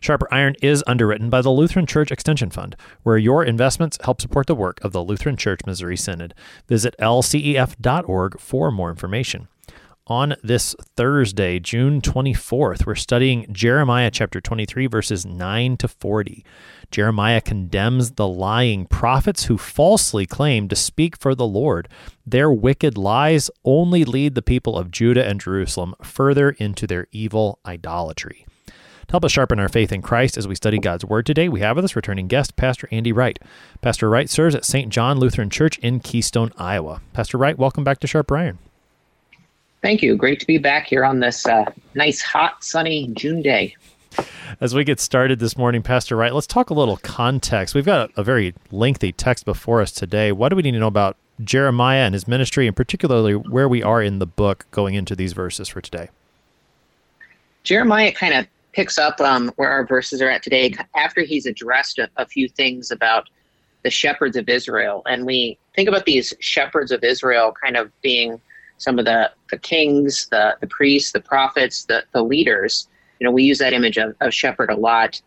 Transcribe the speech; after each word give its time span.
Sharper 0.00 0.28
Iron 0.30 0.54
is 0.62 0.84
underwritten 0.86 1.30
by 1.30 1.42
the 1.42 1.50
Lutheran 1.50 1.86
Church 1.86 2.10
Extension 2.10 2.50
Fund, 2.50 2.76
where 3.02 3.18
your 3.18 3.44
investments 3.44 3.98
help 4.04 4.20
support 4.20 4.46
the 4.46 4.54
work 4.54 4.82
of 4.82 4.92
the 4.92 5.02
Lutheran 5.02 5.36
Church 5.36 5.60
Missouri 5.66 5.96
Synod. 5.96 6.34
Visit 6.68 6.94
lcef.org 7.00 8.40
for 8.40 8.70
more 8.70 8.90
information. 8.90 9.48
On 10.08 10.36
this 10.40 10.76
Thursday, 10.94 11.58
June 11.58 12.00
24th, 12.00 12.86
we're 12.86 12.94
studying 12.94 13.52
Jeremiah 13.52 14.08
chapter 14.08 14.40
23, 14.40 14.86
verses 14.86 15.26
9 15.26 15.76
to 15.78 15.88
40. 15.88 16.44
Jeremiah 16.92 17.40
condemns 17.40 18.12
the 18.12 18.28
lying 18.28 18.86
prophets 18.86 19.46
who 19.46 19.58
falsely 19.58 20.24
claim 20.24 20.68
to 20.68 20.76
speak 20.76 21.16
for 21.16 21.34
the 21.34 21.46
Lord. 21.46 21.88
Their 22.24 22.52
wicked 22.52 22.96
lies 22.96 23.50
only 23.64 24.04
lead 24.04 24.36
the 24.36 24.42
people 24.42 24.78
of 24.78 24.92
Judah 24.92 25.26
and 25.26 25.40
Jerusalem 25.40 25.96
further 26.04 26.50
into 26.50 26.86
their 26.86 27.08
evil 27.10 27.58
idolatry. 27.66 28.46
To 29.08 29.12
help 29.12 29.24
us 29.24 29.30
sharpen 29.30 29.60
our 29.60 29.68
faith 29.68 29.92
in 29.92 30.02
Christ 30.02 30.36
as 30.36 30.48
we 30.48 30.56
study 30.56 30.80
God's 30.80 31.04
Word 31.04 31.26
today, 31.26 31.48
we 31.48 31.60
have 31.60 31.76
with 31.76 31.84
us 31.84 31.94
returning 31.94 32.26
guest, 32.26 32.56
Pastor 32.56 32.88
Andy 32.90 33.12
Wright. 33.12 33.38
Pastor 33.80 34.10
Wright 34.10 34.28
serves 34.28 34.56
at 34.56 34.64
St. 34.64 34.88
John 34.88 35.20
Lutheran 35.20 35.48
Church 35.48 35.78
in 35.78 36.00
Keystone, 36.00 36.50
Iowa. 36.58 37.00
Pastor 37.12 37.38
Wright, 37.38 37.56
welcome 37.56 37.84
back 37.84 38.00
to 38.00 38.08
Sharp 38.08 38.32
Iron. 38.32 38.58
Thank 39.80 40.02
you. 40.02 40.16
Great 40.16 40.40
to 40.40 40.46
be 40.46 40.58
back 40.58 40.88
here 40.88 41.04
on 41.04 41.20
this 41.20 41.46
uh, 41.46 41.70
nice, 41.94 42.20
hot, 42.20 42.64
sunny 42.64 43.06
June 43.14 43.42
day. 43.42 43.76
As 44.60 44.74
we 44.74 44.82
get 44.82 44.98
started 44.98 45.38
this 45.38 45.56
morning, 45.56 45.82
Pastor 45.82 46.16
Wright, 46.16 46.34
let's 46.34 46.48
talk 46.48 46.70
a 46.70 46.74
little 46.74 46.96
context. 46.96 47.76
We've 47.76 47.86
got 47.86 48.10
a, 48.10 48.22
a 48.22 48.24
very 48.24 48.54
lengthy 48.72 49.12
text 49.12 49.44
before 49.44 49.82
us 49.82 49.92
today. 49.92 50.32
What 50.32 50.48
do 50.48 50.56
we 50.56 50.62
need 50.62 50.72
to 50.72 50.80
know 50.80 50.88
about 50.88 51.16
Jeremiah 51.44 52.00
and 52.00 52.12
his 52.12 52.26
ministry, 52.26 52.66
and 52.66 52.74
particularly 52.74 53.34
where 53.34 53.68
we 53.68 53.84
are 53.84 54.02
in 54.02 54.18
the 54.18 54.26
book 54.26 54.66
going 54.72 54.94
into 54.94 55.14
these 55.14 55.32
verses 55.32 55.68
for 55.68 55.80
today? 55.80 56.08
Jeremiah 57.62 58.10
kind 58.10 58.34
of 58.34 58.46
picks 58.76 58.98
up 58.98 59.20
um, 59.20 59.50
where 59.56 59.70
our 59.70 59.86
verses 59.86 60.20
are 60.22 60.30
at 60.30 60.42
today 60.42 60.74
after 60.94 61.22
he's 61.22 61.46
addressed 61.46 61.98
a, 61.98 62.08
a 62.16 62.26
few 62.26 62.48
things 62.48 62.90
about 62.90 63.28
the 63.82 63.90
shepherds 63.90 64.36
of 64.36 64.48
Israel. 64.48 65.02
And 65.06 65.26
we 65.26 65.58
think 65.74 65.88
about 65.88 66.04
these 66.04 66.32
shepherds 66.40 66.92
of 66.92 67.02
Israel 67.02 67.52
kind 67.60 67.76
of 67.76 67.90
being 68.02 68.40
some 68.78 68.98
of 68.98 69.04
the, 69.06 69.32
the 69.50 69.58
kings, 69.58 70.28
the, 70.30 70.56
the 70.60 70.66
priests, 70.66 71.12
the 71.12 71.20
prophets, 71.20 71.84
the, 71.84 72.04
the 72.12 72.22
leaders 72.22 72.88
you 73.18 73.24
know, 73.24 73.30
we 73.30 73.42
use 73.42 73.58
that 73.58 73.72
image 73.72 73.96
of, 73.96 74.14
of 74.20 74.32
shepherd 74.32 74.70
a 74.70 74.76
lot. 74.76 75.20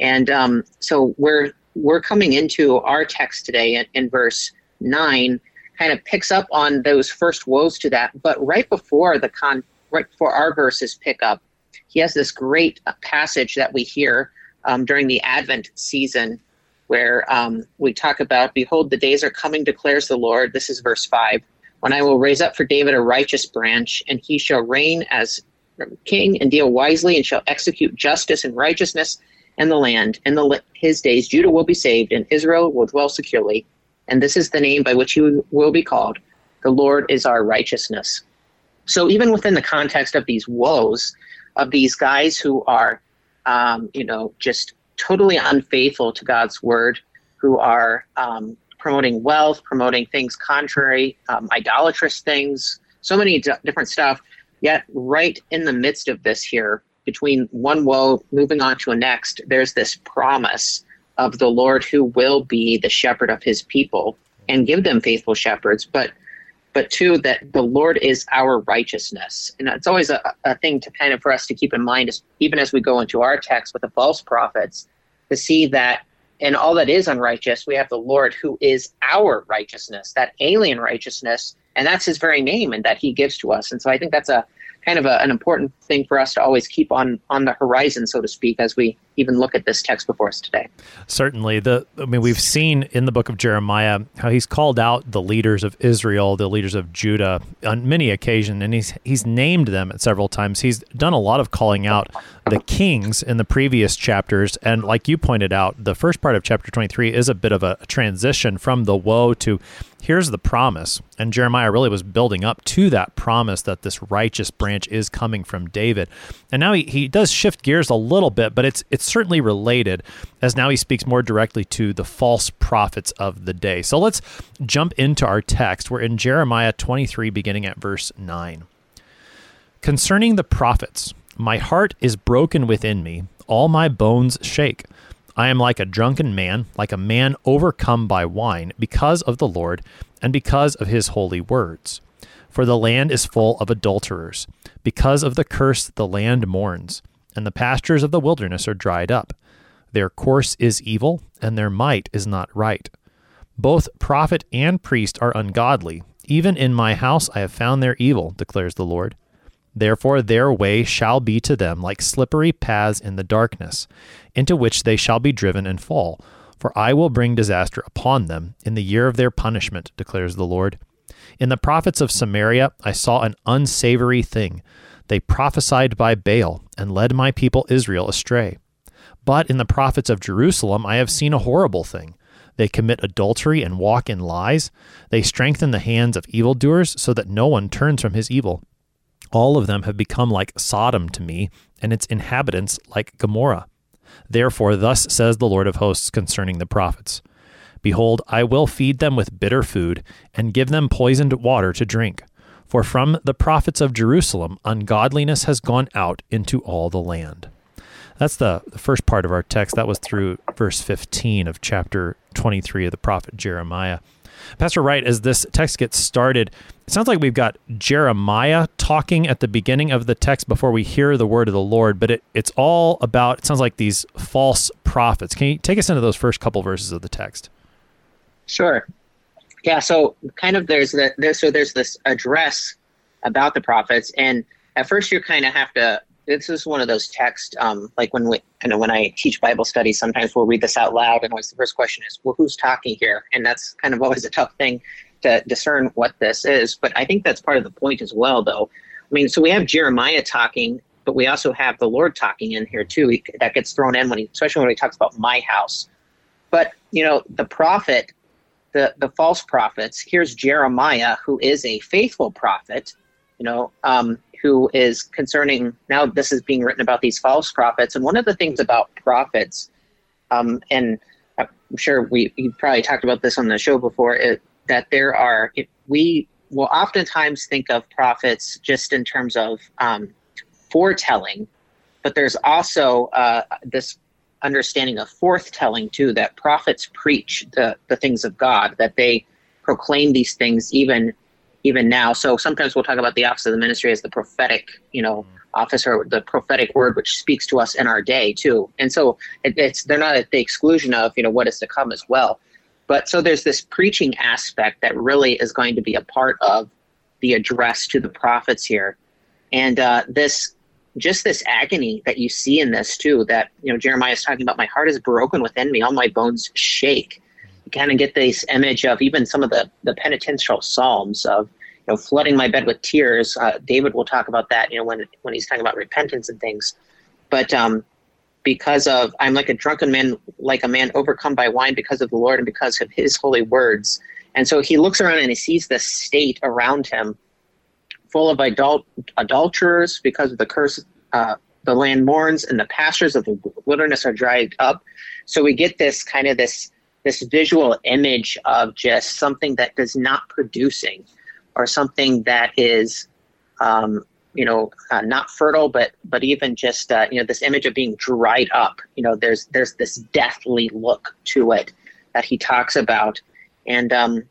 And 0.00 0.30
um, 0.30 0.64
so 0.80 1.14
we're 1.18 1.52
we're 1.74 2.00
coming 2.00 2.32
into 2.32 2.78
our 2.78 3.04
text 3.04 3.44
today 3.44 3.74
in, 3.74 3.86
in 3.94 4.08
verse 4.08 4.52
nine, 4.80 5.40
kind 5.78 5.92
of 5.92 6.02
picks 6.04 6.30
up 6.30 6.46
on 6.50 6.82
those 6.82 7.10
first 7.10 7.46
woes 7.46 7.78
to 7.80 7.90
that. 7.90 8.10
But 8.22 8.44
right 8.44 8.68
before 8.68 9.18
the 9.18 9.28
con, 9.28 9.62
right 9.90 10.10
before 10.10 10.32
our 10.32 10.54
verses 10.54 10.98
pick 11.02 11.22
up, 11.22 11.42
he 11.88 12.00
has 12.00 12.14
this 12.14 12.30
great 12.30 12.80
uh, 12.86 12.92
passage 13.02 13.54
that 13.54 13.72
we 13.72 13.82
hear 13.82 14.30
um, 14.64 14.84
during 14.84 15.06
the 15.06 15.22
Advent 15.22 15.70
season, 15.74 16.40
where 16.88 17.30
um, 17.32 17.64
we 17.78 17.92
talk 17.92 18.20
about, 18.20 18.54
"Behold, 18.54 18.90
the 18.90 18.96
days 18.96 19.22
are 19.24 19.30
coming," 19.30 19.64
declares 19.64 20.08
the 20.08 20.16
Lord. 20.16 20.52
This 20.52 20.70
is 20.70 20.80
verse 20.80 21.04
five. 21.04 21.42
When 21.80 21.92
I 21.92 22.02
will 22.02 22.18
raise 22.18 22.40
up 22.40 22.56
for 22.56 22.64
David 22.64 22.94
a 22.94 23.00
righteous 23.00 23.46
branch, 23.46 24.02
and 24.08 24.20
he 24.20 24.38
shall 24.38 24.62
reign 24.62 25.04
as 25.10 25.40
king 26.04 26.40
and 26.40 26.50
deal 26.50 26.70
wisely 26.70 27.16
and 27.16 27.26
shall 27.26 27.42
execute 27.46 27.94
justice 27.94 28.44
and 28.44 28.56
righteousness 28.56 29.18
in 29.58 29.68
the 29.68 29.76
land. 29.76 30.18
In 30.24 30.34
the, 30.34 30.62
his 30.74 31.00
days, 31.00 31.28
Judah 31.28 31.50
will 31.50 31.64
be 31.64 31.74
saved 31.74 32.12
and 32.12 32.26
Israel 32.30 32.72
will 32.72 32.86
dwell 32.86 33.08
securely. 33.08 33.66
And 34.08 34.22
this 34.22 34.36
is 34.36 34.50
the 34.50 34.60
name 34.60 34.82
by 34.82 34.94
which 34.94 35.12
he 35.12 35.40
will 35.50 35.72
be 35.72 35.82
called. 35.82 36.18
The 36.62 36.70
Lord 36.70 37.06
is 37.08 37.26
our 37.26 37.44
righteousness. 37.44 38.22
So 38.86 39.10
even 39.10 39.32
within 39.32 39.54
the 39.54 39.62
context 39.62 40.14
of 40.14 40.26
these 40.26 40.46
woes, 40.46 41.14
of 41.56 41.70
these 41.70 41.94
guys 41.94 42.38
who 42.38 42.64
are, 42.66 43.00
um, 43.46 43.88
you 43.94 44.04
know, 44.04 44.32
just 44.38 44.74
totally 44.96 45.36
unfaithful 45.36 46.12
to 46.12 46.24
God's 46.24 46.62
word, 46.62 46.98
who 47.36 47.58
are 47.58 48.06
um, 48.16 48.56
promoting 48.78 49.22
wealth, 49.22 49.62
promoting 49.64 50.06
things 50.06 50.36
contrary, 50.36 51.18
um, 51.28 51.48
idolatrous 51.52 52.20
things, 52.20 52.80
so 53.00 53.16
many 53.16 53.40
d- 53.40 53.52
different 53.64 53.88
stuff. 53.88 54.20
Yet, 54.60 54.84
right 54.92 55.38
in 55.50 55.64
the 55.64 55.72
midst 55.72 56.08
of 56.08 56.22
this 56.22 56.42
here, 56.42 56.82
between 57.04 57.48
one 57.52 57.84
woe 57.84 58.22
moving 58.32 58.60
on 58.60 58.78
to 58.78 58.90
a 58.90 58.96
next, 58.96 59.40
there's 59.46 59.74
this 59.74 59.96
promise 60.04 60.84
of 61.18 61.38
the 61.38 61.48
Lord 61.48 61.84
who 61.84 62.04
will 62.04 62.44
be 62.44 62.78
the 62.78 62.88
shepherd 62.88 63.30
of 63.30 63.42
his 63.42 63.62
people 63.62 64.18
and 64.48 64.66
give 64.66 64.84
them 64.84 65.00
faithful 65.00 65.34
shepherds, 65.34 65.84
but 65.84 66.12
but 66.76 66.90
two, 66.90 67.18
that 67.18 67.52
the 67.52 67.62
Lord 67.62 67.98
is 68.02 68.26
our 68.32 68.60
righteousness. 68.60 69.52
And 69.58 69.68
it's 69.68 69.86
always 69.86 70.10
a, 70.10 70.20
a 70.44 70.56
thing 70.58 70.78
to 70.80 70.90
kind 70.90 71.12
of 71.12 71.22
for 71.22 71.32
us 71.32 71.46
to 71.46 71.54
keep 71.54 71.72
in 71.72 71.82
mind, 71.82 72.08
is, 72.08 72.22
even 72.40 72.58
as 72.58 72.72
we 72.72 72.80
go 72.80 73.00
into 73.00 73.22
our 73.22 73.38
text 73.38 73.72
with 73.72 73.82
the 73.82 73.90
false 73.90 74.20
prophets, 74.20 74.86
to 75.30 75.36
see 75.36 75.66
that 75.66 76.04
in 76.40 76.54
all 76.54 76.74
that 76.74 76.88
is 76.88 77.08
unrighteous, 77.08 77.66
we 77.66 77.74
have 77.74 77.88
the 77.88 77.98
Lord 77.98 78.34
who 78.34 78.58
is 78.60 78.90
our 79.02 79.44
righteousness, 79.48 80.12
that 80.14 80.32
alien 80.40 80.78
righteousness 80.78 81.56
and 81.76 81.86
that's 81.86 82.04
his 82.04 82.18
very 82.18 82.42
name 82.42 82.72
and 82.72 82.84
that 82.84 82.98
he 82.98 83.12
gives 83.12 83.38
to 83.38 83.52
us 83.52 83.70
and 83.70 83.80
so 83.80 83.90
i 83.90 83.98
think 83.98 84.10
that's 84.10 84.28
a 84.28 84.44
kind 84.84 84.98
of 84.98 85.06
a, 85.06 85.22
an 85.22 85.30
important 85.30 85.72
thing 85.82 86.04
for 86.06 86.18
us 86.18 86.34
to 86.34 86.42
always 86.42 86.66
keep 86.66 86.90
on 86.90 87.20
on 87.30 87.44
the 87.44 87.52
horizon 87.52 88.06
so 88.06 88.20
to 88.20 88.26
speak 88.26 88.56
as 88.58 88.74
we 88.76 88.96
even 89.16 89.38
look 89.38 89.54
at 89.54 89.64
this 89.64 89.82
text 89.82 90.06
before 90.06 90.28
us 90.28 90.40
today 90.40 90.68
certainly 91.06 91.60
the 91.60 91.86
i 91.98 92.04
mean 92.04 92.20
we've 92.20 92.40
seen 92.40 92.84
in 92.92 93.04
the 93.04 93.12
book 93.12 93.28
of 93.28 93.36
jeremiah 93.36 94.00
how 94.18 94.28
he's 94.28 94.46
called 94.46 94.78
out 94.78 95.10
the 95.10 95.22
leaders 95.22 95.64
of 95.64 95.76
israel 95.80 96.36
the 96.36 96.48
leaders 96.48 96.74
of 96.74 96.92
judah 96.92 97.40
on 97.64 97.88
many 97.88 98.10
occasions 98.10 98.62
and 98.62 98.74
he's 98.74 98.94
he's 99.04 99.26
named 99.26 99.68
them 99.68 99.90
at 99.90 100.00
several 100.00 100.28
times 100.28 100.60
he's 100.60 100.80
done 100.96 101.12
a 101.12 101.18
lot 101.18 101.40
of 101.40 101.50
calling 101.50 101.86
out 101.86 102.08
the 102.50 102.60
kings 102.60 103.22
in 103.22 103.36
the 103.36 103.44
previous 103.44 103.96
chapters 103.96 104.56
and 104.58 104.84
like 104.84 105.08
you 105.08 105.18
pointed 105.18 105.52
out 105.52 105.74
the 105.82 105.94
first 105.94 106.20
part 106.20 106.36
of 106.36 106.42
chapter 106.42 106.70
23 106.70 107.12
is 107.12 107.28
a 107.28 107.34
bit 107.34 107.52
of 107.52 107.62
a 107.62 107.76
transition 107.88 108.58
from 108.58 108.84
the 108.84 108.96
woe 108.96 109.34
to 109.34 109.58
here's 110.06 110.30
the 110.30 110.38
promise. 110.38 111.02
And 111.18 111.32
Jeremiah 111.32 111.70
really 111.70 111.88
was 111.88 112.04
building 112.04 112.44
up 112.44 112.64
to 112.66 112.88
that 112.90 113.16
promise 113.16 113.62
that 113.62 113.82
this 113.82 114.00
righteous 114.02 114.52
branch 114.52 114.86
is 114.88 115.08
coming 115.08 115.42
from 115.42 115.68
David. 115.68 116.08
And 116.52 116.60
now 116.60 116.74
he, 116.74 116.84
he 116.84 117.08
does 117.08 117.30
shift 117.30 117.62
gears 117.62 117.90
a 117.90 117.94
little 117.94 118.30
bit, 118.30 118.54
but 118.54 118.64
it's 118.64 118.84
it's 118.90 119.05
certainly 119.06 119.40
related 119.40 120.02
as 120.42 120.56
now 120.56 120.68
he 120.68 120.76
speaks 120.76 121.06
more 121.06 121.22
directly 121.22 121.64
to 121.64 121.92
the 121.92 122.04
false 122.04 122.50
prophets 122.50 123.12
of 123.12 123.44
the 123.44 123.54
day. 123.54 123.82
So 123.82 123.98
let's 123.98 124.20
jump 124.64 124.92
into 124.94 125.26
our 125.26 125.40
text. 125.40 125.90
We're 125.90 126.00
in 126.00 126.16
Jeremiah 126.16 126.72
23, 126.72 127.30
beginning 127.30 127.66
at 127.66 127.78
verse 127.78 128.12
9. 128.18 128.64
Concerning 129.80 130.36
the 130.36 130.44
prophets, 130.44 131.14
my 131.36 131.58
heart 131.58 131.94
is 132.00 132.16
broken 132.16 132.66
within 132.66 133.02
me, 133.02 133.24
all 133.46 133.68
my 133.68 133.88
bones 133.88 134.38
shake. 134.42 134.84
I 135.36 135.48
am 135.48 135.58
like 135.58 135.78
a 135.78 135.84
drunken 135.84 136.34
man, 136.34 136.66
like 136.78 136.92
a 136.92 136.96
man 136.96 137.36
overcome 137.44 138.08
by 138.08 138.24
wine, 138.24 138.72
because 138.78 139.22
of 139.22 139.38
the 139.38 139.46
Lord 139.46 139.82
and 140.22 140.32
because 140.32 140.74
of 140.76 140.88
his 140.88 141.08
holy 141.08 141.40
words. 141.40 142.00
For 142.48 142.64
the 142.64 142.78
land 142.78 143.12
is 143.12 143.26
full 143.26 143.58
of 143.58 143.68
adulterers. 143.68 144.46
Because 144.82 145.22
of 145.22 145.34
the 145.34 145.44
curse, 145.44 145.88
the 145.88 146.06
land 146.06 146.46
mourns, 146.46 147.02
and 147.36 147.46
the 147.46 147.52
pastures 147.52 148.02
of 148.02 148.10
the 148.10 148.20
wilderness 148.20 148.66
are 148.66 148.74
dried 148.74 149.12
up. 149.12 149.32
Their 149.92 150.10
course 150.10 150.56
is 150.58 150.82
evil, 150.82 151.22
and 151.40 151.56
their 151.56 151.70
might 151.70 152.08
is 152.12 152.26
not 152.26 152.54
right. 152.54 152.88
Both 153.58 153.88
prophet 153.98 154.44
and 154.52 154.82
priest 154.82 155.18
are 155.22 155.36
ungodly. 155.36 156.02
Even 156.24 156.56
in 156.56 156.74
my 156.74 156.94
house 156.94 157.30
I 157.34 157.40
have 157.40 157.52
found 157.52 157.82
their 157.82 157.96
evil, 157.98 158.32
declares 158.36 158.74
the 158.74 158.84
Lord. 158.84 159.16
Therefore, 159.74 160.22
their 160.22 160.52
way 160.52 160.84
shall 160.84 161.20
be 161.20 161.38
to 161.40 161.54
them 161.54 161.82
like 161.82 162.00
slippery 162.00 162.50
paths 162.52 162.98
in 162.98 163.16
the 163.16 163.24
darkness, 163.24 163.86
into 164.34 164.56
which 164.56 164.82
they 164.82 164.96
shall 164.96 165.20
be 165.20 165.32
driven 165.32 165.66
and 165.66 165.80
fall. 165.80 166.18
For 166.58 166.76
I 166.76 166.94
will 166.94 167.10
bring 167.10 167.34
disaster 167.34 167.82
upon 167.86 168.26
them 168.26 168.54
in 168.64 168.74
the 168.74 168.82
year 168.82 169.06
of 169.06 169.16
their 169.16 169.30
punishment, 169.30 169.92
declares 169.98 170.36
the 170.36 170.46
Lord. 170.46 170.78
In 171.38 171.50
the 171.50 171.58
prophets 171.58 172.00
of 172.00 172.10
Samaria 172.10 172.72
I 172.82 172.92
saw 172.92 173.20
an 173.20 173.34
unsavory 173.44 174.22
thing. 174.22 174.62
They 175.08 175.20
prophesied 175.20 175.96
by 175.96 176.14
Baal 176.14 176.62
and 176.76 176.92
led 176.92 177.14
my 177.14 177.30
people 177.30 177.66
Israel 177.68 178.08
astray. 178.08 178.58
But 179.24 179.48
in 179.48 179.58
the 179.58 179.64
prophets 179.64 180.10
of 180.10 180.20
Jerusalem 180.20 180.86
I 180.86 180.96
have 180.96 181.10
seen 181.10 181.32
a 181.32 181.38
horrible 181.38 181.84
thing. 181.84 182.14
They 182.56 182.68
commit 182.68 183.00
adultery 183.02 183.62
and 183.62 183.78
walk 183.78 184.08
in 184.08 184.18
lies. 184.18 184.70
They 185.10 185.22
strengthen 185.22 185.70
the 185.70 185.78
hands 185.78 186.16
of 186.16 186.26
evildoers 186.28 187.00
so 187.00 187.12
that 187.14 187.28
no 187.28 187.46
one 187.46 187.68
turns 187.68 188.00
from 188.00 188.14
his 188.14 188.30
evil. 188.30 188.62
All 189.32 189.56
of 189.56 189.66
them 189.66 189.82
have 189.82 189.96
become 189.96 190.30
like 190.30 190.52
Sodom 190.56 191.08
to 191.10 191.22
me, 191.22 191.50
and 191.82 191.92
its 191.92 192.06
inhabitants 192.06 192.78
like 192.88 193.18
Gomorrah. 193.18 193.66
Therefore, 194.30 194.76
thus 194.76 195.06
says 195.10 195.36
the 195.36 195.48
Lord 195.48 195.66
of 195.66 195.76
hosts 195.76 196.10
concerning 196.10 196.58
the 196.58 196.66
prophets 196.66 197.22
Behold, 197.82 198.22
I 198.28 198.42
will 198.44 198.66
feed 198.66 198.98
them 198.98 199.14
with 199.16 199.38
bitter 199.38 199.62
food 199.62 200.02
and 200.34 200.54
give 200.54 200.68
them 200.68 200.88
poisoned 200.88 201.32
water 201.34 201.72
to 201.72 201.84
drink. 201.84 202.22
For 202.66 202.82
from 202.82 203.18
the 203.24 203.34
prophets 203.34 203.80
of 203.80 203.92
Jerusalem, 203.92 204.58
ungodliness 204.64 205.44
has 205.44 205.60
gone 205.60 205.88
out 205.94 206.22
into 206.30 206.60
all 206.60 206.90
the 206.90 207.00
land. 207.00 207.48
That's 208.18 208.36
the, 208.36 208.62
the 208.66 208.78
first 208.78 209.06
part 209.06 209.24
of 209.24 209.32
our 209.32 209.42
text. 209.42 209.76
That 209.76 209.86
was 209.86 209.98
through 209.98 210.38
verse 210.56 210.80
15 210.80 211.46
of 211.46 211.60
chapter 211.60 212.16
23 212.34 212.86
of 212.86 212.90
the 212.90 212.96
prophet 212.96 213.36
Jeremiah. 213.36 214.00
Pastor 214.58 214.82
Wright, 214.82 215.04
as 215.04 215.22
this 215.22 215.46
text 215.52 215.78
gets 215.78 215.98
started, 215.98 216.50
it 216.86 216.92
sounds 216.92 217.08
like 217.08 217.20
we've 217.20 217.34
got 217.34 217.56
Jeremiah 217.78 218.68
talking 218.78 219.26
at 219.26 219.40
the 219.40 219.48
beginning 219.48 219.90
of 219.90 220.06
the 220.06 220.14
text 220.14 220.48
before 220.48 220.72
we 220.72 220.82
hear 220.82 221.16
the 221.16 221.26
word 221.26 221.48
of 221.48 221.54
the 221.54 221.60
Lord, 221.60 221.98
but 221.98 222.10
it, 222.10 222.24
it's 222.34 222.52
all 222.56 222.98
about, 223.00 223.38
it 223.38 223.46
sounds 223.46 223.60
like 223.60 223.76
these 223.76 224.06
false 224.16 224.70
prophets. 224.84 225.34
Can 225.34 225.48
you 225.48 225.58
take 225.58 225.78
us 225.78 225.88
into 225.88 226.00
those 226.00 226.16
first 226.16 226.40
couple 226.40 226.62
verses 226.62 226.92
of 226.92 227.02
the 227.02 227.08
text? 227.08 227.48
Sure. 228.46 228.86
Yeah. 229.62 229.80
So 229.80 230.16
kind 230.36 230.56
of 230.56 230.66
there's 230.66 230.92
the 230.92 231.12
there, 231.18 231.34
so 231.34 231.50
there's 231.50 231.72
this 231.72 231.96
address 232.06 232.74
about 233.24 233.54
the 233.54 233.60
prophets, 233.60 234.12
and 234.16 234.44
at 234.76 234.88
first 234.88 235.10
you 235.10 235.20
kind 235.20 235.44
of 235.44 235.52
have 235.52 235.72
to. 235.74 236.02
This 236.26 236.48
is 236.48 236.66
one 236.66 236.80
of 236.80 236.88
those 236.88 237.06
texts, 237.06 237.54
um, 237.60 237.92
like 237.96 238.12
when 238.12 238.28
we, 238.28 238.42
you 238.64 238.68
know, 238.68 238.78
when 238.78 238.90
I 238.90 239.14
teach 239.16 239.40
Bible 239.40 239.64
study, 239.64 239.92
sometimes 239.92 240.34
we'll 240.34 240.44
read 240.44 240.60
this 240.60 240.76
out 240.76 240.92
loud, 240.92 241.22
and 241.22 241.32
always 241.32 241.50
the 241.50 241.56
first 241.56 241.76
question 241.76 242.02
is, 242.04 242.18
"Well, 242.24 242.34
who's 242.36 242.56
talking 242.56 242.96
here?" 242.98 243.24
And 243.32 243.46
that's 243.46 243.74
kind 243.74 243.94
of 243.94 244.02
always 244.02 244.24
a 244.24 244.30
tough 244.30 244.52
thing 244.56 244.82
to 245.22 245.42
discern 245.46 245.90
what 245.94 246.14
this 246.18 246.44
is. 246.44 246.74
But 246.74 246.92
I 246.96 247.04
think 247.04 247.24
that's 247.24 247.40
part 247.40 247.58
of 247.58 247.64
the 247.64 247.70
point 247.70 248.02
as 248.02 248.12
well, 248.12 248.42
though. 248.42 248.68
I 249.02 249.14
mean, 249.14 249.28
so 249.28 249.40
we 249.40 249.50
have 249.50 249.66
Jeremiah 249.66 250.22
talking, 250.22 250.80
but 251.04 251.14
we 251.14 251.26
also 251.26 251.52
have 251.52 251.78
the 251.78 251.88
Lord 251.88 252.16
talking 252.16 252.52
in 252.52 252.66
here 252.66 252.84
too. 252.84 253.08
He, 253.08 253.24
that 253.40 253.54
gets 253.54 253.72
thrown 253.72 253.96
in 253.96 254.08
when 254.08 254.18
he, 254.18 254.28
especially 254.32 254.60
when 254.60 254.70
he 254.70 254.76
talks 254.76 254.96
about 254.96 255.16
my 255.18 255.40
house. 255.40 255.88
But 256.50 256.72
you 256.90 257.04
know, 257.04 257.22
the 257.28 257.44
prophet 257.44 258.12
the, 258.76 258.94
the 258.98 259.08
false 259.16 259.42
prophets. 259.42 260.04
Here's 260.06 260.34
Jeremiah, 260.34 261.16
who 261.24 261.38
is 261.42 261.64
a 261.64 261.80
faithful 261.80 262.30
prophet, 262.30 262.92
you 263.38 263.44
know, 263.44 263.72
um, 263.84 264.18
who 264.42 264.70
is 264.74 265.02
concerning 265.02 265.74
now 265.88 266.04
this 266.04 266.30
is 266.30 266.42
being 266.42 266.62
written 266.62 266.82
about 266.82 267.00
these 267.00 267.18
false 267.18 267.50
prophets. 267.50 267.96
And 267.96 268.04
one 268.04 268.18
of 268.18 268.26
the 268.26 268.34
things 268.34 268.60
about 268.60 268.94
prophets, 268.96 269.70
um, 270.30 270.60
and 270.70 270.98
I'm 271.38 271.48
sure 271.78 272.02
we 272.02 272.34
you 272.36 272.52
probably 272.58 272.82
talked 272.82 273.02
about 273.02 273.22
this 273.22 273.38
on 273.38 273.48
the 273.48 273.56
show 273.56 273.78
before, 273.78 274.14
it, 274.14 274.42
that 274.68 274.88
there 274.90 275.16
are 275.16 275.54
we 275.88 276.28
will 276.50 276.68
oftentimes 276.70 277.46
think 277.46 277.70
of 277.70 277.88
prophets 277.88 278.58
just 278.58 278.92
in 278.92 279.04
terms 279.04 279.36
of 279.36 279.58
um, 279.78 280.12
foretelling, 280.70 281.48
but 282.02 282.14
there's 282.14 282.36
also 282.44 283.06
uh, 283.14 283.42
this 283.64 283.96
understanding 284.46 284.98
of 284.98 285.08
forthtelling 285.08 285.90
too 285.92 286.12
that 286.12 286.36
prophets 286.36 286.88
preach 286.94 287.46
the, 287.52 287.76
the 287.88 287.96
things 287.96 288.24
of 288.24 288.36
god 288.38 288.74
that 288.78 288.96
they 288.96 289.24
proclaim 289.62 290.12
these 290.12 290.34
things 290.34 290.72
even 290.72 291.12
even 291.64 291.88
now. 291.88 292.12
So 292.12 292.36
sometimes 292.36 292.74
we'll 292.74 292.84
talk 292.84 292.98
about 292.98 293.16
the 293.16 293.24
office 293.24 293.44
of 293.44 293.52
the 293.52 293.58
ministry 293.58 293.90
as 293.90 294.00
the 294.00 294.08
prophetic 294.08 294.68
you 294.92 295.02
know 295.02 295.26
office 295.52 295.86
or 295.86 296.06
the 296.08 296.20
prophetic 296.20 296.74
word 296.74 296.96
which 296.96 297.18
speaks 297.18 297.46
to 297.48 297.58
us 297.58 297.74
in 297.74 297.86
our 297.86 298.00
day 298.00 298.32
too. 298.32 298.70
And 298.78 298.92
so 298.92 299.18
it, 299.42 299.54
it's 299.56 299.82
they're 299.84 299.98
not 299.98 300.16
at 300.16 300.30
the 300.30 300.40
exclusion 300.40 300.94
of 300.94 301.12
you 301.16 301.22
know 301.22 301.30
what 301.30 301.48
is 301.48 301.58
to 301.58 301.66
come 301.66 301.92
as 301.92 302.04
well. 302.08 302.38
But 302.86 303.08
so 303.08 303.20
there's 303.20 303.42
this 303.42 303.60
preaching 303.60 304.16
aspect 304.18 304.80
that 304.82 304.96
really 304.96 305.32
is 305.34 305.52
going 305.52 305.74
to 305.74 305.82
be 305.82 305.94
a 305.94 306.02
part 306.02 306.36
of 306.40 306.70
the 307.20 307.34
address 307.34 307.88
to 307.88 307.98
the 307.98 308.08
prophets 308.08 308.64
here. 308.64 308.96
And 309.52 309.80
uh, 309.80 310.04
this 310.08 310.54
just 310.96 311.24
this 311.24 311.42
agony 311.46 312.02
that 312.06 312.18
you 312.18 312.28
see 312.28 312.60
in 312.60 312.70
this 312.70 312.96
too 312.96 313.24
that 313.26 313.50
you 313.62 313.72
know 313.72 313.78
jeremiah 313.78 314.12
is 314.12 314.22
talking 314.22 314.42
about 314.42 314.56
my 314.56 314.66
heart 314.66 314.88
is 314.88 314.98
broken 314.98 315.42
within 315.42 315.70
me. 315.70 315.82
All 315.82 315.92
my 315.92 316.08
bones 316.08 316.50
shake. 316.54 317.22
You 317.64 317.70
kind 317.70 317.90
of 317.90 317.98
get 317.98 318.14
this 318.14 318.44
image 318.48 318.84
of 318.84 319.02
even 319.02 319.26
some 319.26 319.42
of 319.42 319.50
the 319.50 319.70
the 319.84 319.94
penitential 319.94 320.62
psalms 320.62 321.24
of 321.26 321.48
you 321.86 321.92
know 321.92 321.96
flooding 321.96 322.36
my 322.36 322.48
bed 322.48 322.66
with 322.66 322.80
tears. 322.82 323.36
Uh, 323.36 323.58
david 323.64 323.94
will 323.94 324.04
talk 324.04 324.28
about 324.28 324.48
that 324.50 324.70
you 324.70 324.78
know 324.78 324.84
when 324.84 325.06
when 325.22 325.34
he's 325.34 325.46
talking 325.46 325.60
about 325.60 325.76
repentance 325.76 326.28
and 326.28 326.40
things. 326.40 326.74
But 327.30 327.52
um 327.52 327.84
because 328.42 328.86
of 328.86 329.14
i'm 329.18 329.34
like 329.34 329.48
a 329.48 329.54
drunken 329.54 329.90
man 329.90 330.16
like 330.38 330.62
a 330.62 330.68
man 330.68 330.92
overcome 330.94 331.34
by 331.34 331.48
wine 331.48 331.74
because 331.74 332.00
of 332.00 332.08
the 332.10 332.16
lord 332.16 332.38
and 332.38 332.46
because 332.46 332.80
of 332.80 332.90
his 332.90 333.16
holy 333.16 333.42
words. 333.42 334.00
And 334.34 334.46
so 334.46 334.60
he 334.60 334.76
looks 334.76 335.00
around 335.00 335.18
and 335.18 335.30
he 335.30 335.34
sees 335.34 335.68
the 335.68 335.78
state 335.78 336.38
around 336.42 336.86
him 336.86 337.16
full 338.16 338.30
of 338.30 338.40
adult 338.40 338.86
adulterers 339.18 340.00
because 340.02 340.32
of 340.32 340.38
the 340.38 340.46
curse. 340.46 340.82
Uh, 341.12 341.34
the 341.64 341.74
land 341.74 342.06
mourns, 342.06 342.44
and 342.44 342.58
the 342.58 342.64
pastures 342.66 343.14
of 343.14 343.26
the 343.26 343.38
wilderness 343.66 344.06
are 344.06 344.12
dried 344.12 344.54
up. 344.58 344.82
So 345.26 345.42
we 345.42 345.52
get 345.52 345.76
this 345.76 346.02
kind 346.02 346.26
of 346.26 346.38
this 346.38 346.70
this 347.04 347.20
visual 347.24 347.78
image 347.84 348.38
of 348.46 348.74
just 348.74 349.16
something 349.16 349.56
that 349.56 349.72
is 349.76 349.96
not 349.96 350.28
producing, 350.30 351.04
or 351.56 351.66
something 351.66 352.22
that 352.22 352.52
is, 352.56 353.06
um, 353.60 354.02
you 354.32 354.46
know, 354.46 354.70
uh, 354.90 355.02
not 355.02 355.28
fertile, 355.28 355.68
but 355.68 355.90
but 356.04 356.24
even 356.24 356.56
just 356.56 356.90
uh, 356.90 357.06
you 357.10 357.20
know 357.20 357.26
this 357.26 357.42
image 357.42 357.66
of 357.66 357.74
being 357.74 357.96
dried 357.96 358.48
up. 358.54 358.80
You 358.94 359.02
know, 359.02 359.14
there's 359.14 359.44
there's 359.52 359.74
this 359.74 359.96
deathly 360.20 360.70
look 360.72 361.14
to 361.34 361.52
it 361.52 361.70
that 362.14 362.24
he 362.24 362.38
talks 362.38 362.76
about, 362.76 363.20
and 363.66 363.92
um, 363.92 364.22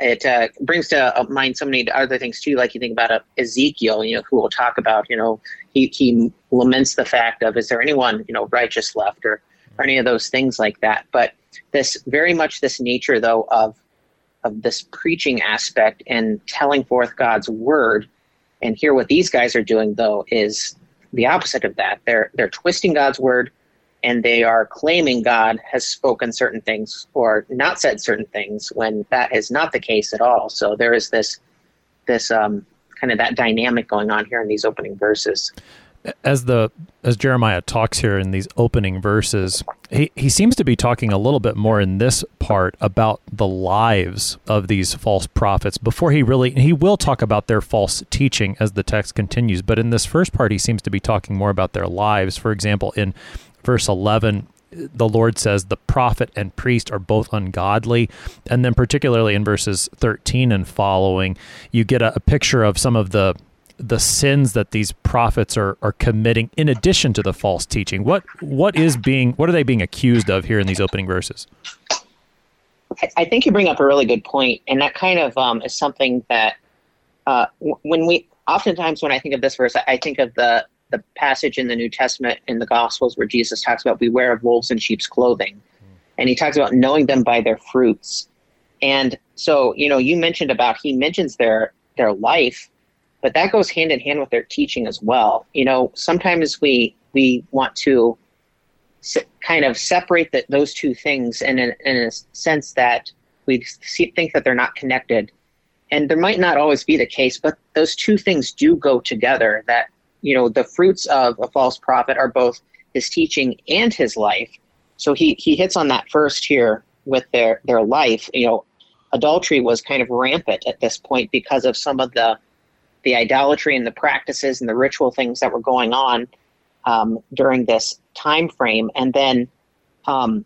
it 0.00 0.24
uh, 0.24 0.48
brings 0.60 0.88
to 0.88 1.26
mind 1.28 1.56
so 1.56 1.64
many 1.64 1.90
other 1.90 2.18
things 2.18 2.40
too. 2.40 2.54
Like 2.56 2.74
you 2.74 2.80
think 2.80 2.92
about 2.92 3.10
uh, 3.10 3.20
Ezekiel, 3.36 4.04
you 4.04 4.16
know, 4.16 4.22
who 4.28 4.36
we'll 4.36 4.48
talk 4.48 4.78
about, 4.78 5.06
you 5.10 5.16
know, 5.16 5.40
he, 5.70 5.88
he 5.88 6.32
laments 6.50 6.94
the 6.94 7.04
fact 7.04 7.42
of, 7.42 7.56
is 7.56 7.68
there 7.68 7.82
anyone, 7.82 8.24
you 8.28 8.34
know, 8.34 8.46
righteous 8.46 8.94
left 8.94 9.24
or, 9.24 9.42
or 9.76 9.84
any 9.84 9.98
of 9.98 10.04
those 10.04 10.28
things 10.28 10.58
like 10.58 10.80
that. 10.80 11.06
But 11.10 11.32
this 11.72 11.96
very 12.06 12.32
much 12.32 12.60
this 12.60 12.80
nature 12.80 13.18
though 13.18 13.46
of, 13.50 13.76
of 14.44 14.62
this 14.62 14.82
preaching 14.82 15.42
aspect 15.42 16.02
and 16.06 16.44
telling 16.46 16.84
forth 16.84 17.16
God's 17.16 17.48
word. 17.48 18.08
And 18.62 18.76
here, 18.76 18.94
what 18.94 19.08
these 19.08 19.28
guys 19.28 19.56
are 19.56 19.62
doing 19.64 19.94
though 19.94 20.24
is 20.28 20.76
the 21.12 21.26
opposite 21.26 21.64
of 21.64 21.74
that. 21.76 22.00
They're, 22.06 22.30
they're 22.34 22.50
twisting 22.50 22.94
God's 22.94 23.18
word 23.18 23.50
and 24.02 24.22
they 24.22 24.42
are 24.42 24.66
claiming 24.66 25.22
God 25.22 25.60
has 25.70 25.86
spoken 25.86 26.32
certain 26.32 26.60
things 26.60 27.06
or 27.14 27.46
not 27.48 27.80
said 27.80 28.00
certain 28.00 28.26
things 28.26 28.68
when 28.74 29.04
that 29.10 29.34
is 29.34 29.50
not 29.50 29.72
the 29.72 29.80
case 29.80 30.12
at 30.12 30.20
all. 30.20 30.48
So 30.48 30.76
there 30.76 30.94
is 30.94 31.10
this 31.10 31.38
this 32.06 32.30
um, 32.30 32.64
kind 33.00 33.12
of 33.12 33.18
that 33.18 33.34
dynamic 33.34 33.88
going 33.88 34.10
on 34.10 34.24
here 34.26 34.40
in 34.40 34.48
these 34.48 34.64
opening 34.64 34.96
verses. 34.96 35.52
As 36.24 36.44
the 36.44 36.70
as 37.02 37.16
Jeremiah 37.16 37.60
talks 37.60 37.98
here 37.98 38.18
in 38.18 38.30
these 38.30 38.46
opening 38.56 39.02
verses, 39.02 39.64
he, 39.90 40.12
he 40.14 40.28
seems 40.28 40.54
to 40.56 40.64
be 40.64 40.76
talking 40.76 41.12
a 41.12 41.18
little 41.18 41.40
bit 41.40 41.56
more 41.56 41.80
in 41.80 41.98
this 41.98 42.24
part 42.38 42.76
about 42.80 43.20
the 43.30 43.46
lives 43.46 44.38
of 44.46 44.68
these 44.68 44.94
false 44.94 45.26
prophets 45.26 45.76
before 45.76 46.12
he 46.12 46.22
really 46.22 46.52
he 46.52 46.72
will 46.72 46.96
talk 46.96 47.20
about 47.20 47.48
their 47.48 47.60
false 47.60 48.04
teaching 48.10 48.56
as 48.60 48.72
the 48.72 48.84
text 48.84 49.16
continues. 49.16 49.60
But 49.60 49.78
in 49.78 49.90
this 49.90 50.06
first 50.06 50.32
part, 50.32 50.52
he 50.52 50.58
seems 50.58 50.80
to 50.82 50.90
be 50.90 51.00
talking 51.00 51.36
more 51.36 51.50
about 51.50 51.72
their 51.72 51.88
lives. 51.88 52.36
For 52.36 52.52
example, 52.52 52.92
in 52.92 53.12
verse 53.64 53.88
11 53.88 54.46
the 54.70 55.08
Lord 55.08 55.38
says 55.38 55.66
the 55.66 55.76
prophet 55.76 56.30
and 56.36 56.54
priest 56.54 56.90
are 56.90 56.98
both 56.98 57.32
ungodly. 57.32 58.10
And 58.50 58.64
then, 58.64 58.74
particularly 58.74 59.34
in 59.34 59.44
verses 59.44 59.88
13 59.96 60.52
and 60.52 60.66
following, 60.66 61.36
you 61.72 61.84
get 61.84 62.02
a, 62.02 62.14
a, 62.14 62.20
picture 62.20 62.64
of 62.64 62.78
some 62.78 62.96
of 62.96 63.10
the 63.10 63.34
the 63.78 63.98
sins 63.98 64.54
that 64.54 64.72
these 64.72 64.90
prophets 64.90 65.56
are, 65.56 65.78
are 65.82 65.92
committing 65.92 66.50
in 66.56 66.68
addition 66.68 67.12
to 67.12 67.22
the 67.22 67.32
false 67.32 67.64
teaching. 67.64 68.04
What 68.04 68.24
what 68.42 68.76
is 68.76 68.96
being 68.96 69.32
what 69.32 69.48
are 69.48 69.52
they 69.52 69.62
being 69.62 69.82
accused 69.82 70.28
of 70.28 70.44
here 70.44 70.58
in 70.58 70.66
these 70.66 70.80
opening 70.80 71.06
verses? 71.06 71.46
I 73.16 73.24
think 73.24 73.46
you 73.46 73.52
bring 73.52 73.68
up 73.68 73.80
a 73.80 73.86
really 73.86 74.06
good 74.06 74.24
point, 74.24 74.60
and 74.66 74.80
that 74.80 74.94
kind 74.94 75.18
of 75.18 75.36
um, 75.38 75.62
is 75.62 75.74
something 75.74 76.24
that 76.28 76.56
uh, 77.26 77.46
when 77.60 78.06
we 78.06 78.26
oftentimes 78.48 79.02
when 79.02 79.12
I 79.12 79.18
think 79.18 79.34
of 79.34 79.40
this 79.40 79.56
verse, 79.56 79.76
I 79.86 79.96
think 79.96 80.18
of 80.18 80.34
the 80.34 80.66
the 80.90 81.02
passage 81.16 81.58
in 81.58 81.68
the 81.68 81.76
New 81.76 81.90
Testament 81.90 82.40
in 82.46 82.58
the 82.58 82.66
Gospels 82.66 83.16
where 83.16 83.26
Jesus 83.26 83.62
talks 83.62 83.82
about 83.84 83.98
beware 83.98 84.32
of 84.32 84.42
wolves 84.42 84.70
in 84.70 84.78
sheep's 84.78 85.06
clothing. 85.06 85.60
And 86.16 86.28
he 86.28 86.34
talks 86.34 86.56
about 86.56 86.72
knowing 86.72 87.06
them 87.06 87.22
by 87.22 87.40
their 87.40 87.58
fruits. 87.58 88.28
And 88.82 89.18
so, 89.34 89.72
you 89.74 89.88
know, 89.88 89.98
you 89.98 90.16
mentioned 90.16 90.50
about 90.50 90.78
he 90.82 90.92
mentions 90.92 91.36
their 91.36 91.72
their 91.96 92.12
life, 92.12 92.70
but 93.22 93.34
that 93.34 93.52
goes 93.52 93.70
hand 93.70 93.92
in 93.92 94.00
hand 94.00 94.20
with 94.20 94.30
their 94.30 94.44
teaching 94.44 94.86
as 94.86 95.02
well. 95.02 95.46
You 95.52 95.64
know, 95.64 95.92
sometimes 95.94 96.60
we 96.60 96.96
we 97.12 97.44
want 97.50 97.74
to 97.76 98.16
se- 99.00 99.26
kind 99.40 99.64
of 99.64 99.76
separate 99.76 100.30
the, 100.32 100.44
those 100.48 100.74
two 100.74 100.94
things 100.94 101.42
in 101.42 101.58
a, 101.58 101.72
in 101.84 101.96
a 101.96 102.10
sense 102.32 102.72
that 102.74 103.10
we 103.46 103.62
see, 103.62 104.12
think 104.14 104.32
that 104.32 104.44
they're 104.44 104.54
not 104.54 104.74
connected. 104.74 105.32
And 105.90 106.08
there 106.08 106.18
might 106.18 106.38
not 106.38 106.56
always 106.56 106.84
be 106.84 106.96
the 106.96 107.06
case, 107.06 107.38
but 107.38 107.58
those 107.74 107.96
two 107.96 108.18
things 108.18 108.52
do 108.52 108.76
go 108.76 109.00
together. 109.00 109.64
That 109.66 109.88
you 110.22 110.34
know, 110.34 110.48
the 110.48 110.64
fruits 110.64 111.06
of 111.06 111.38
a 111.40 111.48
false 111.48 111.78
prophet 111.78 112.16
are 112.16 112.28
both 112.28 112.60
his 112.94 113.08
teaching 113.08 113.60
and 113.68 113.92
his 113.94 114.16
life. 114.16 114.50
So 114.96 115.14
he, 115.14 115.34
he 115.38 115.54
hits 115.54 115.76
on 115.76 115.88
that 115.88 116.08
first 116.10 116.44
here 116.44 116.84
with 117.04 117.24
their, 117.32 117.60
their 117.64 117.82
life. 117.82 118.28
You 118.34 118.46
know, 118.46 118.64
adultery 119.12 119.60
was 119.60 119.80
kind 119.80 120.02
of 120.02 120.10
rampant 120.10 120.64
at 120.66 120.80
this 120.80 120.98
point 120.98 121.30
because 121.30 121.64
of 121.64 121.76
some 121.76 122.00
of 122.00 122.12
the 122.12 122.38
the 123.04 123.14
idolatry 123.14 123.76
and 123.76 123.86
the 123.86 123.92
practices 123.92 124.60
and 124.60 124.68
the 124.68 124.74
ritual 124.74 125.12
things 125.12 125.38
that 125.40 125.52
were 125.52 125.60
going 125.60 125.92
on 125.92 126.26
um, 126.84 127.20
during 127.32 127.64
this 127.64 128.00
time 128.14 128.48
frame. 128.48 128.90
And 128.96 129.12
then 129.14 129.48
um, 130.06 130.44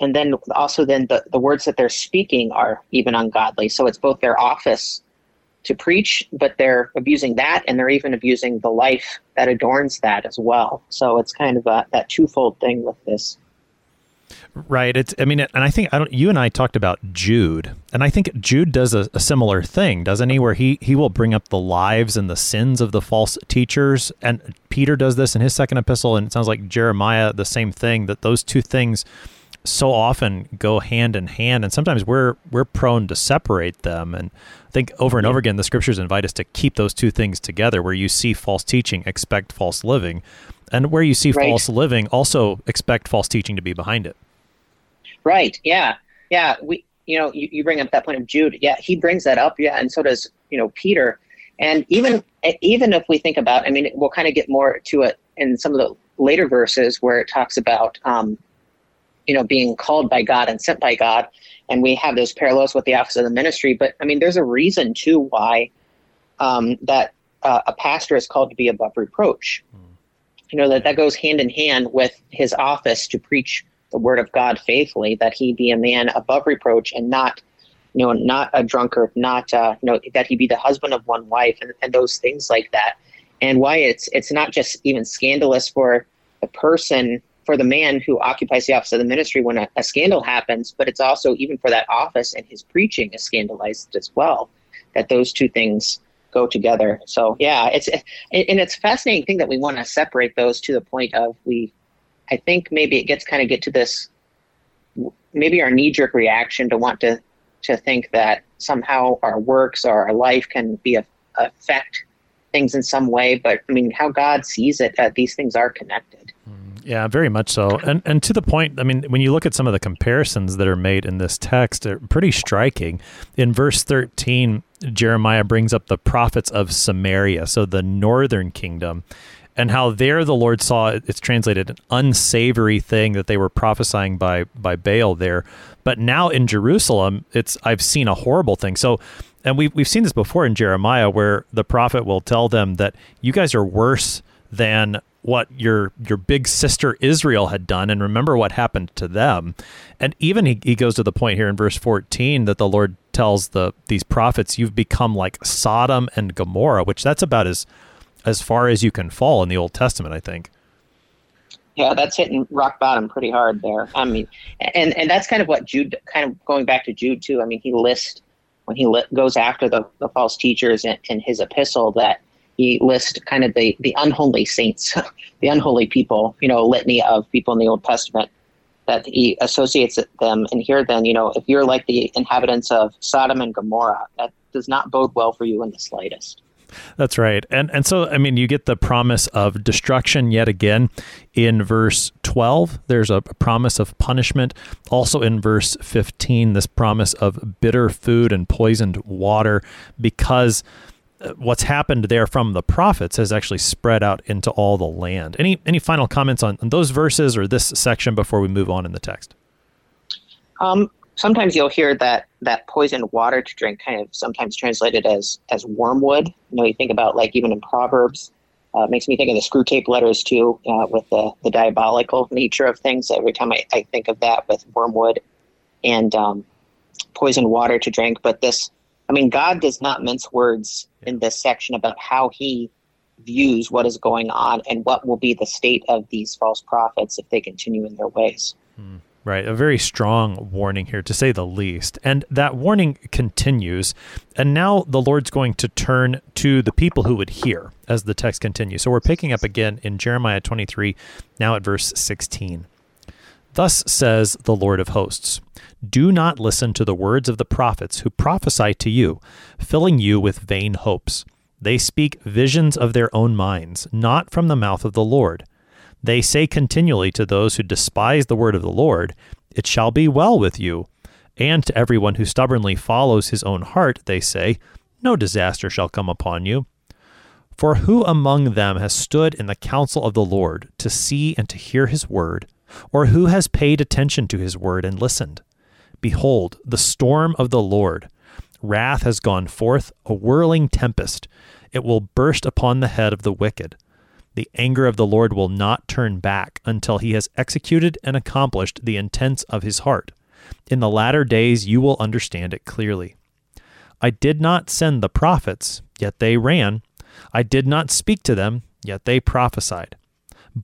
and 0.00 0.16
then 0.16 0.34
also 0.54 0.84
then 0.84 1.06
the, 1.06 1.22
the 1.30 1.38
words 1.38 1.64
that 1.66 1.76
they're 1.76 1.88
speaking 1.88 2.50
are 2.52 2.82
even 2.90 3.14
ungodly. 3.14 3.68
So 3.68 3.86
it's 3.86 3.98
both 3.98 4.20
their 4.20 4.38
office 4.38 5.02
to 5.64 5.74
preach, 5.74 6.26
but 6.32 6.54
they're 6.58 6.90
abusing 6.96 7.36
that, 7.36 7.64
and 7.66 7.78
they're 7.78 7.88
even 7.88 8.14
abusing 8.14 8.60
the 8.60 8.70
life 8.70 9.18
that 9.36 9.48
adorns 9.48 10.00
that 10.00 10.24
as 10.24 10.38
well. 10.38 10.82
So 10.88 11.18
it's 11.18 11.32
kind 11.32 11.56
of 11.56 11.66
a, 11.66 11.86
that 11.92 12.08
twofold 12.08 12.58
thing 12.60 12.82
with 12.82 12.96
this. 13.04 13.38
Right. 14.54 14.96
It's. 14.96 15.14
I 15.18 15.24
mean, 15.24 15.40
and 15.40 15.48
I 15.54 15.70
think 15.70 15.88
I 15.92 15.98
don't. 15.98 16.12
You 16.12 16.28
and 16.28 16.38
I 16.38 16.48
talked 16.48 16.76
about 16.76 16.98
Jude, 17.12 17.74
and 17.92 18.02
I 18.02 18.10
think 18.10 18.32
Jude 18.40 18.72
does 18.72 18.94
a, 18.94 19.08
a, 19.14 19.20
similar 19.20 19.62
thing, 19.62 20.02
doesn't 20.02 20.28
he? 20.28 20.38
Where 20.38 20.54
he 20.54 20.78
he 20.80 20.96
will 20.96 21.08
bring 21.08 21.34
up 21.34 21.48
the 21.48 21.58
lives 21.58 22.16
and 22.16 22.28
the 22.28 22.36
sins 22.36 22.80
of 22.80 22.92
the 22.92 23.00
false 23.00 23.38
teachers, 23.48 24.10
and 24.22 24.54
Peter 24.68 24.96
does 24.96 25.16
this 25.16 25.36
in 25.36 25.42
his 25.42 25.54
second 25.54 25.78
epistle, 25.78 26.16
and 26.16 26.26
it 26.26 26.32
sounds 26.32 26.48
like 26.48 26.68
Jeremiah 26.68 27.32
the 27.32 27.44
same 27.44 27.70
thing. 27.70 28.06
That 28.06 28.22
those 28.22 28.42
two 28.42 28.62
things 28.62 29.04
so 29.64 29.92
often 29.92 30.48
go 30.58 30.80
hand 30.80 31.16
in 31.16 31.26
hand, 31.26 31.64
and 31.64 31.72
sometimes 31.72 32.04
we're 32.04 32.36
we're 32.50 32.64
prone 32.64 33.06
to 33.08 33.16
separate 33.16 33.82
them. 33.82 34.14
And 34.14 34.30
I 34.68 34.70
think 34.70 34.92
over 34.98 35.18
and 35.18 35.26
over 35.26 35.38
again, 35.38 35.56
the 35.56 35.64
scriptures 35.64 35.98
invite 35.98 36.24
us 36.24 36.32
to 36.34 36.44
keep 36.44 36.76
those 36.76 36.94
two 36.94 37.10
things 37.10 37.40
together. 37.40 37.82
Where 37.82 37.92
you 37.92 38.08
see 38.08 38.32
false 38.32 38.64
teaching, 38.64 39.02
expect 39.06 39.52
false 39.52 39.84
living, 39.84 40.22
and 40.72 40.90
where 40.90 41.02
you 41.02 41.14
see 41.14 41.32
right. 41.32 41.48
false 41.48 41.68
living, 41.68 42.06
also 42.08 42.60
expect 42.66 43.08
false 43.08 43.28
teaching 43.28 43.56
to 43.56 43.62
be 43.62 43.72
behind 43.72 44.06
it. 44.06 44.16
Right. 45.24 45.60
Yeah. 45.64 45.96
Yeah. 46.30 46.56
We, 46.62 46.84
you 47.06 47.18
know, 47.18 47.32
you, 47.32 47.48
you 47.50 47.64
bring 47.64 47.80
up 47.80 47.90
that 47.90 48.04
point 48.04 48.18
of 48.18 48.26
Jude. 48.26 48.58
Yeah, 48.60 48.76
he 48.78 48.96
brings 48.96 49.24
that 49.24 49.36
up. 49.36 49.58
Yeah, 49.58 49.78
and 49.78 49.90
so 49.90 50.02
does 50.02 50.30
you 50.50 50.58
know 50.58 50.70
Peter. 50.70 51.18
And 51.58 51.84
even 51.88 52.22
even 52.62 52.92
if 52.92 53.04
we 53.08 53.18
think 53.18 53.36
about, 53.36 53.66
I 53.66 53.70
mean, 53.70 53.90
we'll 53.94 54.10
kind 54.10 54.28
of 54.28 54.34
get 54.34 54.48
more 54.48 54.80
to 54.84 55.02
it 55.02 55.18
in 55.36 55.58
some 55.58 55.72
of 55.72 55.78
the 55.78 55.94
later 56.22 56.48
verses 56.48 57.02
where 57.02 57.20
it 57.20 57.28
talks 57.28 57.56
about, 57.56 57.98
um, 58.04 58.38
you 59.26 59.34
know, 59.34 59.44
being 59.44 59.76
called 59.76 60.10
by 60.10 60.22
God 60.22 60.48
and 60.48 60.60
sent 60.60 60.80
by 60.80 60.94
God, 60.94 61.28
and 61.68 61.82
we 61.82 61.94
have 61.96 62.16
those 62.16 62.32
parallels 62.32 62.74
with 62.74 62.84
the 62.84 62.94
office 62.94 63.16
of 63.16 63.24
the 63.24 63.30
ministry. 63.30 63.74
But 63.74 63.94
I 64.00 64.04
mean, 64.04 64.18
there's 64.18 64.36
a 64.36 64.44
reason 64.44 64.94
too 64.94 65.20
why 65.20 65.70
um, 66.38 66.76
that 66.82 67.12
uh, 67.42 67.62
a 67.66 67.72
pastor 67.72 68.16
is 68.16 68.26
called 68.26 68.50
to 68.50 68.56
be 68.56 68.68
above 68.68 68.92
reproach. 68.96 69.64
Mm. 69.74 69.80
You 70.50 70.58
know 70.58 70.68
that 70.68 70.84
that 70.84 70.96
goes 70.96 71.14
hand 71.14 71.40
in 71.40 71.48
hand 71.50 71.92
with 71.92 72.20
his 72.30 72.52
office 72.54 73.06
to 73.08 73.18
preach 73.18 73.64
the 73.90 73.98
word 73.98 74.18
of 74.18 74.30
God 74.32 74.58
faithfully, 74.58 75.16
that 75.16 75.34
he 75.34 75.52
be 75.52 75.70
a 75.70 75.76
man 75.76 76.08
above 76.10 76.44
reproach 76.46 76.92
and 76.92 77.10
not, 77.10 77.40
you 77.94 78.06
know, 78.06 78.12
not 78.12 78.50
a 78.52 78.62
drunkard, 78.62 79.10
not, 79.16 79.52
uh, 79.52 79.74
you 79.82 79.86
know, 79.86 80.00
that 80.14 80.26
he 80.26 80.36
be 80.36 80.46
the 80.46 80.56
husband 80.56 80.94
of 80.94 81.06
one 81.06 81.28
wife 81.28 81.58
and, 81.60 81.72
and 81.82 81.92
those 81.92 82.18
things 82.18 82.48
like 82.50 82.70
that. 82.72 82.94
And 83.40 83.58
why 83.58 83.76
it's 83.76 84.08
it's 84.12 84.30
not 84.30 84.52
just 84.52 84.76
even 84.84 85.04
scandalous 85.04 85.68
for 85.68 86.06
the 86.40 86.46
person, 86.48 87.22
for 87.50 87.56
the 87.56 87.64
man 87.64 87.98
who 87.98 88.16
occupies 88.20 88.66
the 88.66 88.72
office 88.74 88.92
of 88.92 89.00
the 89.00 89.04
ministry 89.04 89.42
when 89.42 89.58
a, 89.58 89.68
a 89.74 89.82
scandal 89.82 90.22
happens, 90.22 90.72
but 90.78 90.86
it's 90.86 91.00
also 91.00 91.34
even 91.34 91.58
for 91.58 91.68
that 91.68 91.84
office 91.88 92.32
and 92.32 92.46
his 92.46 92.62
preaching 92.62 93.12
is 93.12 93.24
scandalized 93.24 93.96
as 93.96 94.12
well. 94.14 94.48
That 94.94 95.08
those 95.08 95.32
two 95.32 95.48
things 95.48 95.98
go 96.30 96.46
together. 96.46 97.00
So 97.06 97.36
yeah, 97.40 97.66
it's 97.66 97.88
and 97.88 98.04
it's 98.30 98.76
a 98.76 98.80
fascinating 98.80 99.24
thing 99.24 99.38
that 99.38 99.48
we 99.48 99.58
want 99.58 99.78
to 99.78 99.84
separate 99.84 100.36
those 100.36 100.60
to 100.60 100.72
the 100.72 100.80
point 100.80 101.12
of 101.14 101.34
we 101.44 101.72
I 102.30 102.36
think 102.36 102.68
maybe 102.70 103.00
it 103.00 103.04
gets 103.04 103.24
kind 103.24 103.42
of 103.42 103.48
get 103.48 103.62
to 103.62 103.72
this 103.72 104.10
maybe 105.32 105.60
our 105.60 105.72
knee 105.72 105.90
jerk 105.90 106.14
reaction 106.14 106.68
to 106.70 106.78
want 106.78 107.00
to 107.00 107.20
to 107.62 107.76
think 107.76 108.10
that 108.12 108.44
somehow 108.58 109.18
our 109.24 109.40
works 109.40 109.84
or 109.84 110.06
our 110.06 110.14
life 110.14 110.48
can 110.48 110.76
be 110.84 110.94
a, 110.94 111.04
affect 111.34 112.04
things 112.52 112.76
in 112.76 112.84
some 112.84 113.08
way. 113.08 113.40
But 113.40 113.62
I 113.68 113.72
mean, 113.72 113.90
how 113.90 114.08
God 114.08 114.46
sees 114.46 114.80
it, 114.80 114.96
uh, 115.00 115.10
these 115.16 115.34
things 115.34 115.56
are 115.56 115.68
connected. 115.68 116.29
Yeah, 116.84 117.08
very 117.08 117.28
much 117.28 117.50
so. 117.50 117.78
And 117.78 118.02
and 118.04 118.22
to 118.22 118.32
the 118.32 118.42
point, 118.42 118.80
I 118.80 118.82
mean, 118.82 119.04
when 119.08 119.20
you 119.20 119.32
look 119.32 119.46
at 119.46 119.54
some 119.54 119.66
of 119.66 119.72
the 119.72 119.80
comparisons 119.80 120.56
that 120.56 120.66
are 120.66 120.76
made 120.76 121.04
in 121.04 121.18
this 121.18 121.36
text, 121.38 121.82
they're 121.82 121.98
pretty 121.98 122.30
striking. 122.30 123.00
In 123.36 123.52
verse 123.52 123.82
13, 123.82 124.62
Jeremiah 124.92 125.44
brings 125.44 125.74
up 125.74 125.86
the 125.86 125.98
prophets 125.98 126.50
of 126.50 126.72
Samaria, 126.72 127.46
so 127.46 127.66
the 127.66 127.82
northern 127.82 128.50
kingdom 128.50 129.04
and 129.56 129.70
how 129.70 129.90
there 129.90 130.24
the 130.24 130.34
Lord 130.34 130.62
saw 130.62 130.88
it's 130.88 131.20
translated 131.20 131.70
an 131.70 131.76
unsavory 131.90 132.80
thing 132.80 133.12
that 133.12 133.26
they 133.26 133.36
were 133.36 133.50
prophesying 133.50 134.16
by 134.16 134.44
by 134.54 134.76
Baal 134.76 135.14
there. 135.14 135.44
But 135.84 135.98
now 135.98 136.28
in 136.28 136.46
Jerusalem, 136.46 137.24
it's 137.32 137.58
I've 137.62 137.82
seen 137.82 138.08
a 138.08 138.14
horrible 138.14 138.56
thing. 138.56 138.76
So 138.76 139.00
and 139.44 139.58
we've 139.58 139.74
we've 139.74 139.88
seen 139.88 140.02
this 140.02 140.12
before 140.12 140.46
in 140.46 140.54
Jeremiah 140.54 141.10
where 141.10 141.44
the 141.52 141.64
prophet 141.64 142.06
will 142.06 142.20
tell 142.20 142.48
them 142.48 142.74
that 142.74 142.94
you 143.20 143.32
guys 143.32 143.54
are 143.54 143.64
worse 143.64 144.22
than 144.50 145.00
what 145.22 145.48
your 145.50 145.92
your 146.06 146.16
big 146.16 146.48
sister 146.48 146.96
Israel 147.00 147.48
had 147.48 147.66
done 147.66 147.90
and 147.90 148.02
remember 148.02 148.36
what 148.36 148.52
happened 148.52 148.90
to 148.96 149.06
them. 149.06 149.54
And 149.98 150.14
even 150.18 150.46
he, 150.46 150.60
he 150.62 150.74
goes 150.74 150.94
to 150.94 151.02
the 151.02 151.12
point 151.12 151.36
here 151.36 151.48
in 151.48 151.56
verse 151.56 151.76
14 151.76 152.46
that 152.46 152.58
the 152.58 152.68
Lord 152.68 152.96
tells 153.12 153.48
the 153.48 153.72
these 153.88 154.02
prophets 154.02 154.58
you've 154.58 154.74
become 154.74 155.14
like 155.14 155.44
Sodom 155.44 156.08
and 156.16 156.34
Gomorrah, 156.34 156.84
which 156.84 157.02
that's 157.02 157.22
about 157.22 157.46
as 157.46 157.66
as 158.24 158.42
far 158.42 158.68
as 158.68 158.82
you 158.82 158.90
can 158.90 159.10
fall 159.10 159.42
in 159.42 159.48
the 159.48 159.56
Old 159.56 159.74
Testament, 159.74 160.14
I 160.14 160.20
think. 160.20 160.50
Yeah, 161.76 161.94
that's 161.94 162.16
hitting 162.16 162.46
rock 162.50 162.78
bottom 162.78 163.08
pretty 163.08 163.30
hard 163.30 163.62
there. 163.62 163.88
I 163.94 164.04
mean, 164.04 164.26
and 164.60 164.96
and 164.96 165.08
that's 165.08 165.26
kind 165.26 165.40
of 165.40 165.48
what 165.48 165.64
Jude, 165.64 165.96
kind 166.06 166.30
of 166.30 166.44
going 166.44 166.64
back 166.64 166.84
to 166.84 166.92
Jude 166.92 167.22
too. 167.22 167.40
I 167.40 167.44
mean, 167.44 167.60
he 167.60 167.72
lists 167.72 168.22
when 168.64 168.76
he 168.76 168.86
li- 168.86 169.04
goes 169.14 169.36
after 169.36 169.68
the, 169.68 169.84
the 169.98 170.08
false 170.10 170.36
teachers 170.36 170.84
in, 170.84 170.96
in 171.08 171.20
his 171.20 171.40
epistle 171.40 171.90
that 171.92 172.20
he 172.60 172.78
lists 172.82 173.18
kind 173.20 173.42
of 173.42 173.54
the 173.54 173.76
the 173.80 173.94
unholy 173.98 174.44
saints, 174.44 174.94
the 175.40 175.48
unholy 175.48 175.86
people. 175.86 176.36
You 176.40 176.48
know, 176.48 176.64
litany 176.66 177.02
of 177.02 177.30
people 177.30 177.52
in 177.54 177.58
the 177.58 177.68
Old 177.68 177.82
Testament 177.84 178.30
that 178.86 179.06
he 179.06 179.38
associates 179.40 179.98
them. 180.20 180.46
And 180.52 180.60
here, 180.60 180.84
then, 180.84 181.04
you 181.04 181.14
know, 181.14 181.32
if 181.36 181.44
you're 181.46 181.64
like 181.64 181.86
the 181.86 182.10
inhabitants 182.14 182.70
of 182.70 182.92
Sodom 183.00 183.40
and 183.40 183.54
Gomorrah, 183.54 184.06
that 184.18 184.32
does 184.52 184.68
not 184.68 184.90
bode 184.90 185.14
well 185.14 185.32
for 185.32 185.44
you 185.44 185.62
in 185.62 185.70
the 185.70 185.78
slightest. 185.78 186.42
That's 186.96 187.18
right. 187.18 187.44
And 187.50 187.70
and 187.72 187.84
so 187.84 188.08
I 188.08 188.18
mean 188.18 188.36
you 188.36 188.46
get 188.46 188.66
the 188.66 188.76
promise 188.76 189.26
of 189.28 189.64
destruction 189.64 190.30
yet 190.30 190.48
again 190.48 190.90
in 191.34 191.62
verse 191.62 192.12
12. 192.22 192.78
There's 192.86 193.10
a 193.10 193.22
promise 193.22 193.80
of 193.80 193.98
punishment. 193.98 194.54
Also 194.88 195.20
in 195.20 195.40
verse 195.40 195.76
15 195.82 196.52
this 196.52 196.66
promise 196.66 197.12
of 197.14 197.60
bitter 197.60 197.88
food 197.88 198.32
and 198.32 198.48
poisoned 198.48 198.98
water 198.98 199.62
because 200.00 200.62
what's 201.36 201.64
happened 201.64 202.04
there 202.04 202.26
from 202.26 202.52
the 202.52 202.62
prophets 202.62 203.16
has 203.16 203.32
actually 203.32 203.58
spread 203.58 204.02
out 204.02 204.22
into 204.26 204.50
all 204.52 204.78
the 204.78 204.84
land. 204.86 205.36
Any 205.38 205.60
any 205.66 205.78
final 205.78 206.08
comments 206.08 206.42
on, 206.42 206.58
on 206.62 206.70
those 206.70 206.90
verses 206.90 207.36
or 207.36 207.46
this 207.46 207.66
section 207.66 208.14
before 208.14 208.40
we 208.40 208.48
move 208.48 208.70
on 208.70 208.86
in 208.86 208.92
the 208.92 209.00
text? 209.00 209.34
Um, 210.60 210.90
sometimes 211.16 211.54
you'll 211.54 211.68
hear 211.68 211.94
that 211.96 212.26
that 212.42 212.66
poisoned 212.66 213.10
water 213.12 213.42
to 213.42 213.54
drink 213.56 213.80
kind 213.84 214.00
of 214.00 214.08
sometimes 214.12 214.56
translated 214.56 215.06
as 215.06 215.38
as 215.50 215.66
wormwood. 215.66 216.28
You 216.28 216.56
know, 216.56 216.64
you 216.64 216.74
think 216.74 216.90
about 216.90 217.16
like 217.16 217.36
even 217.36 217.52
in 217.52 217.60
Proverbs, 217.60 218.32
uh, 218.74 218.86
makes 218.86 219.08
me 219.08 219.16
think 219.16 219.28
of 219.30 219.34
the 219.34 219.42
Screwtape 219.42 219.88
Letters 219.88 220.22
too, 220.22 220.58
uh, 220.66 220.86
with 220.88 221.08
the 221.10 221.32
the 221.44 221.50
diabolical 221.50 222.28
nature 222.30 222.64
of 222.64 222.78
things. 222.78 223.10
Every 223.10 223.32
time 223.32 223.52
I, 223.52 223.64
I 223.72 223.86
think 223.90 224.08
of 224.08 224.20
that 224.20 224.48
with 224.48 224.64
wormwood 224.74 225.20
and 225.84 226.14
um, 226.14 226.44
poisoned 227.14 227.50
water 227.50 227.78
to 227.78 227.90
drink, 227.90 228.18
but 228.22 228.40
this, 228.40 228.70
I 229.10 229.12
mean, 229.12 229.28
God 229.28 229.60
does 229.60 229.82
not 229.82 230.04
mince 230.04 230.30
words 230.30 230.86
in 231.02 231.18
this 231.18 231.36
section 231.42 231.74
about 231.74 231.98
how 231.98 232.30
He 232.32 232.70
views 233.24 233.68
what 233.68 233.84
is 233.84 233.98
going 233.98 234.30
on 234.30 234.62
and 234.70 234.84
what 234.84 235.04
will 235.04 235.16
be 235.16 235.34
the 235.34 235.46
state 235.46 235.82
of 235.88 236.08
these 236.10 236.36
false 236.36 236.62
prophets 236.62 237.18
if 237.18 237.28
they 237.28 237.40
continue 237.40 237.84
in 237.84 237.96
their 237.96 238.06
ways. 238.06 238.54
Hmm. 238.76 238.98
Right, 239.24 239.44
a 239.44 239.52
very 239.52 239.78
strong 239.78 240.50
warning 240.52 240.86
here, 240.86 241.02
to 241.02 241.12
say 241.12 241.32
the 241.32 241.44
least. 241.44 241.98
And 242.04 242.24
that 242.30 242.54
warning 242.54 242.98
continues. 243.10 243.94
And 244.36 244.54
now 244.54 244.84
the 244.86 245.02
Lord's 245.02 245.30
going 245.30 245.54
to 245.54 245.66
turn 245.66 246.20
to 246.36 246.62
the 246.62 246.72
people 246.72 247.02
who 247.02 247.16
would 247.16 247.30
hear 247.30 247.72
as 247.88 248.04
the 248.04 248.14
text 248.14 248.40
continues. 248.40 248.82
So 248.82 248.92
we're 248.92 249.00
picking 249.00 249.32
up 249.32 249.42
again 249.42 249.80
in 249.82 249.98
Jeremiah 249.98 250.40
23, 250.40 250.94
now 251.40 251.56
at 251.56 251.64
verse 251.64 251.92
16. 251.96 252.66
Thus 253.54 253.82
says 253.86 254.36
the 254.44 254.54
Lord 254.54 254.80
of 254.80 254.88
hosts 254.88 255.40
Do 255.88 256.12
not 256.12 256.38
listen 256.38 256.72
to 256.74 256.84
the 256.84 256.94
words 256.94 257.28
of 257.28 257.38
the 257.38 257.44
prophets 257.44 258.00
who 258.00 258.10
prophesy 258.10 258.74
to 258.74 258.90
you, 258.90 259.20
filling 259.58 259.98
you 259.98 260.20
with 260.20 260.38
vain 260.38 260.74
hopes. 260.74 261.24
They 261.60 261.76
speak 261.76 262.22
visions 262.22 262.76
of 262.76 262.92
their 262.92 263.14
own 263.14 263.36
minds, 263.36 263.86
not 263.92 264.30
from 264.30 264.48
the 264.48 264.56
mouth 264.56 264.84
of 264.84 264.92
the 264.94 265.04
Lord. 265.04 265.44
They 266.02 266.22
say 266.22 266.46
continually 266.46 267.10
to 267.12 267.26
those 267.26 267.56
who 267.56 267.62
despise 267.62 268.26
the 268.26 268.36
word 268.36 268.54
of 268.54 268.62
the 268.62 268.70
Lord, 268.70 269.14
It 269.54 269.66
shall 269.66 269.90
be 269.90 270.08
well 270.08 270.38
with 270.38 270.58
you. 270.58 270.86
And 271.36 271.64
to 271.66 271.76
everyone 271.76 272.16
who 272.16 272.24
stubbornly 272.24 272.76
follows 272.76 273.28
his 273.28 273.42
own 273.42 273.62
heart, 273.62 274.00
they 274.06 274.20
say, 274.20 274.58
No 275.02 275.16
disaster 275.16 275.68
shall 275.68 275.88
come 275.88 276.08
upon 276.08 276.46
you. 276.46 276.66
For 277.56 277.76
who 277.76 278.04
among 278.04 278.54
them 278.54 278.76
has 278.76 278.92
stood 278.92 279.34
in 279.34 279.46
the 279.46 279.54
counsel 279.54 280.04
of 280.04 280.14
the 280.14 280.24
Lord 280.24 280.68
to 280.78 280.88
see 280.88 281.34
and 281.36 281.48
to 281.48 281.58
hear 281.58 281.86
his 281.86 282.08
word? 282.08 282.46
Or 282.92 283.06
who 283.06 283.26
has 283.26 283.48
paid 283.48 283.80
attention 283.80 284.28
to 284.28 284.38
his 284.38 284.56
word 284.56 284.84
and 284.84 285.00
listened? 285.00 285.42
Behold, 286.00 286.58
the 286.64 286.78
storm 286.78 287.34
of 287.38 287.50
the 287.50 287.62
Lord. 287.62 288.08
Wrath 288.62 289.02
has 289.02 289.20
gone 289.20 289.46
forth, 289.46 289.92
a 290.06 290.14
whirling 290.14 290.68
tempest. 290.68 291.28
It 291.72 291.84
will 291.84 292.00
burst 292.00 292.44
upon 292.44 292.80
the 292.80 292.88
head 292.88 293.12
of 293.12 293.22
the 293.22 293.32
wicked. 293.32 293.76
The 294.34 294.48
anger 294.54 294.86
of 294.86 294.96
the 294.96 295.06
Lord 295.06 295.32
will 295.32 295.48
not 295.48 295.88
turn 295.88 296.20
back 296.20 296.60
until 296.64 296.98
he 296.98 297.12
has 297.12 297.28
executed 297.36 297.98
and 298.04 298.16
accomplished 298.16 298.80
the 298.82 298.96
intents 298.96 299.42
of 299.44 299.62
his 299.62 299.80
heart. 299.80 300.12
In 300.70 300.80
the 300.80 300.88
latter 300.88 301.24
days 301.24 301.66
you 301.66 301.80
will 301.80 301.96
understand 301.98 302.54
it 302.54 302.64
clearly. 302.64 303.16
I 304.00 304.10
did 304.10 304.40
not 304.40 304.70
send 304.70 305.02
the 305.02 305.08
prophets, 305.08 305.82
yet 305.98 306.18
they 306.18 306.36
ran. 306.36 306.82
I 307.32 307.42
did 307.42 307.66
not 307.66 307.90
speak 307.90 308.22
to 308.22 308.34
them, 308.34 308.62
yet 308.82 309.04
they 309.04 309.20
prophesied. 309.20 309.96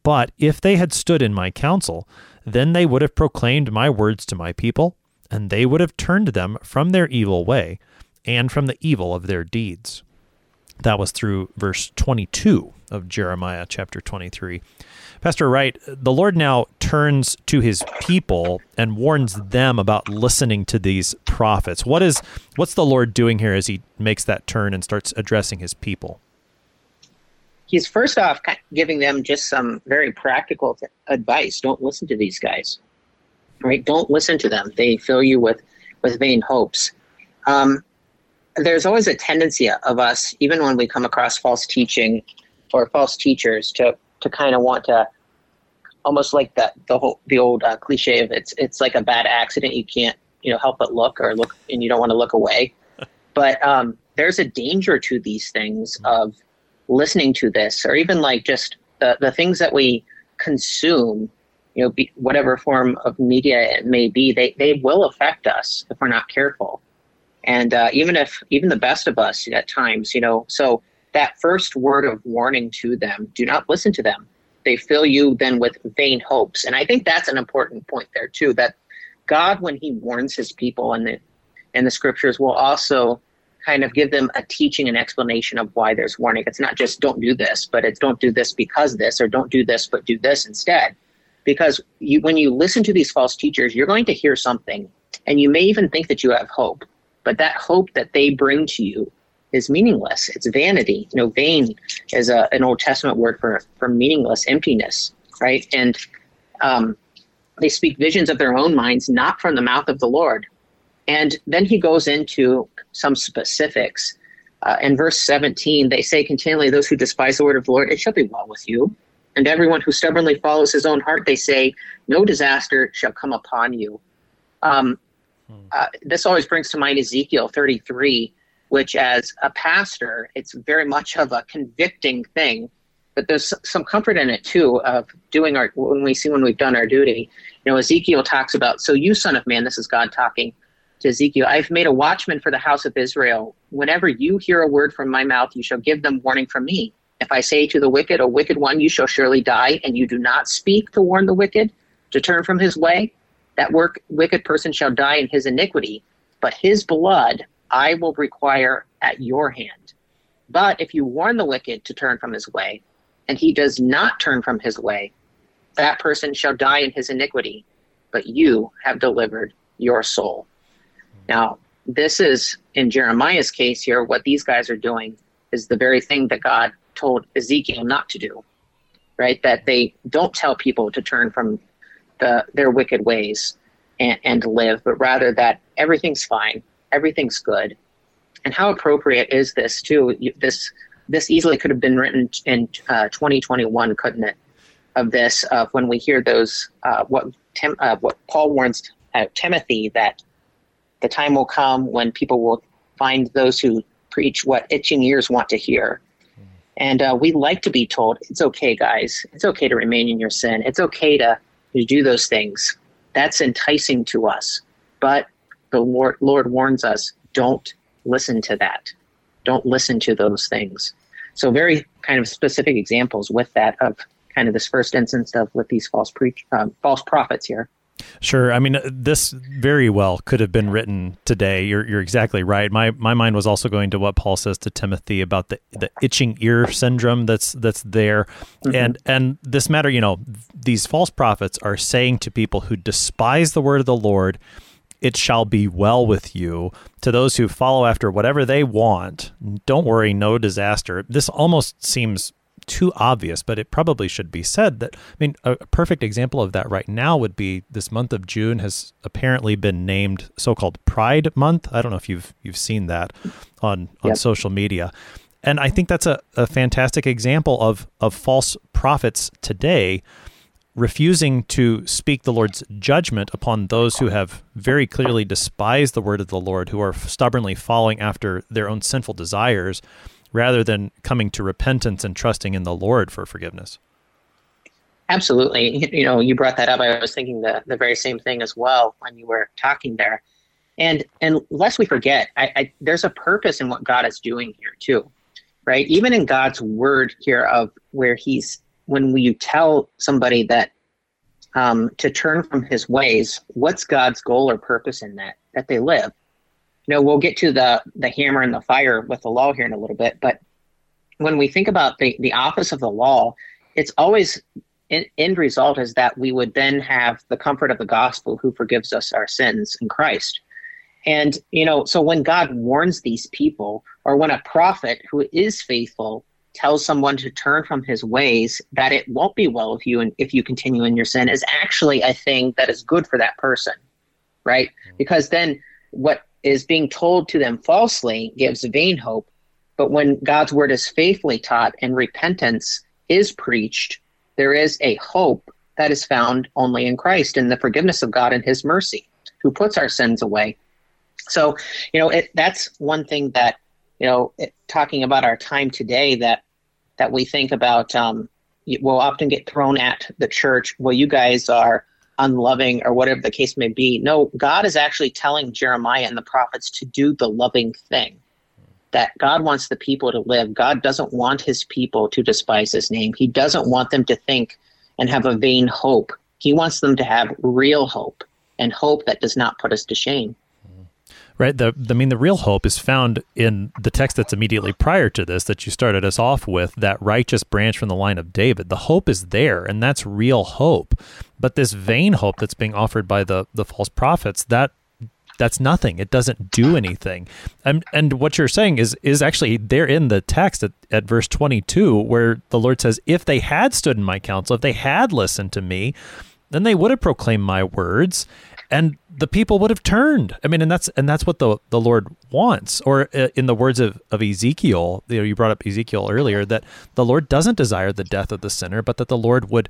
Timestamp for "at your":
159.02-159.50